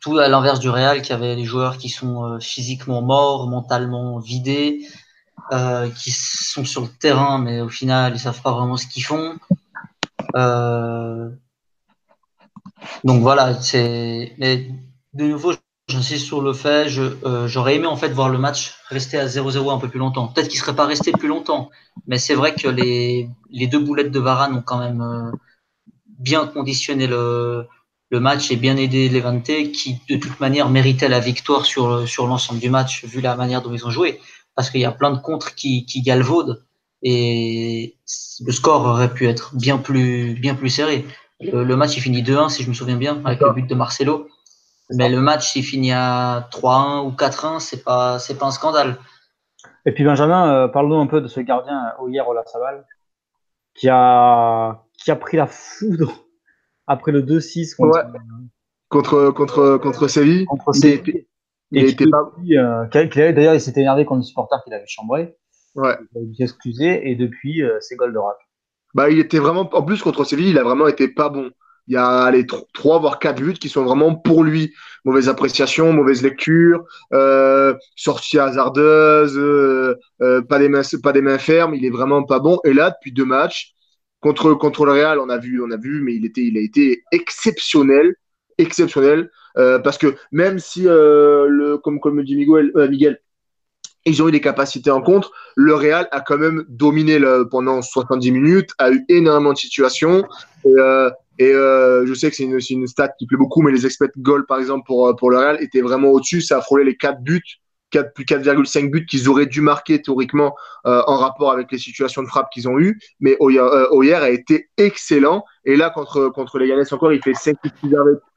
Tout 0.00 0.18
à 0.18 0.28
l'inverse 0.28 0.60
du 0.60 0.68
Real, 0.68 1.02
qui 1.02 1.12
avait 1.12 1.36
des 1.36 1.44
joueurs 1.44 1.78
qui 1.78 1.88
sont 1.88 2.24
euh, 2.24 2.38
physiquement 2.40 3.02
morts, 3.02 3.48
mentalement 3.48 4.18
vidés, 4.18 4.86
qui 5.96 6.10
sont 6.10 6.64
sur 6.64 6.82
le 6.82 6.88
terrain, 6.88 7.38
mais 7.38 7.62
au 7.62 7.68
final, 7.68 8.12
ils 8.14 8.18
savent 8.18 8.42
pas 8.42 8.52
vraiment 8.52 8.76
ce 8.76 8.86
qu'ils 8.86 9.04
font. 9.04 9.38
Euh, 10.36 11.30
donc 13.04 13.22
voilà, 13.22 13.60
c'est. 13.60 14.34
Mais 14.38 14.70
de 15.14 15.24
nouveau, 15.24 15.52
j'insiste 15.88 16.26
sur 16.26 16.40
le 16.40 16.52
fait, 16.52 16.88
euh, 16.98 17.46
j'aurais 17.48 17.76
aimé 17.76 17.86
en 17.86 17.96
fait 17.96 18.10
voir 18.10 18.28
le 18.28 18.38
match 18.38 18.74
rester 18.88 19.18
à 19.18 19.26
0-0 19.26 19.72
un 19.72 19.78
peu 19.78 19.88
plus 19.88 19.98
longtemps. 19.98 20.28
Peut-être 20.28 20.48
qu'il 20.48 20.58
serait 20.58 20.76
pas 20.76 20.86
resté 20.86 21.12
plus 21.12 21.28
longtemps, 21.28 21.70
mais 22.06 22.18
c'est 22.18 22.34
vrai 22.34 22.54
que 22.54 22.68
les, 22.68 23.28
les 23.50 23.66
deux 23.66 23.80
boulettes 23.80 24.10
de 24.10 24.20
Varane 24.20 24.54
ont 24.54 24.62
quand 24.62 24.78
même 24.78 25.00
euh, 25.00 25.30
bien 26.18 26.46
conditionné 26.46 27.06
le, 27.06 27.66
le 28.10 28.20
match 28.20 28.50
et 28.50 28.56
bien 28.56 28.76
aidé 28.76 29.08
Levante, 29.08 29.72
qui 29.72 30.00
de 30.08 30.16
toute 30.16 30.40
manière 30.40 30.70
méritait 30.70 31.08
la 31.08 31.20
victoire 31.20 31.66
sur, 31.66 32.08
sur 32.08 32.26
l'ensemble 32.26 32.60
du 32.60 32.70
match, 32.70 33.04
vu 33.04 33.20
la 33.20 33.36
manière 33.36 33.62
dont 33.62 33.72
ils 33.72 33.86
ont 33.86 33.90
joué. 33.90 34.20
Parce 34.54 34.70
qu'il 34.70 34.80
y 34.80 34.86
a 34.86 34.92
plein 34.92 35.10
de 35.10 35.18
contres 35.18 35.54
qui, 35.54 35.84
qui 35.86 36.02
galvaudent 36.02 36.64
et 37.02 37.96
le 38.44 38.52
score 38.52 38.84
aurait 38.84 39.12
pu 39.12 39.28
être 39.28 39.54
bien 39.54 39.78
plus, 39.78 40.34
bien 40.34 40.54
plus 40.54 40.70
serré. 40.70 41.06
Le, 41.40 41.76
match, 41.76 41.96
il 41.96 42.00
finit 42.00 42.22
2-1, 42.22 42.48
si 42.48 42.64
je 42.64 42.68
me 42.68 42.74
souviens 42.74 42.96
bien, 42.96 43.24
avec 43.24 43.40
le 43.40 43.52
but 43.52 43.66
de 43.66 43.74
Marcelo. 43.74 44.28
Mais 44.90 45.08
le 45.08 45.20
match, 45.20 45.52
s'il 45.52 45.64
finit 45.64 45.92
à 45.92 46.48
3-1 46.50 47.06
ou 47.06 47.10
4-1, 47.12 47.60
c'est 47.60 47.84
pas, 47.84 48.18
c'est 48.18 48.36
pas 48.36 48.46
un 48.46 48.50
scandale. 48.50 48.98
Et 49.86 49.92
puis 49.92 50.02
Benjamin, 50.02 50.52
euh, 50.52 50.68
parle-nous 50.68 50.96
un 50.96 51.06
peu 51.06 51.20
de 51.20 51.28
ce 51.28 51.40
gardien 51.40 51.92
euh, 52.00 52.10
hier 52.10 52.26
Ola 52.26 52.42
Sabal, 52.46 52.84
qui 53.74 53.88
a, 53.88 54.82
qui 54.98 55.10
a 55.10 55.16
pris 55.16 55.36
la 55.36 55.46
foudre 55.46 56.12
après 56.88 57.12
le 57.12 57.22
2-6 57.22 57.76
contre, 57.76 58.06
contre, 58.88 59.30
contre, 59.30 59.78
contre 59.78 60.08
Séville. 60.08 60.46
Contre 60.46 60.74
Séville. 60.74 61.26
Et 61.72 61.94
qui, 61.94 62.06
pas... 62.08 62.32
euh, 62.50 63.32
d'ailleurs, 63.32 63.54
il 63.54 63.60
s'était 63.60 63.82
énervé 63.82 64.06
contre 64.06 64.20
le 64.20 64.24
supporter 64.24 64.62
qu'il 64.64 64.72
avait 64.72 64.86
chambré. 64.86 65.36
Ouais. 65.74 65.96
Il 66.14 66.18
a 66.18 66.24
dû 66.24 66.34
s'excuser 66.34 67.10
et 67.10 67.14
depuis, 67.14 67.62
euh, 67.62 67.76
c'est 67.80 67.94
Goldorak. 67.94 68.38
Bah, 68.94 69.10
il 69.10 69.18
était 69.18 69.38
vraiment, 69.38 69.68
en 69.72 69.82
plus 69.82 70.02
contre 70.02 70.24
Séville, 70.24 70.48
il 70.48 70.58
a 70.58 70.64
vraiment 70.64 70.88
été 70.88 71.08
pas 71.08 71.28
bon. 71.28 71.50
Il 71.88 71.94
y 71.94 71.96
a 71.96 72.30
les 72.30 72.46
trois 72.46 72.98
voire 72.98 73.18
quatre 73.18 73.40
buts 73.40 73.54
qui 73.54 73.70
sont 73.70 73.82
vraiment 73.82 74.14
pour 74.14 74.44
lui. 74.44 74.74
Mauvaise 75.06 75.30
appréciation, 75.30 75.92
mauvaise 75.94 76.22
lecture, 76.22 76.84
euh, 77.14 77.74
sortie 77.96 78.38
hasardeuse, 78.38 79.38
euh, 79.38 79.98
euh, 80.20 80.42
pas 80.42 80.58
des 80.58 80.68
mains, 80.68 80.82
pas 81.02 81.12
des 81.12 81.22
mains 81.22 81.38
fermes. 81.38 81.74
Il 81.74 81.86
est 81.86 81.90
vraiment 81.90 82.24
pas 82.24 82.40
bon. 82.40 82.58
Et 82.64 82.74
là, 82.74 82.90
depuis 82.90 83.12
deux 83.12 83.24
matchs 83.24 83.74
contre 84.20 84.54
contre 84.54 84.84
le 84.84 84.92
Real, 84.92 85.18
on 85.18 85.28
a 85.28 85.38
vu, 85.38 85.62
on 85.62 85.70
a 85.70 85.76
vu, 85.76 86.02
mais 86.02 86.14
il 86.14 86.24
était, 86.24 86.42
il 86.42 86.56
a 86.56 86.60
été 86.60 87.02
exceptionnel, 87.12 88.14
exceptionnel. 88.58 89.30
Euh, 89.56 89.78
parce 89.78 89.98
que 89.98 90.14
même 90.30 90.58
si 90.58 90.86
euh, 90.86 91.46
le, 91.48 91.78
comme 91.78 92.00
comme 92.00 92.22
dit 92.22 92.36
Miguel, 92.36 92.70
euh, 92.76 92.88
Miguel 92.88 93.20
ils 94.06 94.22
ont 94.22 94.28
eu 94.28 94.32
des 94.32 94.40
capacités 94.40 94.90
en 94.90 95.02
contre. 95.02 95.32
Le 95.54 95.74
Real 95.74 96.08
a 96.12 96.20
quand 96.20 96.38
même 96.38 96.64
dominé 96.68 97.18
le, 97.18 97.46
pendant 97.50 97.82
70 97.82 98.32
minutes, 98.32 98.70
a 98.78 98.90
eu 98.90 99.04
énormément 99.08 99.52
de 99.52 99.58
situations. 99.58 100.24
Et, 100.64 101.52
je 101.52 102.14
sais 102.14 102.30
que 102.30 102.36
c'est 102.36 102.44
une, 102.44 102.58
une, 102.70 102.86
stat 102.86 103.10
qui 103.18 103.26
plaît 103.26 103.36
beaucoup, 103.36 103.60
mais 103.60 103.70
les 103.70 103.84
expect 103.84 104.12
goals, 104.16 104.46
par 104.46 104.60
exemple, 104.60 104.86
pour, 104.86 105.14
pour 105.16 105.30
le 105.30 105.36
Real, 105.36 105.62
étaient 105.62 105.82
vraiment 105.82 106.08
au-dessus. 106.08 106.40
Ça 106.40 106.58
a 106.58 106.60
frôlé 106.62 106.84
les 106.84 106.96
4 106.96 107.20
buts, 107.20 107.60
4, 107.90 108.12
plus 108.12 108.24
4,5 108.24 108.90
buts 108.90 109.06
qu'ils 109.06 109.28
auraient 109.28 109.46
dû 109.46 109.60
marquer 109.60 110.00
théoriquement 110.02 110.54
euh, 110.86 111.02
en 111.06 111.16
rapport 111.16 111.52
avec 111.52 111.70
les 111.72 111.78
situations 111.78 112.22
de 112.22 112.28
frappe 112.28 112.50
qu'ils 112.52 112.68
ont 112.68 112.78
eues. 112.78 112.98
Mais 113.20 113.36
Oyer, 113.40 113.60
euh, 113.60 114.16
a 114.16 114.30
été 114.30 114.68
excellent. 114.76 115.44
Et 115.64 115.76
là, 115.76 115.90
contre, 115.90 116.28
contre 116.28 116.58
les 116.58 116.68
Ganes 116.68 116.84
encore, 116.90 117.12
il 117.12 117.22
fait 117.22 117.34
5 117.34 117.56
buts 117.62 117.90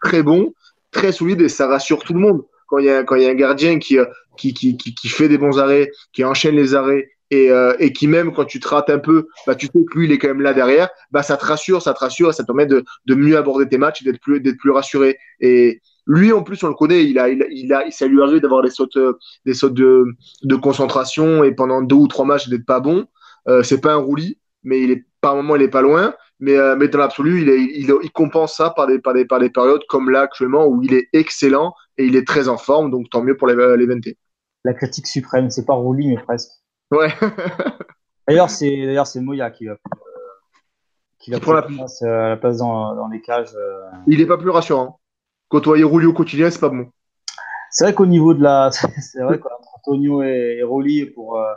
très 0.03 0.23
bons, 0.23 0.53
très 0.91 1.11
solides, 1.11 1.41
et 1.41 1.49
ça 1.49 1.67
rassure 1.67 2.03
tout 2.03 2.13
le 2.13 2.19
monde. 2.19 2.43
Quand 2.67 2.77
il 2.77 2.85
y 2.85 2.89
a, 2.89 3.03
quand 3.03 3.15
il 3.15 3.23
y 3.23 3.25
a 3.25 3.29
un 3.29 3.35
gardien 3.35 3.79
qui, 3.79 3.97
euh, 3.97 4.05
qui, 4.37 4.53
qui, 4.53 4.77
qui, 4.77 5.09
fait 5.09 5.27
des 5.27 5.37
bons 5.37 5.59
arrêts, 5.59 5.91
qui 6.13 6.23
enchaîne 6.23 6.55
les 6.55 6.73
arrêts 6.73 7.09
et, 7.29 7.49
et 7.79 7.93
qui 7.93 8.07
même 8.07 8.33
quand 8.33 8.43
tu 8.43 8.59
te 8.59 8.67
rates 8.67 8.89
un 8.89 8.99
peu, 8.99 9.27
bah, 9.47 9.55
tu 9.55 9.67
sais 9.67 9.71
que 9.71 9.97
lui 9.97 10.05
il 10.05 10.11
est 10.11 10.17
quand 10.17 10.27
même 10.27 10.41
là 10.41 10.53
derrière, 10.53 10.89
bah, 11.11 11.23
ça 11.23 11.37
te 11.37 11.45
rassure, 11.45 11.81
ça 11.81 11.93
te 11.93 11.99
rassure, 11.99 12.29
et 12.29 12.33
ça 12.33 12.43
te 12.43 12.47
permet 12.47 12.65
de, 12.65 12.83
de 13.05 13.15
mieux 13.15 13.37
aborder 13.37 13.69
tes 13.69 13.77
matchs, 13.77 14.03
d'être 14.03 14.19
plus, 14.19 14.41
d'être 14.41 14.57
plus 14.57 14.71
rassuré. 14.71 15.17
Et 15.39 15.79
lui 16.07 16.33
en 16.33 16.43
plus 16.43 16.63
on 16.63 16.67
le 16.67 16.73
connaît, 16.73 17.05
il 17.05 17.19
a, 17.19 17.29
il 17.29 17.43
a, 17.43 17.45
il 17.49 17.73
a 17.73 17.89
ça 17.91 18.07
lui 18.07 18.21
arrive 18.21 18.41
d'avoir 18.41 18.63
des 18.63 18.69
sautes, 18.69 18.97
des 19.45 19.53
sautes 19.53 19.73
de, 19.73 20.05
de 20.43 20.55
concentration 20.55 21.43
et 21.43 21.51
pendant 21.51 21.81
deux 21.81 21.95
ou 21.95 22.07
trois 22.07 22.25
matchs 22.25 22.49
d'être 22.49 22.65
pas 22.65 22.79
bon. 22.79 23.05
Euh, 23.47 23.63
c'est 23.63 23.81
pas 23.81 23.93
un 23.93 23.97
roulis, 23.97 24.39
mais 24.63 24.81
il 24.81 24.91
est 24.91 25.05
par 25.21 25.35
moment 25.35 25.55
il 25.55 25.61
est 25.61 25.69
pas 25.69 25.81
loin. 25.81 26.13
Mais, 26.43 26.57
euh, 26.57 26.75
mais 26.75 26.87
dans 26.87 26.97
l'absolu, 26.97 27.41
il, 27.41 27.49
il, 27.49 27.93
il, 28.01 28.11
compense 28.11 28.57
ça 28.57 28.71
par 28.71 28.87
des, 28.87 28.97
par, 28.97 29.13
des, 29.13 29.25
par 29.25 29.39
des 29.39 29.51
périodes 29.51 29.83
comme 29.87 30.09
là 30.09 30.21
actuellement 30.21 30.65
où 30.65 30.81
il 30.81 30.95
est 30.95 31.07
excellent 31.13 31.75
et 31.99 32.05
il 32.05 32.15
est 32.15 32.27
très 32.27 32.47
en 32.47 32.57
forme, 32.57 32.89
donc 32.89 33.11
tant 33.11 33.21
mieux 33.21 33.37
pour 33.37 33.47
les, 33.47 33.53
les 33.77 33.85
VNT. 33.85 34.17
La 34.65 34.73
critique 34.73 35.05
suprême, 35.05 35.51
c'est 35.51 35.65
pas 35.65 35.75
Rouli, 35.75 36.07
mais 36.07 36.17
presque. 36.17 36.49
Ouais. 36.89 37.09
d'ailleurs, 38.27 38.49
c'est 38.49 38.85
d'ailleurs 38.85 39.05
c'est 39.05 39.21
Moya 39.21 39.51
qui 39.51 39.67
va 39.67 39.77
qui 41.21 41.31
va 41.31 41.39
prendre 41.39 41.57
la 41.57 41.61
place, 41.63 42.01
euh, 42.01 42.29
la 42.29 42.37
place 42.37 42.57
dans, 42.57 42.95
dans, 42.95 43.07
les 43.07 43.21
cages. 43.21 43.55
Euh. 43.55 43.81
Il 44.07 44.19
est 44.21 44.25
pas 44.25 44.37
plus 44.37 44.49
rassurant. 44.49 44.99
Côtoyer 45.51 45.83
au 45.83 46.13
quotidien, 46.13 46.49
c'est 46.49 46.61
pas 46.61 46.69
bon. 46.69 46.89
C'est 47.71 47.83
vrai 47.83 47.93
qu'au 47.93 48.05
niveau 48.05 48.33
de 48.33 48.41
la, 48.41 48.71
c'est 49.01 49.21
vrai 49.21 49.37
qu'Antonio 49.37 50.23
et, 50.23 50.57
et 50.59 50.63
Rouli 50.63 51.05
pour 51.07 51.37
euh, 51.37 51.53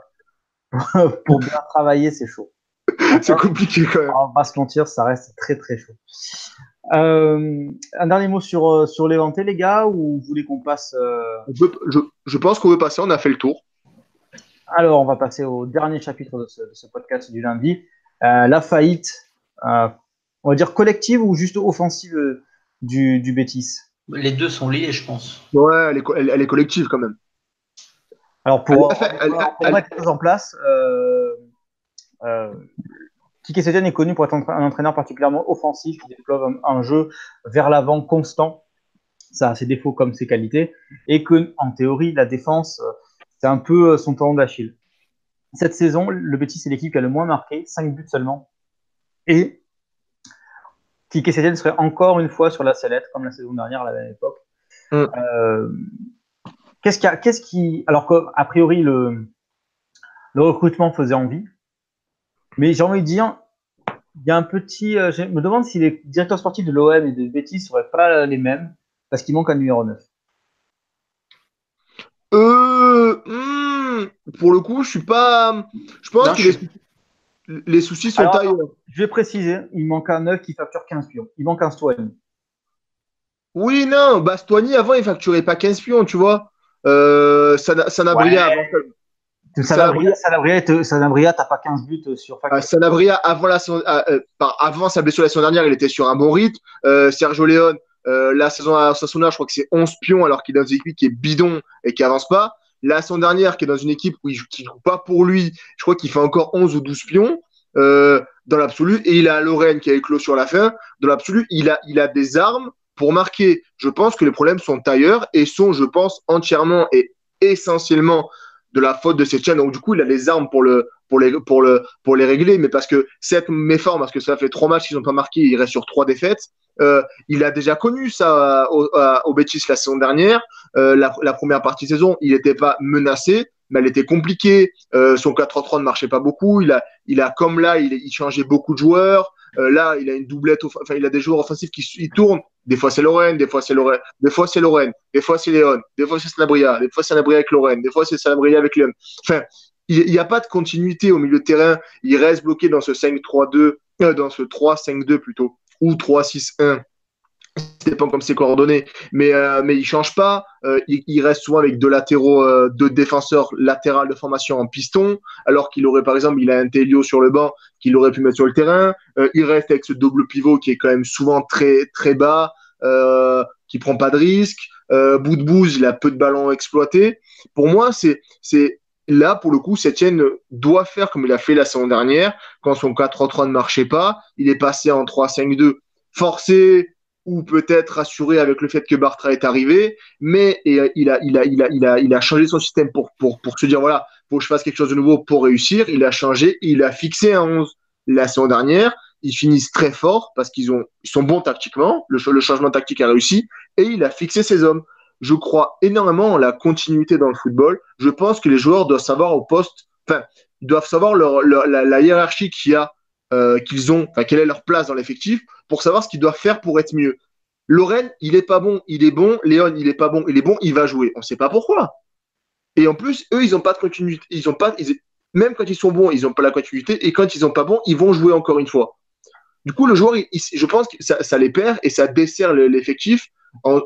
pour 1.25 1.39
bien 1.39 1.61
travailler, 1.69 2.11
c'est 2.11 2.27
chaud. 2.27 2.51
c'est 3.23 3.39
compliqué 3.39 3.83
quand 3.91 4.01
même. 4.01 4.11
On 4.11 4.27
va 4.27 4.33
pas 4.35 4.45
se 4.45 4.59
mentir, 4.59 4.89
ça 4.89 5.05
reste 5.05 5.37
très 5.37 5.57
très 5.57 5.79
chaud. 5.79 5.93
Euh, 6.93 7.71
un 7.99 8.07
dernier 8.09 8.27
mot 8.27 8.41
sur, 8.41 8.69
euh, 8.69 8.87
sur 8.87 9.07
Levante, 9.07 9.39
les 9.39 9.55
gars, 9.55 9.87
ou 9.87 10.19
vous 10.19 10.27
voulez 10.27 10.45
qu'on 10.45 10.61
passe 10.61 10.95
euh... 10.99 11.23
je, 11.55 11.65
je, 11.89 12.01
je, 12.27 12.39
pense 12.39 12.59
qu'on 12.59 12.71
veut 12.71 12.79
passer, 12.79 13.01
on 13.01 13.11
a 13.11 13.17
fait 13.19 13.31
le 13.31 13.39
tour. 13.39 13.65
Alors, 14.77 15.01
on 15.01 15.05
va 15.05 15.15
passer 15.17 15.45
au 15.45 15.67
dernier 15.67 16.01
chapitre 16.01 16.37
de 16.37 16.47
ce, 16.47 16.63
de 16.63 16.75
ce 16.75 16.89
podcast 16.89 17.31
du 17.31 17.41
lundi. 17.41 17.81
Euh, 18.25 18.49
la 18.49 18.61
faillite 18.61 19.31
on 19.63 20.51
va 20.51 20.57
dire 20.57 20.75
collective 20.75 21.23
ou 21.23 21.35
juste 21.35 21.57
offensive 21.57 22.15
du, 22.85 23.21
du 23.21 23.33
Bétis 23.33 23.79
Les 24.09 24.33
deux 24.33 24.49
sont 24.49 24.69
liés, 24.69 24.93
je 24.93 25.05
pense. 25.05 25.43
Ouais, 25.53 25.91
elle 25.91 25.99
est, 25.99 26.05
elle, 26.17 26.41
est 26.41 26.47
collective 26.47 26.87
quand 26.89 26.99
même. 26.99 27.17
Alors 28.45 28.65
pour, 28.65 28.93
mettre 29.73 30.07
en 30.07 30.19
place, 30.19 30.55
euh, 30.67 31.35
euh, 32.25 32.53
Kike 33.45 33.63
Setien 33.63 33.85
est 33.85 33.93
connu 33.93 34.15
pour 34.15 34.25
être 34.25 34.35
un 34.35 34.67
entraîneur 34.67 34.95
particulièrement 34.95 35.51
offensif 35.51 36.01
qui 36.01 36.09
développe 36.09 36.61
un, 36.63 36.83
jeu 36.83 37.09
vers 37.47 37.71
l'avant 37.71 38.03
constant. 38.03 38.65
Ça 39.19 39.51
a 39.51 39.55
ses 39.55 39.67
défauts 39.67 39.93
comme 39.93 40.15
ses 40.15 40.27
qualités. 40.27 40.75
Et 41.09 41.25
que, 41.25 41.55
en 41.59 41.73
théorie, 41.73 42.13
la 42.13 42.27
défense, 42.27 42.81
euh, 42.81 42.93
c'est 43.39 43.47
un 43.47 43.59
peu 43.59 43.93
euh, 43.93 43.97
son 43.97 44.15
talent 44.15 44.35
d'Achille. 44.35 44.77
Cette 45.55 45.75
saison, 45.75 46.11
le 46.11 46.37
Betis, 46.37 46.59
c'est 46.59 46.71
l'équipe 46.71 46.93
qui 46.93 46.99
a 46.99 47.01
le 47.01 47.09
moins 47.09 47.27
marqué, 47.27 47.65
5 47.67 47.95
buts 47.95 48.09
seulement. 48.09 48.51
Et 49.27 49.64
Kike 51.15 51.33
Setien 51.33 51.55
serait 51.55 51.75
encore 51.79 52.19
une 52.19 52.29
fois 52.29 52.51
sur 52.51 52.65
la 52.65 52.75
sellette, 52.75 53.09
comme 53.13 53.25
la 53.25 53.31
saison 53.31 53.55
dernière 53.55 53.83
à 53.83 53.85
la 53.85 53.93
même 53.93 54.11
époque. 54.11 54.37
Mm. 54.91 54.97
Euh, 54.97 55.69
qu'est-ce 56.83 56.99
qui, 56.99 57.07
qu'est-ce 57.23 57.41
qui, 57.41 57.85
alors 57.87 58.07
qu'a 58.09 58.45
priori 58.47 58.83
le, 58.83 59.29
le 60.33 60.43
recrutement 60.43 60.93
faisait 60.93 61.15
envie, 61.15 61.45
mais 62.59 62.73
j'ai 62.73 62.83
envie 62.83 63.01
de 63.01 63.07
dire, 63.07 63.37
il 64.17 64.27
y 64.27 64.33
a 64.33 64.37
un 64.37 64.43
petit. 64.43 64.99
Euh, 64.99 65.13
je 65.13 65.23
me 65.23 65.41
demande 65.41 65.65
si 65.65 65.79
les 65.79 66.03
directeurs 66.05 66.41
sportifs 66.41 66.65
de 66.65 66.73
l'OM 66.73 67.07
et 67.07 67.13
de 67.13 67.29
Betis 67.29 67.61
seraient 67.61 67.89
pas 67.91 68.27
les 68.27 68.39
mêmes, 68.39 68.75
parce 69.09 69.23
qu'il 69.23 69.35
manque 69.37 69.51
un 69.51 69.55
numéro 69.55 69.85
9. 69.85 70.03
Euh, 72.35 73.23
hmm, 73.25 74.07
pour 74.41 74.53
le 74.53 74.59
coup, 74.59 74.83
je 74.83 74.91
suis 74.91 75.05
pas. 75.05 75.69
Je 76.03 76.11
pense 76.11 76.37
que 76.37 76.43
Les, 77.47 77.81
soucis 77.81 78.11
sont 78.11 78.27
ailleurs. 78.27 78.57
Je 78.89 79.03
vais 79.03 79.09
préciser, 79.09 79.59
il 79.73 79.87
manque 79.87 80.09
un 80.11 80.21
9 80.21 80.41
qui 80.41 80.55
facture 80.55 80.87
15 80.87 81.09
pions. 81.09 81.29
Il 81.37 81.45
manque 81.45 81.63
un 81.63 81.71
Stoigny. 81.71 82.17
Oui, 83.55 83.87
non, 83.87 84.21
Bastoigny 84.21 84.75
avant, 84.75 84.95
il 84.95 85.05
facturait 85.05 85.43
pas 85.43 85.55
15 85.55 85.81
pions, 85.81 86.05
tu 86.05 86.17
vois. 86.17 86.51
Euh, 86.87 87.57
ça, 87.57 87.89
ça 87.89 88.03
n'a 88.03 88.15
brillé 88.15 88.39
avant. 88.39 88.63
Sanabria, 89.63 91.33
t'as 91.33 91.45
pas 91.45 91.61
15 91.63 91.87
buts 91.87 92.03
sur 92.17 92.41
ah, 92.43 92.61
Sanabria, 92.61 93.15
avant, 93.15 93.47
la, 93.47 93.59
ah, 93.87 94.05
euh, 94.09 94.21
avant 94.59 94.89
sa 94.89 95.03
blessure 95.03 95.23
la 95.23 95.29
saison 95.29 95.43
dernière, 95.43 95.65
il 95.65 95.73
était 95.73 95.89
sur 95.89 96.09
un 96.09 96.17
bon 96.17 96.33
rythme. 96.33 96.59
Euh, 96.85 97.13
Sergio 97.13 97.47
Leone, 97.47 97.77
euh, 98.07 98.35
la 98.35 98.51
saison 98.51 98.75
à 98.77 98.93
je 98.95 99.35
crois 99.35 99.47
que 99.47 99.53
c'est 99.53 99.69
11 99.71 99.95
pions 100.01 100.25
alors 100.25 100.43
qu'il 100.43 100.57
est 100.57 100.61
dans 100.61 100.67
une 100.67 100.77
équipe 100.77 100.97
qui 100.97 101.07
est 101.07 101.11
bidon 101.11 101.61
et 101.85 101.95
qui 101.95 102.03
avance 102.03 102.27
pas. 102.27 102.55
La 102.87 103.01
saison 103.01 103.17
dernière, 103.17 103.57
qui 103.57 103.65
est 103.65 103.67
dans 103.67 103.79
une 103.79 103.89
équipe 103.89 104.17
où 104.23 104.29
il 104.29 104.35
ne 104.35 104.65
joue 104.65 104.79
pas 104.85 104.99
pour 104.99 105.25
lui, 105.25 105.53
je 105.79 105.83
crois 105.83 105.97
qu'il 105.97 106.11
fait 106.11 106.19
encore 106.19 106.51
11 106.53 106.77
ou 106.77 106.81
12 106.81 107.05
pions 107.05 107.41
dans 107.75 108.59
l'absolu. 108.59 109.01
Et 109.07 109.17
il 109.17 109.27
a 109.27 109.41
Lorraine 109.41 109.81
qui 109.81 109.91
a 109.91 109.95
éclos 109.95 110.19
sur 110.19 110.37
la 110.37 110.47
fin. 110.47 110.75
Dans 111.01 111.09
l'absolu, 111.09 111.47
il 111.51 111.71
a 111.71 112.09
des 112.09 112.37
armes 112.37 112.71
pour 112.95 113.15
marquer. 113.15 113.63
Je 113.79 113.89
pense 113.89 114.17
que 114.17 114.27
les 114.27 114.33
problèmes 114.33 114.59
sont 114.59 114.87
ailleurs 114.87 115.27
et 115.33 115.47
sont, 115.47 115.73
je 115.73 115.85
pense, 115.85 116.21
entièrement 116.29 116.87
et 116.93 117.15
essentiellement 117.41 118.29
de 118.75 118.81
la 118.81 118.95
faute 118.95 119.17
de 119.17 119.25
chaîne. 119.25 119.57
Donc, 119.57 119.73
du 119.73 119.79
coup, 119.79 119.95
il 119.95 120.01
a 120.01 120.05
les 120.05 120.29
armes 120.29 120.49
pour, 120.51 120.63
le, 120.63 120.89
pour, 121.09 121.21
les, 121.21 121.33
pour, 121.33 121.63
le, 121.63 121.83
pour 122.03 122.17
les 122.17 122.27
régler. 122.27 122.59
Mais 122.59 122.69
parce 122.69 122.87
que 122.87 123.07
cette 123.21 123.49
méforme, 123.49 124.01
parce 124.01 124.13
que 124.13 124.21
ça 124.21 124.37
fait 124.37 124.49
trois 124.49 124.69
matchs 124.69 124.89
qu'ils 124.89 124.97
n'ont 124.97 125.03
pas 125.03 125.13
marqué, 125.13 125.41
il 125.41 125.57
reste 125.57 125.73
sur 125.73 125.87
trois 125.87 126.05
défaites. 126.05 126.49
Euh, 126.81 127.03
il 127.29 127.45
a 127.45 127.53
déjà 127.53 127.77
connu 127.77 128.11
ça 128.11 128.67
au, 128.73 128.91
au 129.25 129.35
Betis 129.35 129.63
la 129.69 129.77
saison 129.77 129.97
dernière. 129.97 130.43
Euh, 130.77 130.97
la, 130.97 131.15
la, 131.23 131.33
première 131.33 131.63
partie 131.63 131.85
de 131.85 131.91
saison, 131.91 132.17
il 132.21 132.33
n'était 132.33 132.57
pas 132.57 132.77
menacé, 132.81 133.47
mais 133.71 133.79
elle 133.79 133.87
était 133.87 134.05
compliquée. 134.05 134.73
Euh, 134.95 135.17
son 135.17 135.33
4-3 135.33 135.79
ne 135.79 135.85
marchait 135.85 136.09
pas 136.09 136.19
beaucoup. 136.19 136.61
Il 136.61 136.73
a, 136.73 136.83
il 137.07 137.21
a 137.21 137.31
comme 137.31 137.61
là, 137.61 137.79
il, 137.79 137.93
il 137.93 138.11
changeait 138.11 138.43
beaucoup 138.43 138.75
de 138.75 138.79
joueurs. 138.79 139.33
Euh, 139.59 139.71
là, 139.71 139.97
il 140.01 140.11
a 140.11 140.15
une 140.15 140.27
doublette, 140.27 140.65
enfin, 140.65 140.97
il 140.97 141.07
a 141.07 141.11
des 141.11 141.21
joueurs 141.21 141.39
offensifs 141.39 141.71
qui 141.71 142.09
tournent. 142.09 142.41
Des 142.67 142.77
fois, 142.77 142.91
c'est 142.91 143.03
Lorraine, 143.03 143.37
des 143.37 143.47
fois, 143.47 143.61
c'est 143.61 143.75
Lorraine, 143.75 144.01
des 144.21 144.31
fois, 144.31 144.47
c'est 144.47 144.61
Lorraine, 144.61 144.93
des 145.13 145.21
fois, 145.21 145.39
c'est 145.39 145.51
Léon, 145.51 145.81
des 145.99 146.07
fois, 146.07 146.19
c'est 146.19 146.29
Sanabria, 146.29 146.81
des 146.81 146.89
fois, 146.91 147.03
c'est 147.03 147.09
Sanabria 147.09 147.39
avec 147.39 147.51
Lorraine, 147.51 147.83
des 147.83 147.91
fois, 147.91 148.05
c'est 148.05 148.17
Sanabria 148.17 148.59
avec 148.59 148.77
Léon. 148.77 148.91
Enfin, 149.27 149.43
il 149.89 150.07
n'y 150.07 150.19
a 150.19 150.25
pas 150.25 150.41
de 150.41 150.47
continuité 150.47 151.13
au 151.13 151.19
milieu 151.19 151.41
de 151.41 151.45
terrain. 151.45 151.79
Il 152.03 152.17
reste 152.17 152.43
bloqué 152.43 152.71
dans 152.71 152.81
ce 152.81 152.93
5-3-2, 152.93 153.77
euh, 154.01 154.15
dans 154.15 154.31
ce 154.31 154.43
3-5-2 154.43 155.19
plutôt, 155.19 155.59
ou 155.81 155.93
3-6-1 155.93 156.53
ça 156.59 156.85
dépend 157.85 158.09
comme 158.09 158.23
c'est 158.23 158.35
coordonné, 158.35 158.87
mais 159.13 159.33
euh, 159.33 159.63
mais 159.63 159.77
il 159.77 159.85
change 159.85 160.15
pas. 160.15 160.45
Euh, 160.65 160.81
il, 160.89 161.21
reste 161.23 161.43
souvent 161.43 161.59
avec 161.59 161.79
deux 161.79 161.89
latéraux, 161.89 162.43
euh, 162.43 162.69
deux 162.71 162.91
défenseurs 162.91 163.49
latéral 163.57 164.09
de 164.09 164.15
formation 164.15 164.59
en 164.59 164.67
piston, 164.67 165.19
alors 165.47 165.71
qu'il 165.71 165.87
aurait 165.87 166.03
par 166.03 166.17
exemple, 166.17 166.41
il 166.41 166.51
a 166.51 166.59
un 166.59 166.69
Telio 166.69 167.03
sur 167.03 167.21
le 167.21 167.31
banc 167.31 167.53
qu'il 167.81 167.97
aurait 167.97 168.11
pu 168.11 168.21
mettre 168.21 168.37
sur 168.37 168.47
le 168.47 168.53
terrain. 168.53 168.95
il 169.35 169.45
reste 169.45 169.71
avec 169.71 169.85
ce 169.85 169.93
double 169.93 170.27
pivot 170.27 170.59
qui 170.59 170.73
est 170.73 170.77
quand 170.77 170.89
même 170.89 171.05
souvent 171.05 171.43
très 171.43 171.87
très 171.95 172.15
bas, 172.15 172.53
qui 173.69 173.79
prend 173.79 173.97
pas 173.97 174.11
de 174.11 174.17
risque. 174.17 174.61
bout 174.91 175.37
de 175.37 175.43
bouse, 175.43 175.77
il 175.77 175.85
a 175.85 175.93
peu 175.93 176.11
de 176.11 176.17
ballons 176.17 176.51
exploités. 176.51 177.21
Pour 177.55 177.69
moi, 177.69 177.93
c'est 177.93 178.23
c'est 178.43 178.81
là 179.07 179.35
pour 179.35 179.53
le 179.53 179.59
coup, 179.59 179.77
Sétienne 179.77 180.25
doit 180.51 180.87
faire 180.87 181.11
comme 181.11 181.27
il 181.27 181.33
a 181.33 181.39
fait 181.39 181.55
la 181.55 181.67
saison 181.67 181.87
dernière 181.87 182.35
quand 182.63 182.75
son 182.75 182.93
4-3-3 182.93 183.47
ne 183.47 183.53
marchait 183.53 183.85
pas. 183.85 184.19
Il 184.39 184.49
est 184.49 184.59
passé 184.59 184.91
en 184.91 185.05
3-5-2, 185.05 185.75
forcé 186.13 186.94
ou 187.27 187.43
peut-être 187.43 187.95
rassuré 187.95 188.39
avec 188.39 188.61
le 188.61 188.69
fait 188.69 188.85
que 188.89 188.97
Bartra 188.97 189.33
est 189.33 189.45
arrivé, 189.45 189.97
mais 190.21 190.61
il, 190.65 190.81
a, 190.81 190.89
il, 190.95 191.11
a, 191.11 191.19
il, 191.23 191.39
a, 191.39 191.45
il, 191.45 191.87
a, 191.87 191.99
il 191.99 192.15
a 192.15 192.21
changé 192.21 192.47
son 192.47 192.61
système 192.61 192.93
pour, 192.93 193.11
pour, 193.19 193.41
pour 193.41 193.59
se 193.59 193.67
dire 193.67 193.81
voilà, 193.81 194.07
faut 194.31 194.39
que 194.39 194.43
je 194.43 194.49
fasse 194.49 194.63
quelque 194.63 194.77
chose 194.77 194.91
de 194.91 194.95
nouveau 194.95 195.19
pour 195.19 195.45
réussir. 195.45 195.89
Il 195.89 196.05
a 196.05 196.11
changé, 196.11 196.59
il 196.61 196.83
a 196.83 196.93
fixé 196.93 197.35
un 197.35 197.43
11 197.43 197.77
la 198.07 198.29
saison 198.29 198.47
dernière. 198.47 198.95
Ils 199.23 199.33
finissent 199.33 199.73
très 199.73 199.91
fort 199.91 200.33
parce 200.37 200.51
qu'ils 200.51 200.71
ils 201.03 201.11
sont 201.11 201.23
bons 201.23 201.41
tactiquement. 201.41 202.05
Le, 202.09 202.19
changement 202.41 202.71
tactique 202.71 203.01
a 203.01 203.09
réussi 203.09 203.49
et 203.77 203.83
il 203.83 204.05
a 204.05 204.11
fixé 204.11 204.43
ses 204.43 204.65
hommes. 204.65 204.83
Je 205.21 205.35
crois 205.35 205.79
énormément 205.81 206.33
en 206.33 206.39
la 206.39 206.53
continuité 206.53 207.17
dans 207.17 207.29
le 207.29 207.35
football. 207.35 207.81
Je 207.99 208.11
pense 208.11 208.41
que 208.41 208.49
les 208.49 208.59
joueurs 208.59 208.87
doivent 208.87 209.01
savoir 209.01 209.35
au 209.35 209.43
poste, 209.43 209.87
enfin, 210.09 210.25
doivent 210.61 210.87
savoir 210.87 211.15
leur, 211.15 211.41
la, 211.43 211.85
la, 211.85 212.01
hiérarchie 212.01 212.51
qu'il 212.51 212.73
y 212.73 212.75
a 212.75 212.93
euh, 213.33 213.59
qu'ils 213.61 213.93
ont, 213.93 214.07
enfin, 214.11 214.25
quelle 214.25 214.41
est 214.41 214.47
leur 214.47 214.65
place 214.65 214.89
dans 214.89 214.95
l'effectif 214.95 215.41
pour 215.69 215.83
savoir 215.83 216.03
ce 216.03 216.09
qu'ils 216.09 216.21
doivent 216.21 216.37
faire 216.37 216.61
pour 216.61 216.79
être 216.81 216.95
mieux. 216.95 217.17
Lorraine, 217.67 218.11
il 218.21 218.35
est 218.35 218.43
pas 218.43 218.61
bon, 218.61 218.83
il 218.87 219.05
est 219.05 219.11
bon. 219.11 219.39
Léon, 219.43 219.75
il 219.77 219.89
est 219.89 219.95
pas 219.95 220.09
bon, 220.09 220.25
il 220.29 220.37
est 220.37 220.43
bon, 220.43 220.57
il 220.61 220.75
va 220.75 220.87
jouer. 220.87 221.13
On 221.17 221.23
sait 221.23 221.37
pas 221.37 221.49
pourquoi. 221.49 221.95
Et 222.77 222.87
en 222.87 222.95
plus, 222.95 223.27
eux, 223.33 223.43
ils 223.43 223.55
ont 223.57 223.61
pas 223.61 223.73
de 223.73 223.79
continuité. 223.79 224.25
Ils 224.31 224.49
ont 224.49 224.55
pas, 224.55 224.75
même 225.33 225.55
quand 225.55 225.69
ils 225.69 225.77
sont 225.77 225.93
bons, 225.93 226.11
ils 226.11 226.27
ont 226.27 226.33
pas 226.33 226.43
la 226.43 226.51
continuité. 226.51 227.07
Et 227.07 227.13
quand 227.13 227.35
ils 227.35 227.41
sont 227.41 227.51
pas 227.51 227.65
bons, 227.65 227.81
ils 227.87 227.97
vont 227.97 228.13
jouer 228.13 228.33
encore 228.33 228.59
une 228.59 228.67
fois. 228.67 228.99
Du 229.65 229.73
coup, 229.73 229.87
le 229.87 229.95
joueur, 229.95 230.15
je 230.15 230.67
pense 230.67 230.89
que 230.89 230.97
ça, 231.01 231.39
les 231.39 231.51
perd 231.51 231.79
et 231.83 231.91
ça 231.91 232.07
dessert 232.07 232.53
l'effectif. 232.53 233.29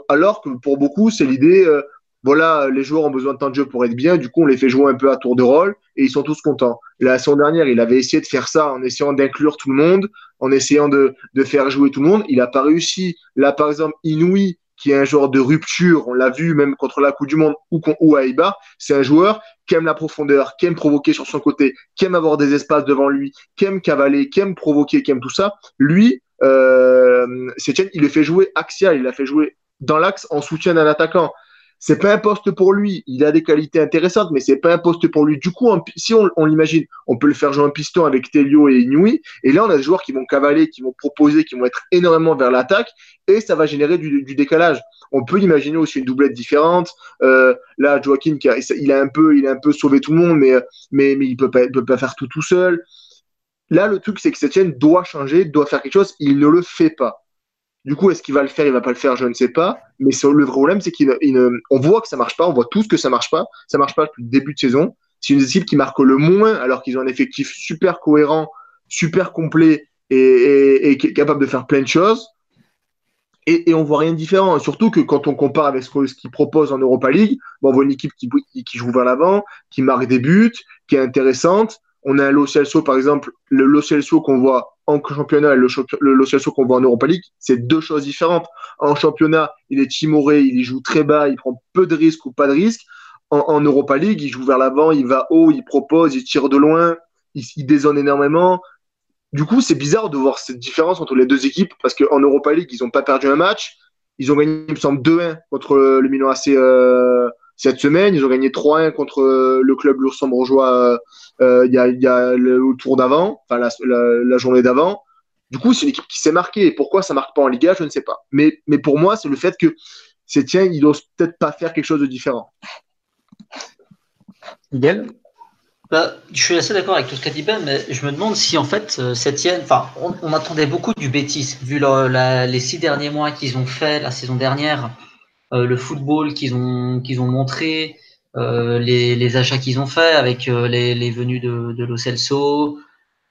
Alors 0.09 0.41
que 0.41 0.51
pour 0.59 0.79
beaucoup, 0.79 1.11
c'est 1.11 1.27
l'idée, 1.27 1.65
euh, 1.65 1.83
voilà, 2.25 2.69
les 2.69 2.83
joueurs 2.83 3.05
ont 3.05 3.11
besoin 3.11 3.35
de 3.35 3.39
temps 3.39 3.51
de 3.51 3.55
jeu 3.55 3.67
pour 3.67 3.85
être 3.85 3.95
bien. 3.95 4.17
Du 4.17 4.29
coup, 4.29 4.43
on 4.43 4.47
les 4.47 4.57
fait 4.57 4.69
jouer 4.69 4.91
un 4.91 4.97
peu 4.97 5.11
à 5.11 5.17
tour 5.17 5.37
de 5.37 5.43
rôle 5.43 5.77
et 5.97 6.05
ils 6.05 6.11
sont 6.11 6.23
tous 6.23 6.41
contents. 6.41 6.81
La 7.01 7.19
saison 7.19 7.37
dernière, 7.37 7.67
il 7.69 7.81
avait 7.81 7.99
essayé 7.99 8.21
de 8.21 8.27
faire 8.27 8.49
ça 8.49 8.73
en 8.73 8.83
essayant 8.83 9.13
d'inclure 9.13 9.57
tout 9.57 9.71
le 9.71 9.77
monde, 9.77 10.09
en 10.41 10.51
essayant 10.51 10.89
de, 10.89 11.15
de 11.35 11.45
faire 11.45 11.71
jouer 11.71 11.91
tout 11.91 12.03
le 12.03 12.09
monde. 12.09 12.25
Il 12.29 12.39
n'a 12.39 12.49
pas 12.49 12.63
réussi. 12.63 13.17
Là, 13.37 13.53
par 13.53 13.69
exemple, 13.69 13.95
Inouï, 14.03 14.59
qui 14.77 14.93
est 14.93 14.97
un 14.97 15.05
joueur 15.05 15.29
de 15.29 15.41
rupture, 15.41 16.09
on 16.09 16.15
l'a 16.15 16.31
vu 16.31 16.55
même 16.55 16.77
contre 16.77 17.01
la 17.01 17.13
Coupe 17.13 17.27
du 17.27 17.37
Monde 17.37 17.55
ou, 17.71 17.81
ou 18.01 18.17
à 18.17 18.23
c'est 18.79 18.95
un 18.95 19.03
joueur 19.03 19.41
qui 19.67 19.75
aime 19.75 19.85
la 19.85 19.95
profondeur, 19.95 20.57
qui 20.57 20.67
aime 20.67 20.77
provoquer 20.77 21.13
sur 21.13 21.27
son 21.27 21.41
côté, 21.41 21.75
qui 21.97 22.05
aime 22.05 22.15
avoir 22.15 22.37
des 22.37 22.55
espaces 22.55 22.85
devant 22.85 23.09
lui, 23.09 23.33
qui 23.57 23.65
aime 23.65 23.81
cavaler, 23.81 24.29
qui 24.31 24.41
aime 24.41 24.55
provoquer, 24.55 25.03
qui 25.03 25.11
aime 25.11 25.21
tout 25.21 25.31
ça. 25.31 25.55
Lui, 25.79 26.23
euh, 26.43 27.51
il 27.93 28.01
le 28.01 28.09
fait 28.09 28.23
jouer 28.23 28.51
axial, 28.55 28.97
il 28.97 29.03
l'a 29.03 29.13
fait 29.13 29.27
jouer 29.27 29.57
dans 29.81 29.99
l'axe 29.99 30.27
en 30.31 30.41
soutien 30.41 30.75
d'un 30.75 30.87
attaquant 30.87 31.33
c'est 31.79 31.99
pas 31.99 32.13
un 32.13 32.19
poste 32.19 32.51
pour 32.53 32.73
lui. 32.73 33.05
Il 33.07 33.25
a 33.25 33.33
des 33.33 33.43
qualités 33.43 33.81
intéressantes, 33.81 34.31
mais 34.33 34.41
c'est 34.41 34.57
pas 34.57 34.75
un 34.75 34.79
poste 34.79 35.07
pour 35.09 35.25
lui. 35.25 35.39
Du 35.39 35.53
coup, 35.53 35.71
si 35.97 36.15
on, 36.15 36.45
l'imagine, 36.45 36.85
on 37.07 37.17
peut 37.17 37.29
le 37.29 37.35
faire 37.35 37.53
jouer 37.53 37.65
un 37.65 37.71
piston 37.71 38.05
avec 38.05 38.31
Telio 38.31 38.69
et 38.69 38.81
Inouï. 38.81 39.23
Et 39.45 39.53
là, 39.53 39.65
on 39.65 39.71
a 39.71 39.77
des 39.77 39.83
joueurs 39.83 40.03
qui 40.03 40.13
vont 40.13 40.25
cavaler, 40.27 40.69
qui 40.69 40.83
vont 40.83 40.95
proposer, 40.97 41.45
qui 41.45 41.55
vont 41.55 41.67
être 41.67 41.83
énormément 41.93 42.35
vers 42.35 42.51
l'attaque, 42.51 42.91
et 43.27 43.41
ça 43.41 43.55
va 43.55 43.67
générer 43.67 43.99
du, 43.99 44.35
décalage. 44.35 44.81
On 45.13 45.25
peut 45.25 45.41
imaginer 45.41 45.77
aussi 45.77 46.01
une 46.01 46.05
doublette 46.05 46.33
différente. 46.33 46.91
Euh, 47.23 47.55
là, 47.79 48.01
Joaquin, 48.01 48.37
il 48.43 48.93
a 48.93 49.01
un 49.01 49.09
peu, 49.09 49.37
il 49.37 49.47
a 49.47 49.53
un 49.53 49.59
peu 49.61 49.73
sauvé 49.73 50.01
tout 50.01 50.13
le 50.13 50.19
monde, 50.19 50.39
mais 50.39 50.55
mais, 50.91 51.13
il 51.13 51.37
peut 51.37 51.51
pas, 51.51 51.65
il 51.65 51.71
peut 51.71 51.85
pas 51.85 51.97
faire 51.97 52.15
tout 52.15 52.27
tout 52.27 52.43
seul. 52.43 52.83
Là, 53.71 53.87
le 53.87 53.99
truc, 53.99 54.19
c'est 54.19 54.33
que 54.33 54.39
Setien 54.39 54.65
doit 54.65 55.05
changer, 55.05 55.45
doit 55.45 55.67
faire 55.67 55.83
quelque 55.83 55.93
chose. 55.93 56.15
Il 56.21 56.39
ne 56.39 56.49
le 56.49 56.63
fait 56.63 56.91
pas. 56.91 57.25
Du 57.89 57.97
coup, 57.97 58.11
est-ce 58.11 58.23
qu'il 58.23 58.35
va 58.35 58.43
le 58.43 58.49
faire 58.49 58.67
Il 58.67 58.73
va 58.73 58.83
pas 58.83 58.91
le 58.91 58.97
faire, 58.97 59.17
je 59.17 59.25
ne 59.25 59.33
sais 59.33 59.49
pas. 59.49 59.79
Mais 59.99 60.11
le 60.23 60.45
vrai 60.45 60.53
problème, 60.53 60.83
c'est 60.83 60.93
qu'on 60.93 61.81
voit 61.81 62.03
que 62.03 62.09
ça 62.09 62.19
marche 62.19 62.37
pas. 62.37 62.47
On 62.47 62.53
voit 62.53 62.69
tous 62.71 62.87
que 62.87 62.99
ça 62.99 63.09
marche 63.09 63.31
pas. 63.31 63.47
Ça 63.67 63.79
marche 63.79 63.95
pas 63.95 64.05
depuis 64.05 64.25
le 64.25 64.29
début 64.29 64.53
de 64.53 64.59
saison. 64.59 64.95
C'est 65.21 65.33
une 65.33 65.41
équipe 65.41 65.65
qui 65.65 65.75
marque 65.75 65.99
le 65.99 66.19
moins, 66.19 66.55
alors 66.57 66.83
qu'ils 66.83 66.99
ont 66.99 67.01
un 67.01 67.07
effectif 67.07 67.51
super 67.51 68.01
cohérent, 68.01 68.51
super 68.89 69.33
complet 69.33 69.89
et, 70.11 70.99
capable 71.17 71.41
de 71.41 71.47
faire 71.47 71.67
plein 71.67 71.81
de 71.81 71.89
choses. 71.89 72.29
Et, 73.47 73.71
et, 73.71 73.75
on 73.75 73.85
voit 73.85 74.01
rien 74.01 74.13
de 74.13 74.19
différent. 74.19 74.59
Surtout 74.59 74.91
que 74.91 75.01
quand 75.01 75.27
on 75.27 75.35
compare 75.35 75.65
avec 75.65 75.83
ce 75.83 76.15
qu'ils 76.15 76.31
proposent 76.31 76.73
en 76.73 76.79
Europa 76.79 77.11
League, 77.11 77.39
on 77.63 77.73
voit 77.73 77.85
une 77.85 77.93
équipe 77.93 78.13
qui, 78.19 78.29
qui 78.67 78.77
joue 78.77 78.93
vers 78.93 79.07
l'avant, 79.07 79.45
qui 79.71 79.81
marque 79.81 80.05
des 80.05 80.19
buts, 80.19 80.53
qui 80.89 80.97
est 80.97 81.01
intéressante. 81.01 81.81
On 82.11 82.19
a 82.19 82.25
un 82.25 82.31
Lo 82.31 82.47
Celso, 82.47 82.81
par 82.81 82.97
exemple, 82.97 83.33
le 83.51 83.67
Lo 83.67 83.83
Celso 83.83 84.23
qu'on 84.23 84.39
voit 84.39 84.79
en 84.87 84.99
championnat 85.05 85.53
et 85.53 85.57
le, 85.57 85.67
le, 86.01 86.51
qu'on 86.51 86.65
voit 86.65 86.79
en 86.79 86.81
Europa 86.81 87.07
League, 87.07 87.23
c'est 87.39 87.59
deux 87.67 87.83
choses 87.83 88.05
différentes. 88.05 88.47
En 88.79 88.95
championnat, 88.95 89.53
il 89.69 89.79
est 89.79 89.91
timoré, 89.91 90.41
il 90.41 90.65
joue 90.65 90.81
très 90.81 91.05
bas, 91.05 91.29
il 91.29 91.37
prend 91.37 91.63
peu 91.75 91.87
de 91.87 91.95
risques 91.95 92.25
ou 92.25 92.33
pas 92.33 92.47
de 92.47 92.53
risques. 92.53 92.81
En, 93.31 93.61
Europa 93.61 93.99
League, 93.99 94.23
il 94.23 94.31
joue 94.31 94.43
vers 94.43 94.57
l'avant, 94.57 94.91
il 94.91 95.07
va 95.07 95.27
haut, 95.29 95.51
il 95.51 95.63
propose, 95.63 96.15
il 96.15 96.25
tire 96.25 96.49
de 96.49 96.57
loin, 96.57 96.97
il, 97.35 97.45
il 97.57 97.71
énormément. 97.99 98.63
Du 99.35 99.45
coup, 99.45 99.61
c'est 99.61 99.75
bizarre 99.75 100.09
de 100.09 100.17
voir 100.17 100.39
cette 100.39 100.59
différence 100.59 101.03
entre 101.03 101.15
les 101.15 101.27
deux 101.27 101.45
équipes 101.45 101.75
parce 101.83 101.93
qu'en 101.93 102.21
Europa 102.21 102.55
League, 102.55 102.71
ils 102.73 102.83
n'ont 102.83 102.89
pas 102.89 103.03
perdu 103.03 103.27
un 103.27 103.37
match. 103.37 103.77
Ils 104.17 104.33
ont 104.33 104.37
gagné, 104.37 104.65
il 104.67 104.73
me 104.73 104.81
semble, 104.81 105.03
2-1 105.03 105.37
contre 105.51 105.77
le 105.77 106.09
Milan 106.09 106.31
AC 106.31 106.49
euh, 106.49 107.29
cette 107.59 107.79
semaine. 107.79 108.15
Ils 108.15 108.25
ont 108.25 108.29
gagné 108.29 108.49
3-1 108.49 108.93
contre 108.93 109.21
euh, 109.21 109.61
le 109.63 109.77
club 109.77 110.01
luxembourgeois 110.01 110.99
euh, 111.43 111.67
il 111.67 111.73
y, 111.73 111.79
a, 111.79 111.89
y, 111.89 112.07
a, 112.07 112.35
le 112.35 112.75
tour 112.79 112.97
d'avant, 112.97 113.43
enfin 113.45 113.61
la, 113.61 113.69
la, 114.25 114.39
journée 114.39 114.63
d'avant. 114.63 115.03
Du 115.51 115.59
coup, 115.59 115.75
c'est 115.75 115.85
une 115.85 115.91
équipe 115.91 116.09
qui 116.09 116.19
s'est 116.19 116.33
marquée. 116.33 116.67
Et 116.67 116.73
pourquoi 116.73 117.03
ça 117.03 117.15
marque 117.15 117.37
pas 117.37 117.43
en 117.43 117.49
Liga, 117.49 117.75
je 117.79 117.85
ne 117.85 117.91
sais 117.91 118.01
pas. 118.01 118.25
Mais, 118.33 118.61
mais 118.67 118.79
pour 118.79 118.99
moi, 118.99 119.17
c'est 119.17 119.29
le 119.29 119.37
fait 119.37 119.55
que 119.59 119.77
c'est 120.27 120.45
tiens, 120.45 120.65
ils 120.65 120.81
doivent 120.81 121.01
peut-être 121.17 121.39
pas 121.39 121.53
faire 121.53 121.73
quelque 121.73 121.85
chose 121.85 122.01
de 122.01 122.07
différent. 122.07 122.53
Miguel? 124.73 125.07
Bah, 125.91 126.17
je 126.33 126.43
suis 126.43 126.59
assez 126.59 126.75
d'accord 126.75 126.97
avec 126.97 127.07
tout 127.07 127.17
ce 127.17 127.23
qu'a 127.23 127.31
dit 127.31 127.43
Ben, 127.43 127.63
mais 127.65 127.83
je 127.89 128.05
me 128.05 128.13
demande 128.13 128.37
si 128.37 128.59
en 128.59 128.65
fait 128.65 129.15
cette 129.15 129.47
enfin, 129.63 129.89
on, 130.03 130.15
on, 130.23 130.35
attendait 130.35 130.67
beaucoup 130.67 130.93
du 130.93 131.09
Bétis 131.09 131.57
vu 131.63 131.79
la, 131.79 132.47
les 132.47 132.61
six 132.61 132.79
derniers 132.79 133.09
mois 133.09 133.31
qu'ils 133.31 133.57
ont 133.57 133.65
fait 133.65 134.01
la 134.01 134.11
saison 134.11 134.35
dernière. 134.35 134.91
Euh, 135.55 135.67
le 135.67 135.77
football 135.77 136.35
qu'ils 136.35 136.55
ont 136.55 137.01
qu'ils 137.01 137.21
ont 137.21 137.27
montré, 137.27 137.97
euh, 138.37 138.79
les, 138.79 139.17
les, 139.17 139.37
achats 139.37 139.59
qu'ils 139.59 139.81
ont 139.81 139.87
fait 139.87 140.13
avec 140.13 140.49
euh, 140.49 140.69
les, 140.69 140.95
les 140.95 141.11
venues 141.11 141.41
de, 141.41 141.73
de 141.73 141.85
Lo 141.85 141.97
Celso, 141.97 142.79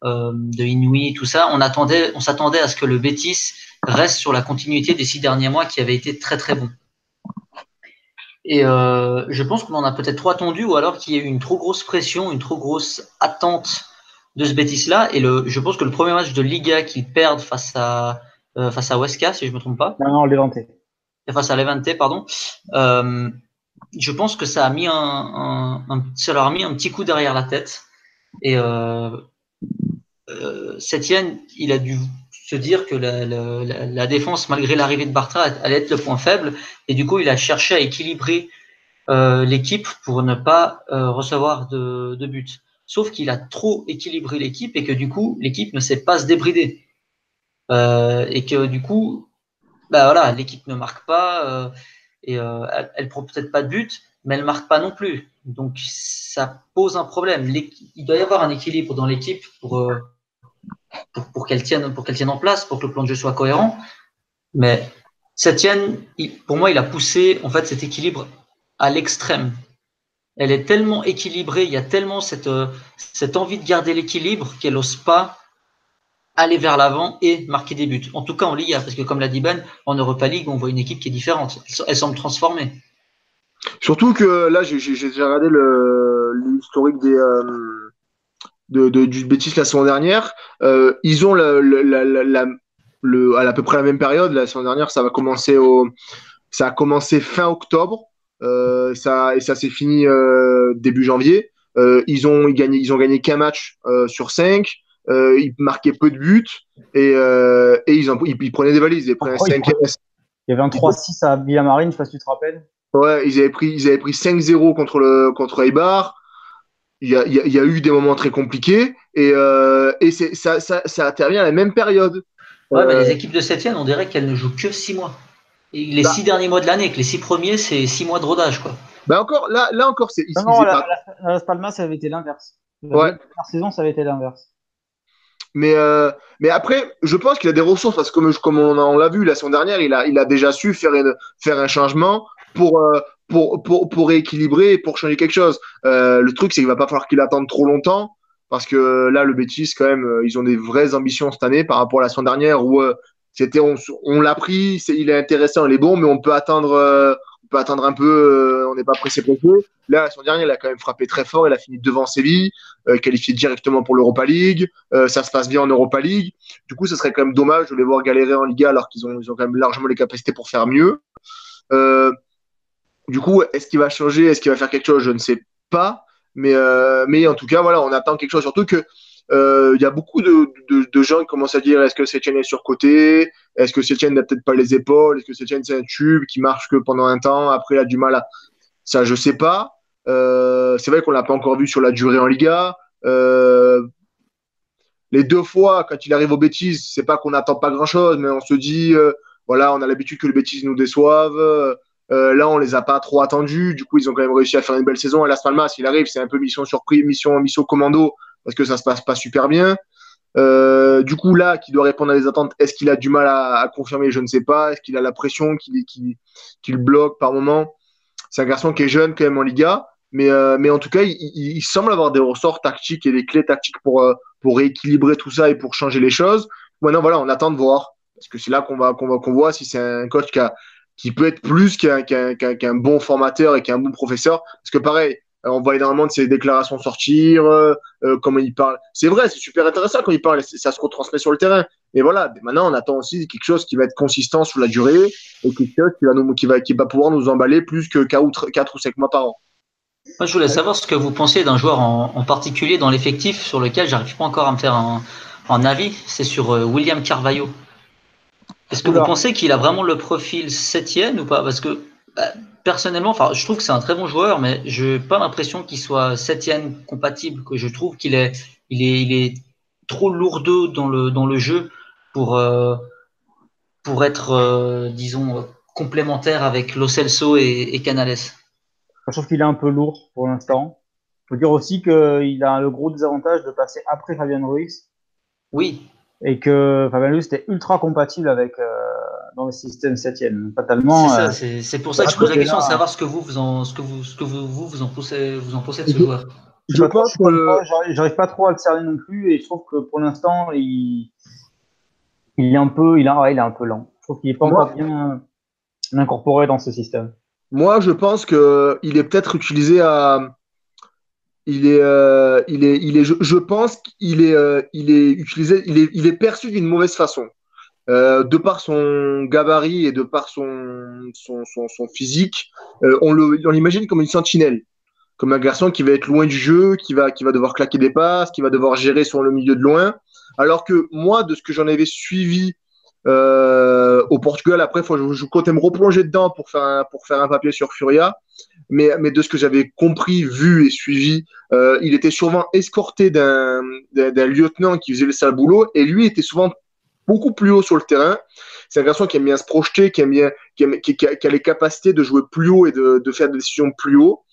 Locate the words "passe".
165.32-165.48, 208.84-209.02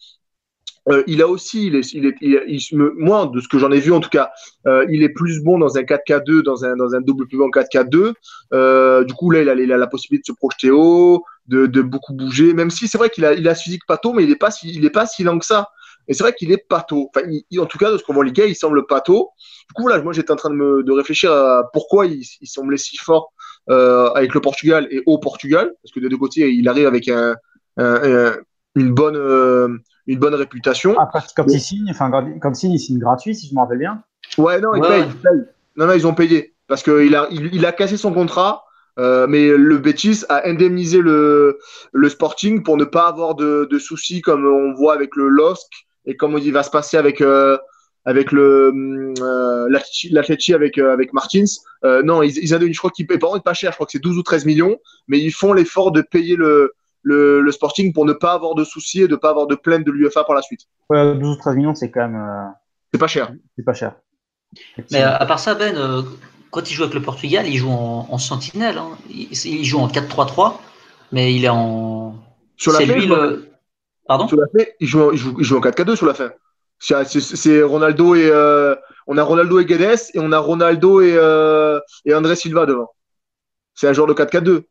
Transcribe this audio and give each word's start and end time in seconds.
Euh, 0.90 1.02
il 1.06 1.22
a 1.22 1.28
aussi, 1.28 1.68
il 1.68 1.76
est, 1.76 1.94
il 2.20 2.60
moi, 2.98 3.30
de 3.32 3.40
ce 3.40 3.48
que 3.48 3.58
j'en 3.58 3.72
ai 3.72 3.80
vu 3.80 3.90
en 3.90 4.00
tout 4.00 4.10
cas, 4.10 4.30
euh, 4.66 4.84
il 4.90 5.02
est 5.02 5.08
plus 5.08 5.42
bon 5.42 5.58
dans 5.58 5.78
un 5.78 5.82
4K2, 5.82 6.42
dans 6.42 6.66
un, 6.66 6.76
dans 6.76 6.94
un 6.94 7.00
double 7.00 7.26
pivot 7.26 7.46
en 7.46 7.48
4K2. 7.48 8.12
Euh, 8.52 9.02
du 9.04 9.14
coup, 9.14 9.30
là, 9.30 9.40
il 9.40 9.72
a, 9.72 9.76
la 9.78 9.86
possibilité 9.86 10.30
de 10.30 10.34
se 10.34 10.38
projeter 10.38 10.70
haut, 10.70 11.24
de, 11.46 11.80
beaucoup 11.80 12.12
bouger, 12.12 12.52
même 12.52 12.70
si 12.70 12.86
c'est 12.86 12.98
vrai 12.98 13.08
qu'il 13.08 13.24
a, 13.24 13.32
il 13.32 13.48
a 13.48 13.54
physique 13.54 13.86
pato, 13.86 14.12
mais 14.12 14.24
il 14.24 14.28
n'est 14.28 14.36
pas, 14.36 14.50
si, 14.50 14.74
il 14.74 14.84
est 14.84 14.90
pas 14.90 15.06
si 15.06 15.22
lent 15.22 15.38
que 15.38 15.46
ça. 15.46 15.70
Et 16.08 16.14
c'est 16.14 16.22
vrai 16.22 16.34
qu'il 16.34 16.52
est 16.52 16.68
pato. 16.68 17.10
Enfin, 17.14 17.26
en 17.58 17.66
tout 17.66 17.78
cas, 17.78 17.90
de 17.90 17.98
ce 17.98 18.04
qu'on 18.04 18.14
voit 18.14 18.24
les 18.24 18.32
gars, 18.32 18.46
il 18.46 18.54
semble 18.54 18.86
pato. 18.86 19.30
Du 19.68 19.74
coup, 19.74 19.88
là, 19.88 20.00
moi, 20.02 20.12
j'étais 20.12 20.30
en 20.30 20.36
train 20.36 20.50
de, 20.50 20.54
me, 20.54 20.82
de 20.82 20.92
réfléchir 20.92 21.32
à 21.32 21.70
pourquoi 21.72 22.06
il, 22.06 22.22
il 22.40 22.46
semblait 22.46 22.76
si 22.76 22.96
fort 22.96 23.32
euh, 23.70 24.10
avec 24.10 24.34
le 24.34 24.40
Portugal 24.40 24.86
et 24.90 25.02
au 25.06 25.18
Portugal, 25.18 25.72
parce 25.82 25.92
que 25.92 26.00
de 26.00 26.08
deux 26.08 26.18
côtés, 26.18 26.50
il 26.52 26.68
arrive 26.68 26.86
avec 26.86 27.08
un, 27.08 27.34
un, 27.78 28.36
une 28.74 28.92
bonne 28.92 29.16
euh, 29.16 29.68
une 30.06 30.18
bonne 30.18 30.34
réputation. 30.34 30.98
Après, 30.98 31.20
quand 31.34 31.46
ils 31.48 31.60
signent, 31.60 31.90
enfin, 31.90 32.10
quand 32.10 32.50
ils 32.50 32.56
signent, 32.56 32.72
ils 32.72 32.78
signent 32.78 32.98
gratuit, 32.98 33.34
si 33.34 33.48
je 33.48 33.54
me 33.54 33.60
rappelle 33.60 33.78
bien. 33.78 34.02
Ouais, 34.36 34.60
non, 34.60 34.74
ils 34.74 34.82
payent, 34.82 35.08
Non, 35.76 35.86
non, 35.86 35.94
ils 35.94 36.06
ont 36.06 36.14
payé. 36.14 36.54
Parce 36.66 36.82
qu'il 36.82 37.14
a, 37.14 37.26
il, 37.30 37.54
il, 37.54 37.64
a 37.66 37.72
cassé 37.72 37.96
son 37.96 38.12
contrat, 38.12 38.64
euh, 38.98 39.26
mais 39.26 39.48
le 39.48 39.78
Betis 39.78 40.24
a 40.28 40.46
indemnisé 40.48 41.00
le, 41.00 41.58
le 41.92 42.08
Sporting 42.08 42.62
pour 42.62 42.76
ne 42.76 42.84
pas 42.84 43.08
avoir 43.08 43.34
de, 43.34 43.66
de 43.70 43.78
soucis 43.78 44.20
comme 44.22 44.46
on 44.46 44.74
voit 44.74 44.94
avec 44.94 45.16
le 45.16 45.28
LOSC 45.28 45.68
et 46.06 46.16
comme 46.16 46.38
il 46.38 46.52
va 46.52 46.62
se 46.62 46.70
passer 46.70 46.96
avec, 46.96 47.20
euh, 47.20 47.56
avec 48.04 48.32
le 48.32 49.14
euh, 49.20 49.68
l'Atleti 49.68 50.54
avec, 50.54 50.78
euh, 50.78 50.92
avec 50.92 51.12
Martins. 51.12 51.44
Euh, 51.84 52.02
non, 52.02 52.22
ils, 52.22 52.36
ils 52.38 52.48
je 52.48 52.78
crois 52.78 52.90
qu'ils 52.90 53.06
payent 53.06 53.18
pas 53.18 53.54
cher, 53.54 53.70
je 53.70 53.76
crois 53.76 53.86
que 53.86 53.92
c'est 53.92 54.02
12 54.02 54.18
ou 54.18 54.22
13 54.22 54.44
millions, 54.44 54.76
mais 55.08 55.18
ils 55.18 55.32
font 55.32 55.52
l'effort 55.52 55.92
de 55.92 56.02
payer 56.02 56.36
le, 56.36 56.74
le, 57.02 57.50
Sporting 57.52 57.92
pour 57.92 58.04
ne 58.04 58.12
pas 58.12 58.32
avoir 58.32 58.54
de 58.54 58.64
soucis 58.64 59.02
et 59.02 59.08
de 59.08 59.12
ne 59.12 59.16
pas 59.16 59.30
avoir 59.30 59.46
de 59.46 59.54
plainte 59.54 59.84
de 59.84 59.92
l'UFA 59.92 60.24
par 60.24 60.34
la 60.34 60.42
suite. 60.42 60.62
Ouais, 60.90 61.14
12 61.14 61.36
ou 61.36 61.38
13 61.38 61.56
millions, 61.56 61.74
c'est 61.74 61.90
quand 61.90 62.08
même. 62.08 62.16
Euh, 62.16 62.50
c'est 62.92 62.98
pas 62.98 63.06
cher. 63.06 63.32
C'est 63.56 63.64
pas 63.64 63.74
cher. 63.74 63.94
Mais 64.90 65.02
euh, 65.02 65.16
à 65.16 65.26
part 65.26 65.38
ça, 65.38 65.54
Ben, 65.54 65.76
euh, 65.76 66.02
quand 66.50 66.70
il 66.70 66.74
joue 66.74 66.82
avec 66.84 66.94
le 66.94 67.02
Portugal, 67.02 67.46
il 67.46 67.56
joue 67.56 67.70
en, 67.70 68.18
sentinelle. 68.18 68.78
Hein. 68.78 68.90
Il, 69.10 69.64
joue 69.64 69.80
en 69.80 69.88
4-3-3, 69.88 70.54
mais 71.12 71.34
il 71.34 71.44
est 71.44 71.48
en. 71.48 72.14
Sur 72.56 72.72
la 72.72 72.80
fin, 72.80 72.94
le... 72.94 73.48
Pardon 74.06 74.28
sur 74.28 74.36
la 74.38 74.46
fin, 74.46 74.64
il, 74.80 74.86
joue, 74.86 75.12
il, 75.12 75.18
joue, 75.18 75.36
il 75.38 75.44
joue 75.44 75.56
en 75.56 75.60
4-4-2 75.60 75.96
sur 75.96 76.06
la 76.06 76.14
fin. 76.14 76.30
C'est 76.78 77.62
Ronaldo 77.62 78.14
et. 78.14 78.30
on 79.06 79.18
a 79.18 79.22
Ronaldo 79.22 79.60
et 79.60 79.64
Guedes 79.64 80.10
et 80.14 80.18
on 80.18 80.32
a 80.32 80.38
Ronaldo 80.38 81.00
et, 81.00 81.14
et 82.04 82.14
André 82.14 82.36
Silva 82.36 82.66
devant. 82.66 82.90
C'est 83.74 83.88
un 83.88 83.92
joueur 83.92 84.06
de 84.06 84.14
4-4-2 84.14 84.64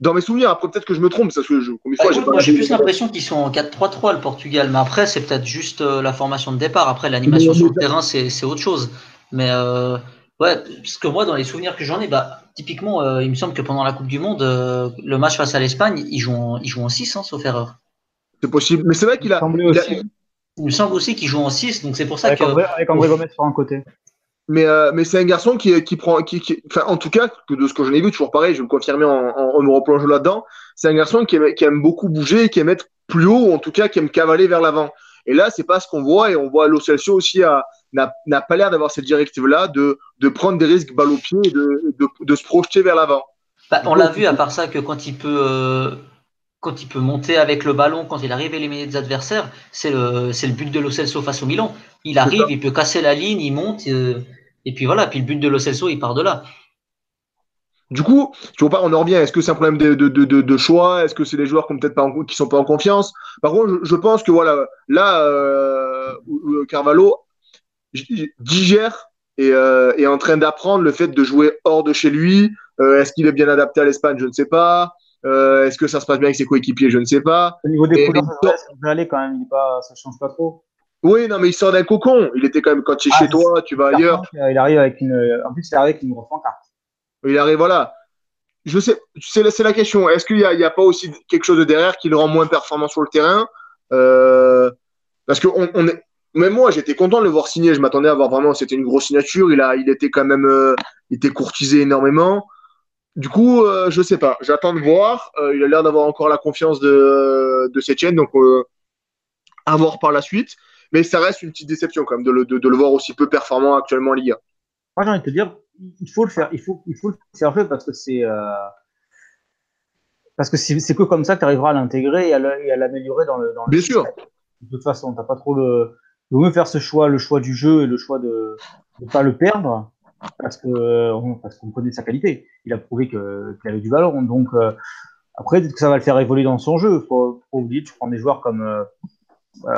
dans 0.00 0.14
mes 0.14 0.20
souvenirs, 0.20 0.50
après 0.50 0.70
peut-être 0.70 0.84
que 0.84 0.94
je 0.94 1.00
me 1.00 1.08
trompe, 1.08 1.32
parce 1.34 1.46
que 1.46 1.60
je, 1.60 1.72
bah, 1.72 2.38
j'ai 2.38 2.54
plus 2.54 2.70
l'impression 2.70 3.08
qu'ils 3.08 3.22
sont 3.22 3.36
en 3.36 3.50
4-3-3 3.50 4.14
le 4.14 4.20
Portugal, 4.20 4.68
mais 4.70 4.78
après 4.78 5.06
c'est 5.06 5.22
peut-être 5.22 5.44
juste 5.44 5.80
euh, 5.80 6.02
la 6.02 6.12
formation 6.12 6.52
de 6.52 6.58
départ. 6.58 6.88
Après 6.88 7.10
l'animation 7.10 7.52
sur 7.52 7.66
le 7.66 7.74
terrain 7.74 8.00
c'est 8.02 8.44
autre 8.44 8.60
chose. 8.60 8.90
Mais 9.32 9.50
euh, 9.50 9.98
ouais, 10.40 10.56
parce 10.76 10.98
que 10.98 11.08
moi 11.08 11.24
dans 11.24 11.34
les 11.34 11.44
souvenirs 11.44 11.76
que 11.76 11.84
j'en 11.84 12.00
ai, 12.00 12.06
bah 12.06 12.42
typiquement 12.54 13.02
euh, 13.02 13.22
il 13.22 13.30
me 13.30 13.34
semble 13.34 13.54
que 13.54 13.62
pendant 13.62 13.82
la 13.82 13.92
Coupe 13.92 14.06
du 14.06 14.18
Monde, 14.18 14.42
euh, 14.42 14.90
le 15.04 15.18
match 15.18 15.36
face 15.36 15.54
à 15.54 15.58
l'Espagne, 15.58 16.04
ils 16.10 16.20
jouent 16.20 16.34
en, 16.34 16.58
ils 16.58 16.68
jouent 16.68 16.84
en 16.84 16.88
6 16.88 17.16
hein, 17.16 17.22
sauf 17.24 17.44
erreur. 17.44 17.78
C'est 18.42 18.50
possible, 18.50 18.84
mais 18.86 18.94
c'est 18.94 19.06
vrai 19.06 19.18
qu'il 19.18 19.32
a, 19.32 19.40
il 20.58 20.64
me 20.64 20.70
semble 20.70 20.94
aussi 20.94 21.14
qu'il 21.14 21.28
joue 21.28 21.40
en 21.40 21.50
6, 21.50 21.84
donc 21.84 21.96
c'est 21.96 22.06
pour 22.06 22.18
ça 22.18 22.28
avec 22.28 22.40
que. 22.40 22.44
André, 22.44 22.64
avec 22.64 22.90
André 22.90 23.08
Gomez 23.08 23.28
sur 23.32 23.44
un 23.44 23.52
côté. 23.52 23.84
Mais, 24.48 24.64
euh, 24.64 24.90
mais 24.94 25.04
c'est 25.04 25.18
un 25.18 25.24
garçon 25.24 25.56
qui, 25.56 25.84
qui 25.84 25.96
prend, 25.96 26.22
qui, 26.22 26.40
qui, 26.40 26.62
enfin, 26.70 26.84
en 26.86 26.96
tout 26.96 27.10
cas, 27.10 27.28
de 27.50 27.66
ce 27.66 27.74
que 27.74 27.84
j'en 27.84 27.92
ai 27.92 28.00
vu, 28.00 28.10
toujours 28.10 28.30
pareil, 28.30 28.54
je 28.54 28.58
vais 28.58 28.64
me 28.64 28.68
confirmer 28.68 29.04
en, 29.04 29.28
en, 29.28 29.62
me 29.62 29.70
replongeant 29.70 30.06
là-dedans, 30.06 30.44
c'est 30.74 30.88
un 30.88 30.94
garçon 30.94 31.24
qui 31.26 31.36
aime, 31.36 31.54
qui 31.54 31.64
aime 31.64 31.82
beaucoup 31.82 32.08
bouger, 32.08 32.48
qui 32.48 32.60
aime 32.60 32.70
être 32.70 32.88
plus 33.06 33.26
haut, 33.26 33.48
ou 33.48 33.52
en 33.52 33.58
tout 33.58 33.72
cas 33.72 33.88
qui 33.88 33.98
aime 33.98 34.08
cavaler 34.08 34.46
vers 34.46 34.60
l'avant. 34.60 34.90
Et 35.26 35.34
là, 35.34 35.50
c'est 35.50 35.64
pas 35.64 35.80
ce 35.80 35.86
qu'on 35.86 36.02
voit, 36.02 36.30
et 36.30 36.36
on 36.36 36.48
voit 36.48 36.66
Lo 36.66 36.80
Celso 36.80 37.14
aussi 37.14 37.42
n'a 37.92 38.40
pas 38.40 38.56
l'air 38.56 38.70
d'avoir 38.70 38.90
cette 38.90 39.04
directive-là 39.04 39.68
de, 39.68 39.98
de 40.18 40.28
prendre 40.30 40.56
des 40.56 40.64
risques 40.64 40.94
balle 40.94 41.10
au 41.10 41.18
pied 41.18 41.38
et 41.44 41.50
de, 41.50 41.94
de, 41.98 42.06
de 42.24 42.34
se 42.34 42.42
projeter 42.42 42.80
vers 42.80 42.94
l'avant. 42.94 43.22
Bah, 43.70 43.82
on 43.84 43.94
l'a 43.94 44.08
vu, 44.08 44.24
à 44.24 44.32
part 44.32 44.50
ça, 44.50 44.66
que 44.66 44.78
quand 44.78 45.06
il 45.06 45.14
peut, 45.14 45.28
euh, 45.28 45.90
quand 46.60 46.82
il 46.82 46.88
peut 46.88 46.98
monter 46.98 47.36
avec 47.36 47.64
le 47.64 47.72
ballon, 47.72 48.04
quand 48.04 48.22
il 48.22 48.32
arrive 48.32 48.52
à 48.52 48.56
éliminer 48.56 48.86
des 48.86 48.96
adversaires, 48.96 49.50
c'est 49.70 49.90
le, 49.90 50.52
but 50.52 50.70
de 50.70 50.80
Lo 50.80 50.90
Celso 50.90 51.22
face 51.22 51.42
au 51.42 51.46
Milan. 51.46 51.74
Il 52.04 52.18
arrive, 52.18 52.44
il 52.48 52.58
peut 52.58 52.70
casser 52.70 53.00
la 53.00 53.14
ligne, 53.14 53.40
il 53.40 53.52
monte. 53.52 53.86
Euh, 53.86 54.20
et 54.64 54.74
puis 54.74 54.86
voilà, 54.86 55.06
puis 55.06 55.20
le 55.20 55.24
but 55.24 55.36
de 55.36 55.48
Lo 55.48 55.58
Celso, 55.58 55.88
il 55.88 55.98
part 55.98 56.14
de 56.14 56.22
là. 56.22 56.42
Du 57.90 58.02
coup, 58.02 58.34
tu 58.56 58.64
vois 58.64 58.70
pas, 58.70 58.80
on 58.82 58.92
en 58.92 59.00
revient. 59.00 59.14
Est-ce 59.14 59.32
que 59.32 59.40
c'est 59.40 59.52
un 59.52 59.54
problème 59.54 59.78
de, 59.78 59.94
de, 59.94 60.08
de, 60.08 60.24
de 60.24 60.56
choix? 60.56 61.04
Est-ce 61.04 61.14
que 61.14 61.24
c'est 61.24 61.36
des 61.36 61.46
joueurs 61.46 61.66
qui 61.66 61.78
peut-être 61.78 61.94
pas 61.94 62.06
qui 62.26 62.34
sont 62.34 62.48
pas 62.48 62.58
en 62.58 62.64
confiance? 62.64 63.14
Par 63.40 63.52
contre, 63.52 63.78
je, 63.82 63.94
pense 63.94 64.22
que 64.22 64.30
voilà, 64.30 64.66
là, 64.88 65.22
euh, 65.22 66.12
Carvalho 66.68 67.16
digère 68.40 69.06
et 69.38 69.52
euh, 69.52 69.92
est 69.96 70.06
en 70.06 70.18
train 70.18 70.36
d'apprendre 70.36 70.82
le 70.82 70.92
fait 70.92 71.08
de 71.08 71.24
jouer 71.24 71.52
hors 71.64 71.82
de 71.82 71.92
chez 71.92 72.10
lui. 72.10 72.50
Est-ce 72.80 73.12
qu'il 73.12 73.26
est 73.26 73.32
bien 73.32 73.48
adapté 73.48 73.80
à 73.80 73.84
l'Espagne? 73.84 74.18
Je 74.18 74.26
ne 74.26 74.32
sais 74.32 74.46
pas. 74.46 74.92
Euh, 75.24 75.66
est-ce 75.66 75.78
que 75.78 75.86
ça 75.86 76.00
se 76.00 76.06
passe 76.06 76.18
bien 76.18 76.28
avec 76.28 76.36
ses 76.36 76.44
coéquipiers? 76.44 76.90
Je 76.90 76.98
ne 76.98 77.04
sais 77.04 77.20
pas. 77.20 77.58
Au 77.64 77.68
niveau 77.68 77.86
des 77.86 78.06
couleurs, 78.06 78.24
ça, 78.42 78.54
aller 78.84 79.08
quand 79.08 79.18
même. 79.18 79.38
Il 79.40 79.48
pas, 79.48 79.80
ça 79.82 79.94
change 79.94 80.18
pas 80.18 80.28
trop. 80.28 80.64
Oui, 81.02 81.28
non, 81.28 81.38
mais 81.38 81.48
il 81.48 81.52
sort 81.52 81.72
d'un 81.72 81.84
cocon. 81.84 82.30
Il 82.34 82.44
était 82.44 82.60
quand 82.60 82.70
même, 82.74 82.82
quand 82.82 82.96
tu 82.96 83.08
es 83.08 83.12
ah, 83.14 83.18
chez 83.18 83.28
toi, 83.28 83.62
tu 83.62 83.76
vas 83.76 83.88
ailleurs. 83.88 84.22
Il 84.32 84.58
arrive 84.58 84.78
avec 84.78 85.00
une, 85.00 85.42
en 85.44 85.52
plus, 85.52 85.68
il 85.70 85.74
arrive 85.74 85.94
avec 85.94 86.02
une 86.02 86.12
grosse 86.12 86.28
carte. 86.42 86.56
Il 87.24 87.38
arrive, 87.38 87.56
voilà. 87.56 87.94
Je 88.64 88.78
sais, 88.80 88.98
c'est 89.20 89.62
la 89.62 89.72
question. 89.72 90.08
Est-ce 90.08 90.24
qu'il 90.24 90.36
n'y 90.36 90.44
a, 90.44 90.66
a, 90.66 90.70
pas 90.70 90.82
aussi 90.82 91.12
quelque 91.28 91.44
chose 91.44 91.58
de 91.58 91.64
derrière 91.64 91.96
qui 91.96 92.08
le 92.08 92.16
rend 92.16 92.28
moins 92.28 92.46
performant 92.46 92.88
sur 92.88 93.00
le 93.02 93.08
terrain? 93.08 93.46
Euh, 93.92 94.70
Parce 95.26 95.40
que 95.40 95.48
on, 95.48 95.68
on 95.74 95.88
est, 95.88 96.02
même 96.34 96.52
moi, 96.52 96.70
j'étais 96.70 96.94
content 96.94 97.20
de 97.20 97.24
le 97.24 97.30
voir 97.30 97.48
signer. 97.48 97.74
Je 97.74 97.80
m'attendais 97.80 98.08
à 98.08 98.14
voir 98.14 98.28
vraiment, 98.28 98.54
c'était 98.54 98.74
une 98.74 98.84
grosse 98.84 99.06
signature. 99.06 99.52
Il 99.52 99.60
a, 99.60 99.76
il 99.76 99.88
était 99.88 100.10
quand 100.10 100.24
même, 100.24 100.46
euh, 100.46 100.74
il 101.10 101.16
était 101.16 101.30
courtisé 101.30 101.80
énormément. 101.80 102.46
Du 103.18 103.28
coup, 103.28 103.64
euh, 103.64 103.90
je 103.90 104.00
sais 104.00 104.16
pas. 104.16 104.38
J'attends 104.40 104.72
de 104.72 104.80
voir. 104.80 105.32
Euh, 105.38 105.54
il 105.54 105.62
a 105.62 105.68
l'air 105.68 105.82
d'avoir 105.82 106.06
encore 106.06 106.28
la 106.30 106.38
confiance 106.38 106.80
de, 106.80 107.70
de 107.74 107.80
Setien, 107.80 108.12
donc 108.12 108.30
euh, 108.34 108.62
à 109.66 109.76
voir 109.76 109.98
par 109.98 110.12
la 110.12 110.22
suite. 110.22 110.56
Mais 110.92 111.02
ça 111.02 111.20
reste 111.20 111.42
une 111.42 111.50
petite 111.50 111.68
déception 111.68 112.04
quand 112.04 112.14
même 112.16 112.24
de 112.24 112.30
le, 112.30 112.44
de, 112.46 112.56
de 112.58 112.68
le 112.68 112.76
voir 112.76 112.92
aussi 112.92 113.12
peu 113.14 113.28
performant 113.28 113.76
actuellement 113.76 114.12
en 114.12 114.14
Liga. 114.14 114.38
Moi, 114.96 115.04
j'ai 115.04 115.10
envie 115.10 115.18
de 115.20 115.24
te 115.24 115.30
dire, 115.30 115.54
il 116.00 116.10
faut 116.10 116.24
le 116.24 116.30
faire, 116.30 116.48
il 116.52 116.60
faut, 116.60 116.82
il 116.86 116.96
faut 116.96 117.10
le 117.10 117.16
faire 117.36 117.52
jouer 117.52 117.64
parce 117.68 117.84
que 117.84 117.92
c'est, 117.92 118.22
parce 120.36 120.50
que 120.50 120.56
c'est 120.56 120.94
que 120.94 121.02
comme 121.02 121.24
ça 121.24 121.34
que 121.34 121.40
tu 121.40 121.44
arriveras 121.44 121.70
à 121.70 121.72
l'intégrer 121.74 122.28
et 122.28 122.34
à 122.34 122.38
le- 122.38 122.64
et 122.64 122.70
à 122.70 122.76
l'améliorer 122.76 123.26
dans 123.26 123.36
le, 123.38 123.52
dans 123.54 123.66
le 123.66 123.70
Bien 123.70 123.80
sûr. 123.80 124.04
De 124.60 124.70
toute 124.70 124.82
façon, 124.84 125.12
t'as 125.12 125.24
pas 125.24 125.36
trop 125.36 125.54
le, 125.54 125.96
il 126.30 126.34
vaut 126.34 126.40
mieux 126.44 126.52
faire 126.52 126.66
ce 126.68 126.78
choix, 126.78 127.08
le 127.08 127.18
choix 127.18 127.40
du 127.40 127.54
jeu 127.54 127.82
et 127.82 127.86
le 127.86 127.96
choix 127.96 128.18
de 128.18 128.56
ne 129.00 129.06
pas 129.10 129.22
le 129.22 129.36
perdre 129.36 129.90
parce 130.38 130.56
que, 130.56 130.68
euh, 130.68 131.14
on- 131.14 131.34
parce 131.34 131.56
qu'on 131.58 131.70
connaît 131.70 131.92
sa 131.92 132.02
qualité. 132.02 132.46
Il 132.64 132.72
a 132.72 132.78
prouvé 132.78 133.08
que, 133.08 133.56
qu'il 133.60 133.70
avait 133.70 133.80
du 133.80 133.90
ballon. 133.90 134.22
Donc, 134.22 134.48
euh, 134.54 134.72
après, 135.34 135.60
peut-être 135.60 135.72
que 135.74 135.78
ça 135.78 135.88
va 135.88 135.96
le 135.96 136.02
faire 136.02 136.18
évoluer 136.18 136.42
dans 136.44 136.58
son 136.58 136.78
jeu. 136.78 137.00
Faut, 137.08 137.42
faut 137.50 137.58
oublier, 137.58 137.82
tu 137.84 137.92
prends 137.98 138.08
des 138.08 138.18
joueurs 138.18 138.40
comme, 138.40 138.62
euh, 138.62 138.82
euh, 139.66 139.70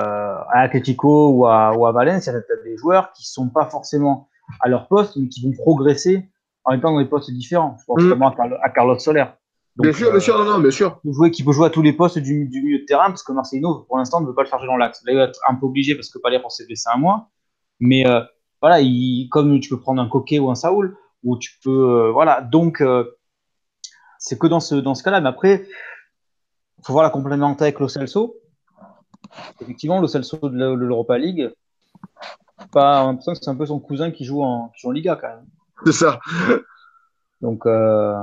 à 0.52 0.60
Atletico 0.60 1.30
ou 1.30 1.46
à, 1.46 1.76
ou 1.76 1.86
à 1.86 1.92
Valence, 1.92 2.26
il 2.26 2.32
y 2.32 2.36
a 2.36 2.40
des 2.64 2.76
joueurs 2.76 3.12
qui 3.12 3.26
sont 3.26 3.48
pas 3.48 3.66
forcément 3.66 4.28
à 4.60 4.68
leur 4.68 4.88
poste, 4.88 5.16
mais 5.16 5.28
qui 5.28 5.44
vont 5.46 5.52
progresser 5.56 6.28
en 6.64 6.72
étant 6.74 6.92
dans 6.92 6.98
des 7.00 7.06
postes 7.08 7.30
différents. 7.30 7.76
Je 7.80 7.84
pense 7.86 8.02
Mm. 8.02 8.08
notamment 8.08 8.28
à, 8.30 8.66
à 8.66 8.70
Carlos 8.70 8.98
Soler. 8.98 9.24
Donc, 9.76 9.84
bien 9.84 9.92
sûr, 9.92 10.08
euh, 10.08 10.10
bien 10.12 10.20
sûr, 10.20 10.38
non, 10.38 10.44
non, 10.44 10.58
bien 10.58 10.70
sûr. 10.70 11.00
qui 11.00 11.06
peut 11.08 11.12
jouer, 11.12 11.30
qui 11.30 11.44
peut 11.44 11.52
jouer 11.52 11.66
à 11.66 11.70
tous 11.70 11.80
les 11.82 11.92
postes 11.92 12.18
du, 12.18 12.46
du 12.48 12.62
milieu 12.62 12.80
de 12.80 12.84
terrain, 12.84 13.06
parce 13.06 13.22
que 13.22 13.32
Marcelino, 13.32 13.84
pour 13.86 13.96
l'instant, 13.98 14.20
ne 14.20 14.26
veut 14.26 14.34
pas 14.34 14.42
le 14.42 14.48
charger 14.48 14.66
dans 14.66 14.76
l'axe. 14.76 15.02
Là, 15.06 15.12
il 15.12 15.16
va 15.16 15.24
être 15.24 15.40
un 15.48 15.54
peu 15.54 15.66
obligé 15.66 15.94
parce 15.94 16.10
que 16.10 16.18
Palais 16.18 16.40
s'est 16.48 16.66
blessé 16.66 16.88
un 16.92 16.98
mois. 16.98 17.28
Mais 17.78 18.04
voilà, 18.60 18.80
il, 18.80 19.28
comme 19.30 19.58
tu 19.60 19.70
peux 19.70 19.80
prendre 19.80 20.00
un 20.02 20.08
Coquet 20.08 20.38
ou 20.38 20.50
un 20.50 20.54
Saoul, 20.54 20.96
ou 21.24 21.38
tu 21.38 21.58
peux. 21.62 21.70
euh, 21.70 22.10
voilà, 22.12 22.40
donc 22.40 22.80
euh, 22.80 23.04
c'est 24.18 24.38
que 24.38 24.46
dans 24.46 24.60
ce, 24.60 24.74
dans 24.74 24.94
ce 24.94 25.02
cas-là. 25.02 25.20
Mais 25.20 25.28
après, 25.28 25.66
il 26.78 26.84
faut 26.84 26.92
voir 26.92 27.04
la 27.04 27.10
complémentarité 27.10 27.64
avec 27.64 27.80
Lo 27.80 27.88
Celso. 27.88 28.36
Effectivement, 29.60 30.00
Lo 30.00 30.08
Celso 30.08 30.36
de 30.48 30.56
l'E- 30.56 30.76
de 30.76 30.84
l'Europa 30.84 31.18
League, 31.18 31.52
pas, 32.72 33.16
c'est 33.24 33.48
un 33.48 33.56
peu 33.56 33.66
son 33.66 33.80
cousin 33.80 34.10
qui 34.10 34.24
joue 34.24 34.42
en, 34.42 34.68
qui 34.68 34.80
joue 34.82 34.88
en 34.88 34.92
Liga 34.92 35.16
quand 35.16 35.28
même. 35.28 35.46
C'est 35.86 35.92
ça. 35.92 36.20
Donc, 37.40 37.64
euh, 37.66 38.14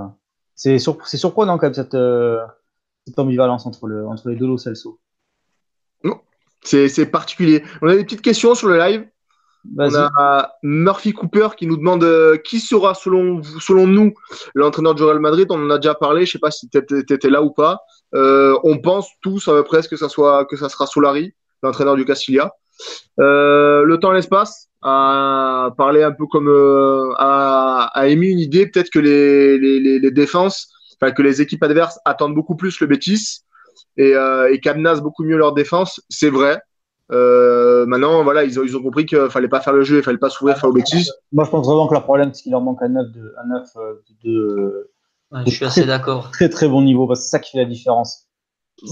c'est 0.54 0.78
sur- 0.80 1.06
c'est 1.08 1.18
surprenant 1.18 1.58
quand 1.58 1.68
même 1.68 1.74
cette, 1.74 1.96
euh, 1.96 2.46
cette 3.06 3.18
ambivalence 3.18 3.66
entre, 3.66 3.88
le, 3.88 4.08
entre 4.08 4.30
les 4.30 4.36
deux 4.36 4.48
Lo 4.48 4.58
Celso. 4.58 5.00
C'est 6.64 6.90
c'est 6.90 7.06
particulier. 7.06 7.64
On 7.82 7.88
a 7.88 7.96
des 7.96 8.04
petites 8.04 8.22
questions 8.22 8.54
sur 8.56 8.68
le 8.68 8.78
live. 8.78 9.08
On 9.78 9.96
a 9.96 10.54
Murphy 10.64 11.14
Cooper 11.14 11.50
qui 11.58 11.68
nous 11.68 11.78
demande 11.78 12.04
euh, 12.04 12.38
qui 12.38 12.60
sera 12.60 12.94
selon 12.94 13.40
vous, 13.40 13.60
selon 13.60 13.88
nous 13.88 14.14
l'entraîneur 14.56 14.96
du 14.96 15.04
Real 15.04 15.20
Madrid? 15.20 15.48
On 15.50 15.66
en 15.66 15.70
a 15.70 15.78
déjà 15.78 15.96
parlé. 15.96 16.26
Je 16.26 16.34
sais 16.34 16.40
pas 16.40 16.52
si 16.52 16.70
tu 16.70 16.78
étais 17.14 17.30
là 17.30 17.42
ou 17.42 17.52
pas. 17.52 17.80
Euh, 18.16 18.58
on 18.64 18.78
pense 18.78 19.10
tous 19.22 19.48
à 19.48 19.52
peu 19.52 19.64
près 19.64 19.82
que 19.84 19.98
ça 19.98 20.10
soit 20.10 20.46
que 20.46 20.56
ça 20.56 20.70
sera 20.70 20.86
Solari, 20.86 21.34
l'entraîneur 21.64 21.96
du 21.96 22.06
Castilla. 22.06 22.54
Euh, 23.20 23.84
le 23.84 23.98
temps 24.00 24.12
et 24.12 24.16
l'espace 24.16 24.70
a 24.84 25.72
parlé 25.78 26.04
un 26.04 26.12
peu 26.12 26.26
comme 26.28 26.48
euh, 26.48 27.12
a, 27.18 27.90
a 27.94 28.08
émis 28.08 28.30
une 28.30 28.40
idée 28.40 28.68
peut-être 28.68 28.92
que 28.92 29.00
les, 29.00 29.58
les, 29.58 29.80
les, 29.80 30.00
les 30.00 30.12
défenses, 30.12 30.70
enfin 31.02 31.12
que 31.12 31.24
les 31.24 31.42
équipes 31.42 31.64
adverses 31.64 32.00
attendent 32.06 32.36
beaucoup 32.36 32.56
plus 32.56 32.80
le 32.80 32.88
Betis 32.88 33.40
et, 33.98 34.14
euh, 34.16 34.54
et 34.54 34.62
beaucoup 35.02 35.24
mieux 35.24 35.38
leur 35.38 35.54
défense. 35.54 36.00
C'est 36.10 36.30
vrai. 36.30 36.62
Euh, 37.12 37.86
maintenant, 37.86 38.24
voilà, 38.24 38.44
ils 38.44 38.60
ont, 38.60 38.64
ils 38.64 38.76
ont 38.76 38.84
compris 38.84 39.06
qu'il 39.06 39.30
fallait 39.30 39.48
pas 39.48 39.62
faire 39.62 39.74
le 39.74 39.84
jeu, 39.84 39.98
il 39.98 40.04
fallait 40.04 40.18
pas 40.18 40.30
s'ouvrir 40.30 40.56
face 40.56 40.66
au 40.66 40.74
Betis. 40.74 41.10
Moi, 41.32 41.46
je 41.46 41.50
pense 41.50 41.66
vraiment 41.66 41.88
que 41.88 41.96
le 41.96 42.02
problème, 42.02 42.34
c'est 42.34 42.44
qu'il 42.44 42.52
leur 42.52 42.62
manque 42.62 42.82
un 42.82 42.90
neuf 42.90 43.12
de, 43.12 43.34
un 43.44 43.48
neuf 43.48 43.70
euh, 43.78 43.94
de, 44.24 44.92
Ouais, 45.32 45.42
je 45.46 45.52
suis 45.52 45.66
assez 45.66 45.86
d'accord. 45.86 46.32
très 46.32 46.48
très 46.48 46.70
bon 46.70 46.82
niveau, 46.82 47.06
parce 47.06 47.20
que 47.20 47.24
c'est 47.26 47.32
ça 47.32 47.40
qui 47.40 47.52
fait 47.52 47.58
la 47.58 47.66
différence. 47.66 48.28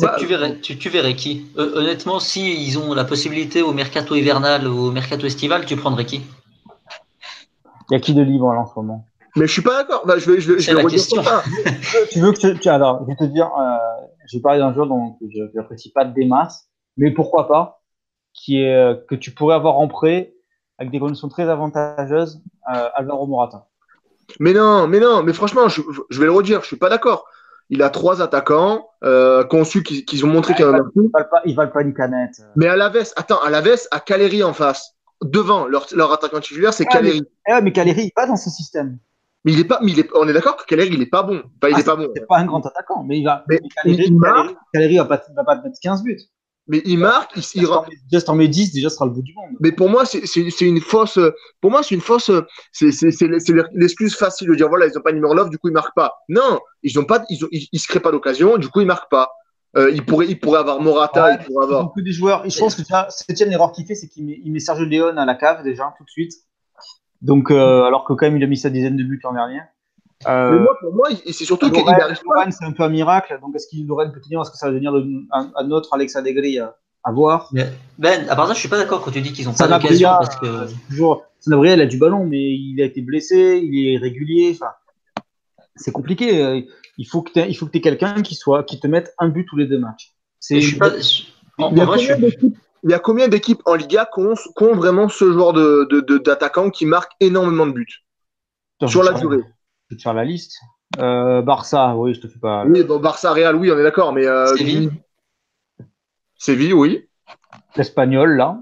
Bah, 0.02 0.16
tu 0.18 0.26
verrais, 0.26 0.60
tu, 0.60 0.78
tu 0.78 0.90
verrais 0.90 1.16
qui? 1.16 1.46
Euh, 1.58 1.76
Honnêtement, 1.76 2.20
si 2.20 2.66
ils 2.66 2.78
ont 2.78 2.94
la 2.94 3.06
possibilité 3.06 3.62
au 3.62 3.72
mercato 3.72 4.16
hivernal 4.16 4.68
ou 4.68 4.88
au 4.88 4.92
mercato 4.92 5.26
estival, 5.28 5.66
tu 5.66 5.78
prendrais 5.78 6.06
qui? 6.06 6.22
Il 7.90 7.94
y 7.94 7.96
a 7.96 8.00
qui 8.00 8.14
de 8.14 8.22
libre 8.22 8.52
là 8.52 8.62
en 8.62 8.66
ce 8.68 8.74
moment? 8.76 9.06
Mais 9.38 9.48
je 9.48 9.52
suis 9.54 9.62
pas 9.62 9.84
d'accord. 9.84 10.04
Bah, 10.06 10.18
je 10.18 10.32
vais, 10.32 10.40
je 10.42 10.54
vais, 10.54 10.60
je 10.60 10.66
C'est 10.66 10.72
vais 10.72 10.78
la 10.78 10.84
redire 10.84 10.98
question. 11.00 11.24
ça. 11.24 11.44
Tu 12.12 12.20
veux 12.20 12.32
que 12.32 12.40
je, 12.40 12.48
tu, 12.54 12.68
alors, 12.68 13.02
je 13.04 13.08
vais 13.08 13.16
te 13.16 13.26
dire, 13.26 13.50
euh, 13.58 13.76
j'ai 14.28 14.40
parlé 14.40 14.60
d'un 14.60 14.74
joueur 14.74 14.88
dont 14.88 15.18
je 15.22 15.44
n'apprécie 15.56 15.92
pas 15.92 16.04
des 16.04 16.26
masses, 16.26 16.68
mais 16.98 17.12
pourquoi 17.12 17.48
pas, 17.48 17.82
qui 18.46 18.62
est 18.62 18.76
euh, 18.76 18.94
que 19.10 19.16
tu 19.16 19.32
pourrais 19.32 19.56
avoir 19.56 19.80
en 19.80 19.88
prêt 19.88 20.34
avec 20.78 20.92
des 20.92 21.00
conditions 21.00 21.30
très 21.30 21.50
avantageuses, 21.50 22.42
euh, 22.74 22.90
Alvaro 22.94 23.26
Morata. 23.26 23.66
Mais 24.40 24.54
non, 24.54 24.88
mais 24.88 25.00
non, 25.00 25.24
mais 25.24 25.34
franchement, 25.34 25.68
je, 25.68 25.82
je 26.10 26.20
vais 26.20 26.26
le 26.26 26.32
redire, 26.32 26.62
je 26.62 26.68
suis 26.68 26.76
pas 26.76 26.90
d'accord. 26.90 27.26
Il 27.72 27.82
a 27.82 27.90
trois 27.90 28.22
attaquants 28.22 28.90
euh, 29.04 29.44
conçus 29.44 29.82
qui, 29.82 30.06
qui 30.06 30.24
ont 30.24 30.28
montré 30.28 30.54
qu'il 30.54 30.66
y 30.66 30.68
en 30.68 30.74
a 30.74 30.84
plus. 30.84 31.06
Il 31.06 31.10
valent 31.12 31.28
pas, 31.32 31.42
ils 31.46 31.56
valent 31.56 31.72
pas 31.72 31.82
une 31.82 31.94
canette. 31.96 32.42
Mais 32.56 32.68
à 32.68 32.74
Alaves, 32.74 33.14
attends, 33.16 33.42
à 33.42 33.48
Alaves, 33.48 33.88
à 33.90 34.00
Caleri 34.00 34.44
en 34.44 34.54
face. 34.54 34.92
Devant, 35.24 35.66
leur, 35.66 35.88
leur 35.96 36.12
attaquant 36.14 36.40
titulaire, 36.40 36.74
c'est 36.74 36.84
Ouais, 36.84 36.92
Caleri. 36.92 37.24
Eh 37.48 37.54
ouais, 37.54 37.62
mais 37.62 37.72
Caleri, 37.72 38.04
il 38.04 38.12
va 38.16 38.28
dans 38.28 38.36
ce 38.36 38.52
système. 38.52 39.00
Mais 39.44 39.54
il 39.54 39.60
est 39.60 39.66
pas, 39.66 39.80
mais 39.82 39.92
il 39.92 40.00
est, 40.00 40.10
on 40.14 40.28
est 40.28 40.34
d'accord 40.34 40.58
que 40.58 40.66
Caleri, 40.66 40.94
il 40.94 41.02
est 41.02 41.08
pas 41.10 41.24
bon. 41.24 41.38
Enfin, 41.38 41.70
il 41.70 41.76
Ah, 41.76 41.80
est 41.80 41.84
pas 41.86 41.96
bon. 41.96 42.10
C'est 42.16 42.28
pas 42.28 42.38
un 42.38 42.46
grand 42.46 42.64
attaquant, 42.66 43.04
mais 43.04 43.18
il 43.20 43.24
va. 43.24 43.44
Mais 43.48 43.60
mais 43.86 43.94
il-. 43.94 44.20
Caleri, 44.22 44.56
Caleri 44.74 44.98
va 44.98 45.06
pas, 45.06 45.22
va 45.36 45.44
pas 45.44 45.58
te 45.58 45.64
mettre 45.66 45.80
15 45.82 46.04
buts. 46.04 46.20
Mais 46.68 46.82
il 46.86 46.98
marque, 46.98 47.32
il, 47.36 47.44
il, 47.56 47.62
déjà, 47.62 48.20
si 48.20 48.26
t'en 48.26 48.36
mets 48.36 48.48
10, 48.48 48.74
déjà, 48.74 48.90
ce 48.90 48.96
sera 48.96 49.06
le 49.06 49.12
bout 49.12 49.22
du 49.22 49.34
monde. 49.36 49.52
Mais 49.60 49.72
pour 49.72 49.88
moi, 49.90 50.04
c'est 50.06 50.62
une 50.62 50.82
fausse. 50.82 51.20
Pour 51.62 51.70
moi, 51.70 51.84
c'est 51.84 51.94
une 51.94 52.02
fausse. 52.02 52.32
C'est 52.72 52.90
l'excuse 53.74 54.16
facile 54.16 54.48
de 54.48 54.56
dire 54.56 54.68
voilà, 54.68 54.88
ils 54.88 54.94
n'ont 54.96 55.02
pas 55.02 55.12
de 55.12 55.16
numéro 55.16 55.36
9, 55.36 55.50
du 55.50 55.58
coup, 55.60 55.70
ils 55.70 55.74
marquent 55.74 55.96
pas. 55.96 56.16
Non, 56.28 56.60
ils 56.82 56.98
ont 56.98 57.06
pas. 57.06 57.24
Ils, 57.30 57.46
ont, 57.46 57.48
ils, 57.52 57.68
ils 57.72 57.80
se 57.80 57.88
créent 57.88 58.00
pas 58.00 58.12
d'occasion, 58.12 58.58
du 58.58 58.70
coup, 58.70 58.82
ils 58.82 58.88
marquent 58.88 59.12
pas. 59.12 59.32
Euh, 59.78 59.92
ils 59.92 60.06
pourraient, 60.06 60.28
ils 60.28 60.40
pourraient 60.40 60.60
avoir 60.60 60.80
Morata, 60.82 61.26
Ouais, 61.26 61.38
ils 61.40 61.46
pourraient 61.46 61.66
avoir. 61.66 61.84
beaucoup 61.84 62.02
des 62.02 62.14
joueurs. 62.14 62.46
Et 62.46 62.50
je 62.50 62.58
pense 62.58 62.76
que 62.76 62.82
déjà, 62.82 63.08
septième 63.10 63.52
erreur 63.52 63.72
qu'il 63.74 63.86
fait, 63.86 63.96
c'est 63.96 64.08
qu'il 64.08 64.26
met, 64.26 64.40
il 64.44 64.52
met 64.52 64.60
Sergio 64.60 64.86
Leone 64.86 65.18
à 65.18 65.26
la 65.26 65.36
cave 65.36 65.64
déjà 65.64 65.94
tout 65.98 66.06
de 66.06 66.10
suite. 66.10 66.34
Donc, 67.22 67.52
euh, 67.52 67.84
alors 67.84 68.06
que 68.06 68.14
quand 68.14 68.26
même, 68.26 68.38
il 68.38 68.44
a 68.44 68.48
mis 68.48 68.58
sa 68.58 68.70
dizaine 68.70 68.96
de 68.96 69.04
buts 69.04 69.20
l'an 69.24 69.34
dernier. 69.34 69.60
Mais 70.26 70.32
Euh, 70.32 70.60
moi, 70.60 70.78
pour 70.80 70.94
moi, 70.96 71.10
c'est 71.26 71.46
surtout 71.46 71.70
qu'il 71.72 71.86
n'arrive 71.86 72.22
pas. 72.34 72.50
C'est 72.52 72.66
un 72.66 72.72
peu 72.72 72.84
un 72.84 72.90
miracle. 72.90 73.38
Donc, 73.42 73.56
est-ce 73.56 73.68
qu'il 73.68 73.86
Lorraine 73.88 74.12
peut 74.12 74.22
tenir 74.22 74.42
Est-ce 74.42 74.52
que 74.52 74.58
ça 74.58 74.68
va 74.68 74.72
devenir 74.74 74.92
le- 74.92 75.06
un, 75.32 75.52
un 75.56 75.72
autre 75.72 75.90
Alex 75.94 76.16
Allegri 76.16 76.60
à, 76.60 76.76
à 77.04 77.12
voir? 77.12 77.50
Mais, 77.54 77.68
Ben, 78.00 78.28
à 78.30 78.36
part 78.36 78.48
ça, 78.48 78.54
je 78.54 78.60
suis 78.60 78.70
pas 78.70 78.78
d'accord 78.78 79.02
quand 79.02 79.12
tu 79.12 79.22
dis 79.22 79.32
qu'ils 79.34 79.48
ont 79.50 79.54
pas 79.54 79.68
d'occasion 79.68 80.10
parce 80.10 80.36
que 80.38 80.46
euh, 80.46 80.68
toujours, 80.90 81.24
Sanabria, 81.40 81.74
il 81.76 81.82
a 81.82 81.86
du 81.86 81.98
ballon, 81.98 82.26
mais 82.26 82.40
il 82.56 82.80
a 82.82 82.86
été 82.86 83.02
blessé, 83.02 83.60
il 83.64 83.94
est 83.94 83.98
régulier. 83.98 84.58
C'est 85.76 85.92
compliqué. 85.92 86.44
Euh, 86.44 86.62
Il 86.98 87.06
faut 87.06 87.22
que 87.22 87.32
tu 87.34 87.40
il 87.42 87.54
faut 87.56 87.66
que 87.66 87.72
tu 87.72 87.82
quelqu'un 87.82 88.22
qui 88.22 88.36
soit 88.36 88.64
qui 88.64 88.80
te 88.80 88.88
mette 88.88 89.14
un 89.20 89.28
but 89.28 89.46
tous 89.46 89.58
les 89.58 89.68
deux 89.68 89.78
matchs. 89.80 90.14
C'est 90.40 90.62
je 90.62 90.68
suis 90.70 90.78
pas. 90.78 90.98
je- 90.98 91.24
En, 91.58 91.72
Il 91.72 91.78
y, 91.78 91.82
a 91.82 91.86
vrai, 91.86 92.00
je 92.00 92.14
combien 92.14 92.28
d'équipes- 92.30 92.58
il 92.84 92.90
y 92.92 92.94
a 92.94 93.00
combien 93.00 93.28
d'équipes 93.28 93.62
en 93.66 93.76
Liga 93.76 94.08
qui 94.14 94.20
ont, 94.22 94.34
qui 94.36 94.64
ont 94.64 94.76
vraiment 94.76 95.08
ce 95.10 95.32
genre 95.34 95.54
de, 95.54 95.88
de, 95.90 96.00
de- 96.02 96.18
d'attaquants 96.18 96.70
qui 96.70 96.86
marquent 96.86 97.14
énormément 97.20 97.66
de 97.66 97.72
buts? 97.74 98.04
Sur 98.88 99.04
la 99.04 99.14
durée 99.14 99.44
Je 99.90 99.96
vais 99.96 99.98
te 99.98 100.02
faire 100.02 100.14
la 100.14 100.26
liste. 100.26 100.60
Euh, 101.00 101.42
Barça, 101.42 101.96
oui, 101.96 102.14
je 102.14 102.22
te 102.22 102.28
fais 102.28 102.40
pas. 102.40 102.66
Oui, 102.66 102.84
bon, 102.84 103.00
Barça, 103.00 103.32
Real, 103.34 103.56
oui, 103.56 103.72
on 103.72 103.78
est 103.78 103.84
d'accord, 103.84 104.14
mais. 104.14 104.26
Euh, 104.26 104.56
Séville. 104.56 104.92
Séville, 106.38 106.74
oui. 106.74 107.08
L'Espagnol, 107.76 108.36
là. 108.36 108.60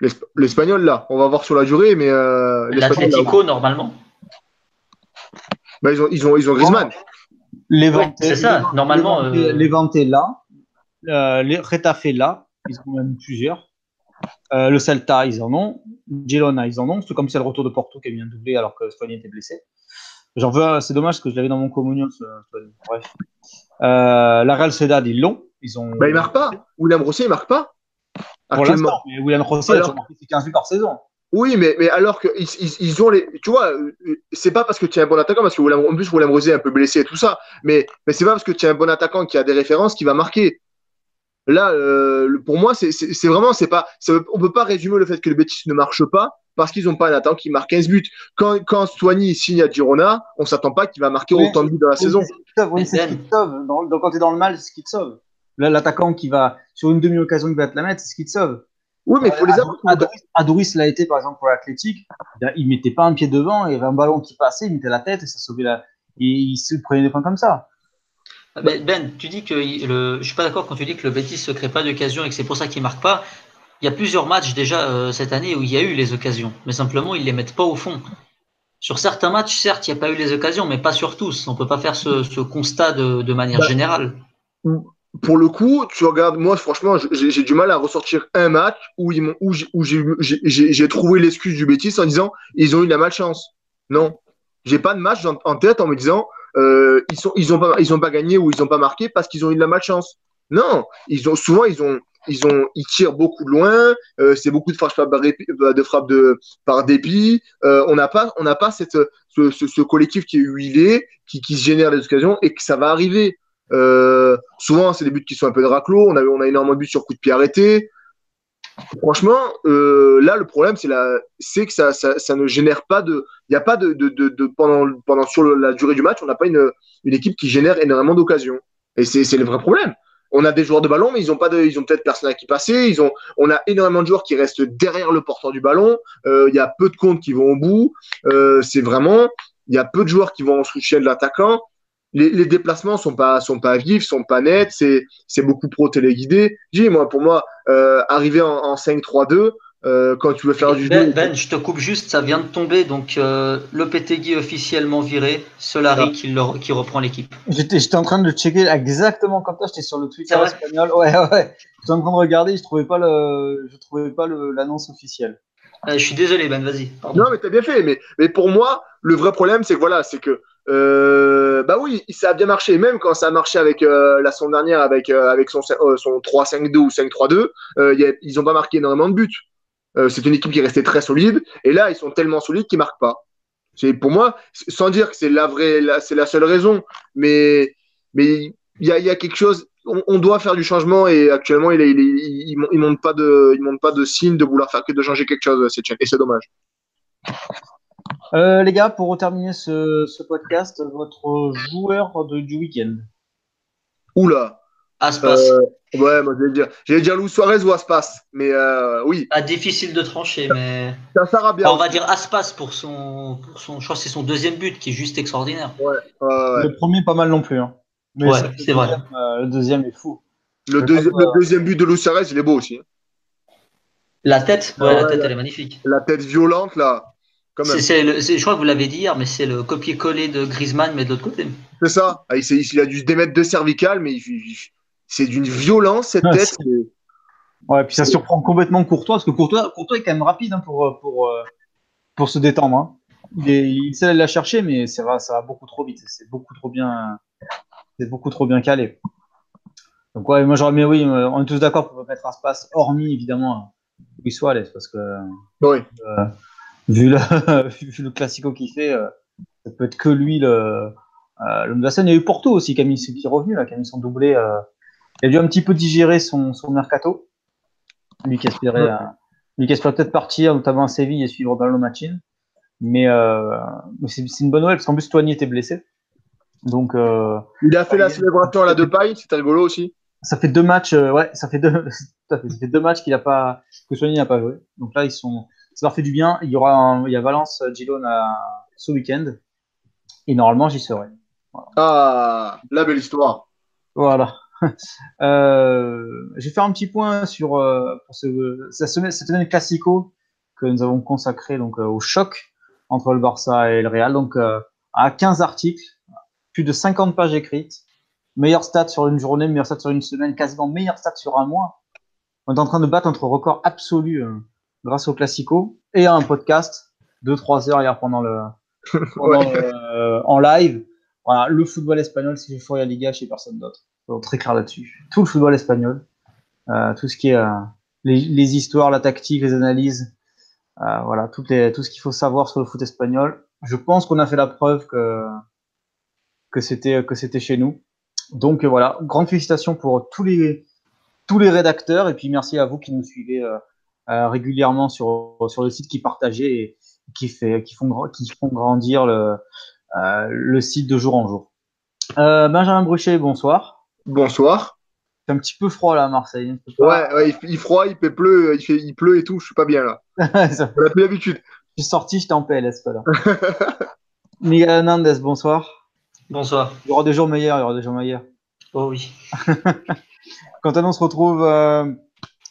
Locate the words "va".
1.18-1.26, 40.04-40.14, 51.02-51.10, 56.28-56.56, 57.54-57.68, 112.76-112.90, 211.76-211.88, 245.02-245.18, 245.32-245.42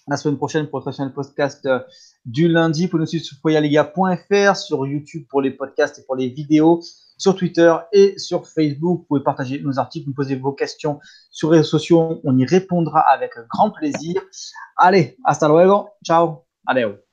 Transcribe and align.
la 0.08 0.18
semaine 0.18 0.38
prochaine 0.38 0.68
pour 0.68 0.80
le 0.86 1.10
podcast 1.12 1.66
euh, 1.66 1.80
du 2.26 2.48
lundi. 2.48 2.88
Vous 2.88 2.98
nous 2.98 3.06
suivre 3.06 3.26
sur 3.26 3.38
foyaliga.fr, 3.38 4.56
sur 4.56 4.86
YouTube 4.86 5.26
pour 5.30 5.42
les 5.42 5.52
podcasts 5.52 6.00
et 6.00 6.04
pour 6.06 6.16
les 6.16 6.30
vidéos, 6.30 6.82
sur 7.18 7.36
Twitter 7.36 7.74
et 7.92 8.18
sur 8.18 8.48
Facebook. 8.48 9.00
Vous 9.00 9.06
pouvez 9.08 9.24
partager 9.24 9.60
nos 9.62 9.80
articles, 9.80 10.08
nous 10.08 10.14
poser 10.14 10.36
vos 10.36 10.54
questions 10.54 11.00
sur 11.32 11.52
les 11.52 11.58
réseaux 11.58 11.70
sociaux. 11.70 12.22
On 12.24 12.38
y 12.38 12.46
répondra 12.46 13.00
avec 13.00 13.32
grand 13.50 13.72
plaisir. 13.72 14.22
Allez, 14.78 15.18
hasta 15.24 15.48
luego. 15.48 15.90
Ciao. 16.04 16.44
Adeu. 16.68 17.05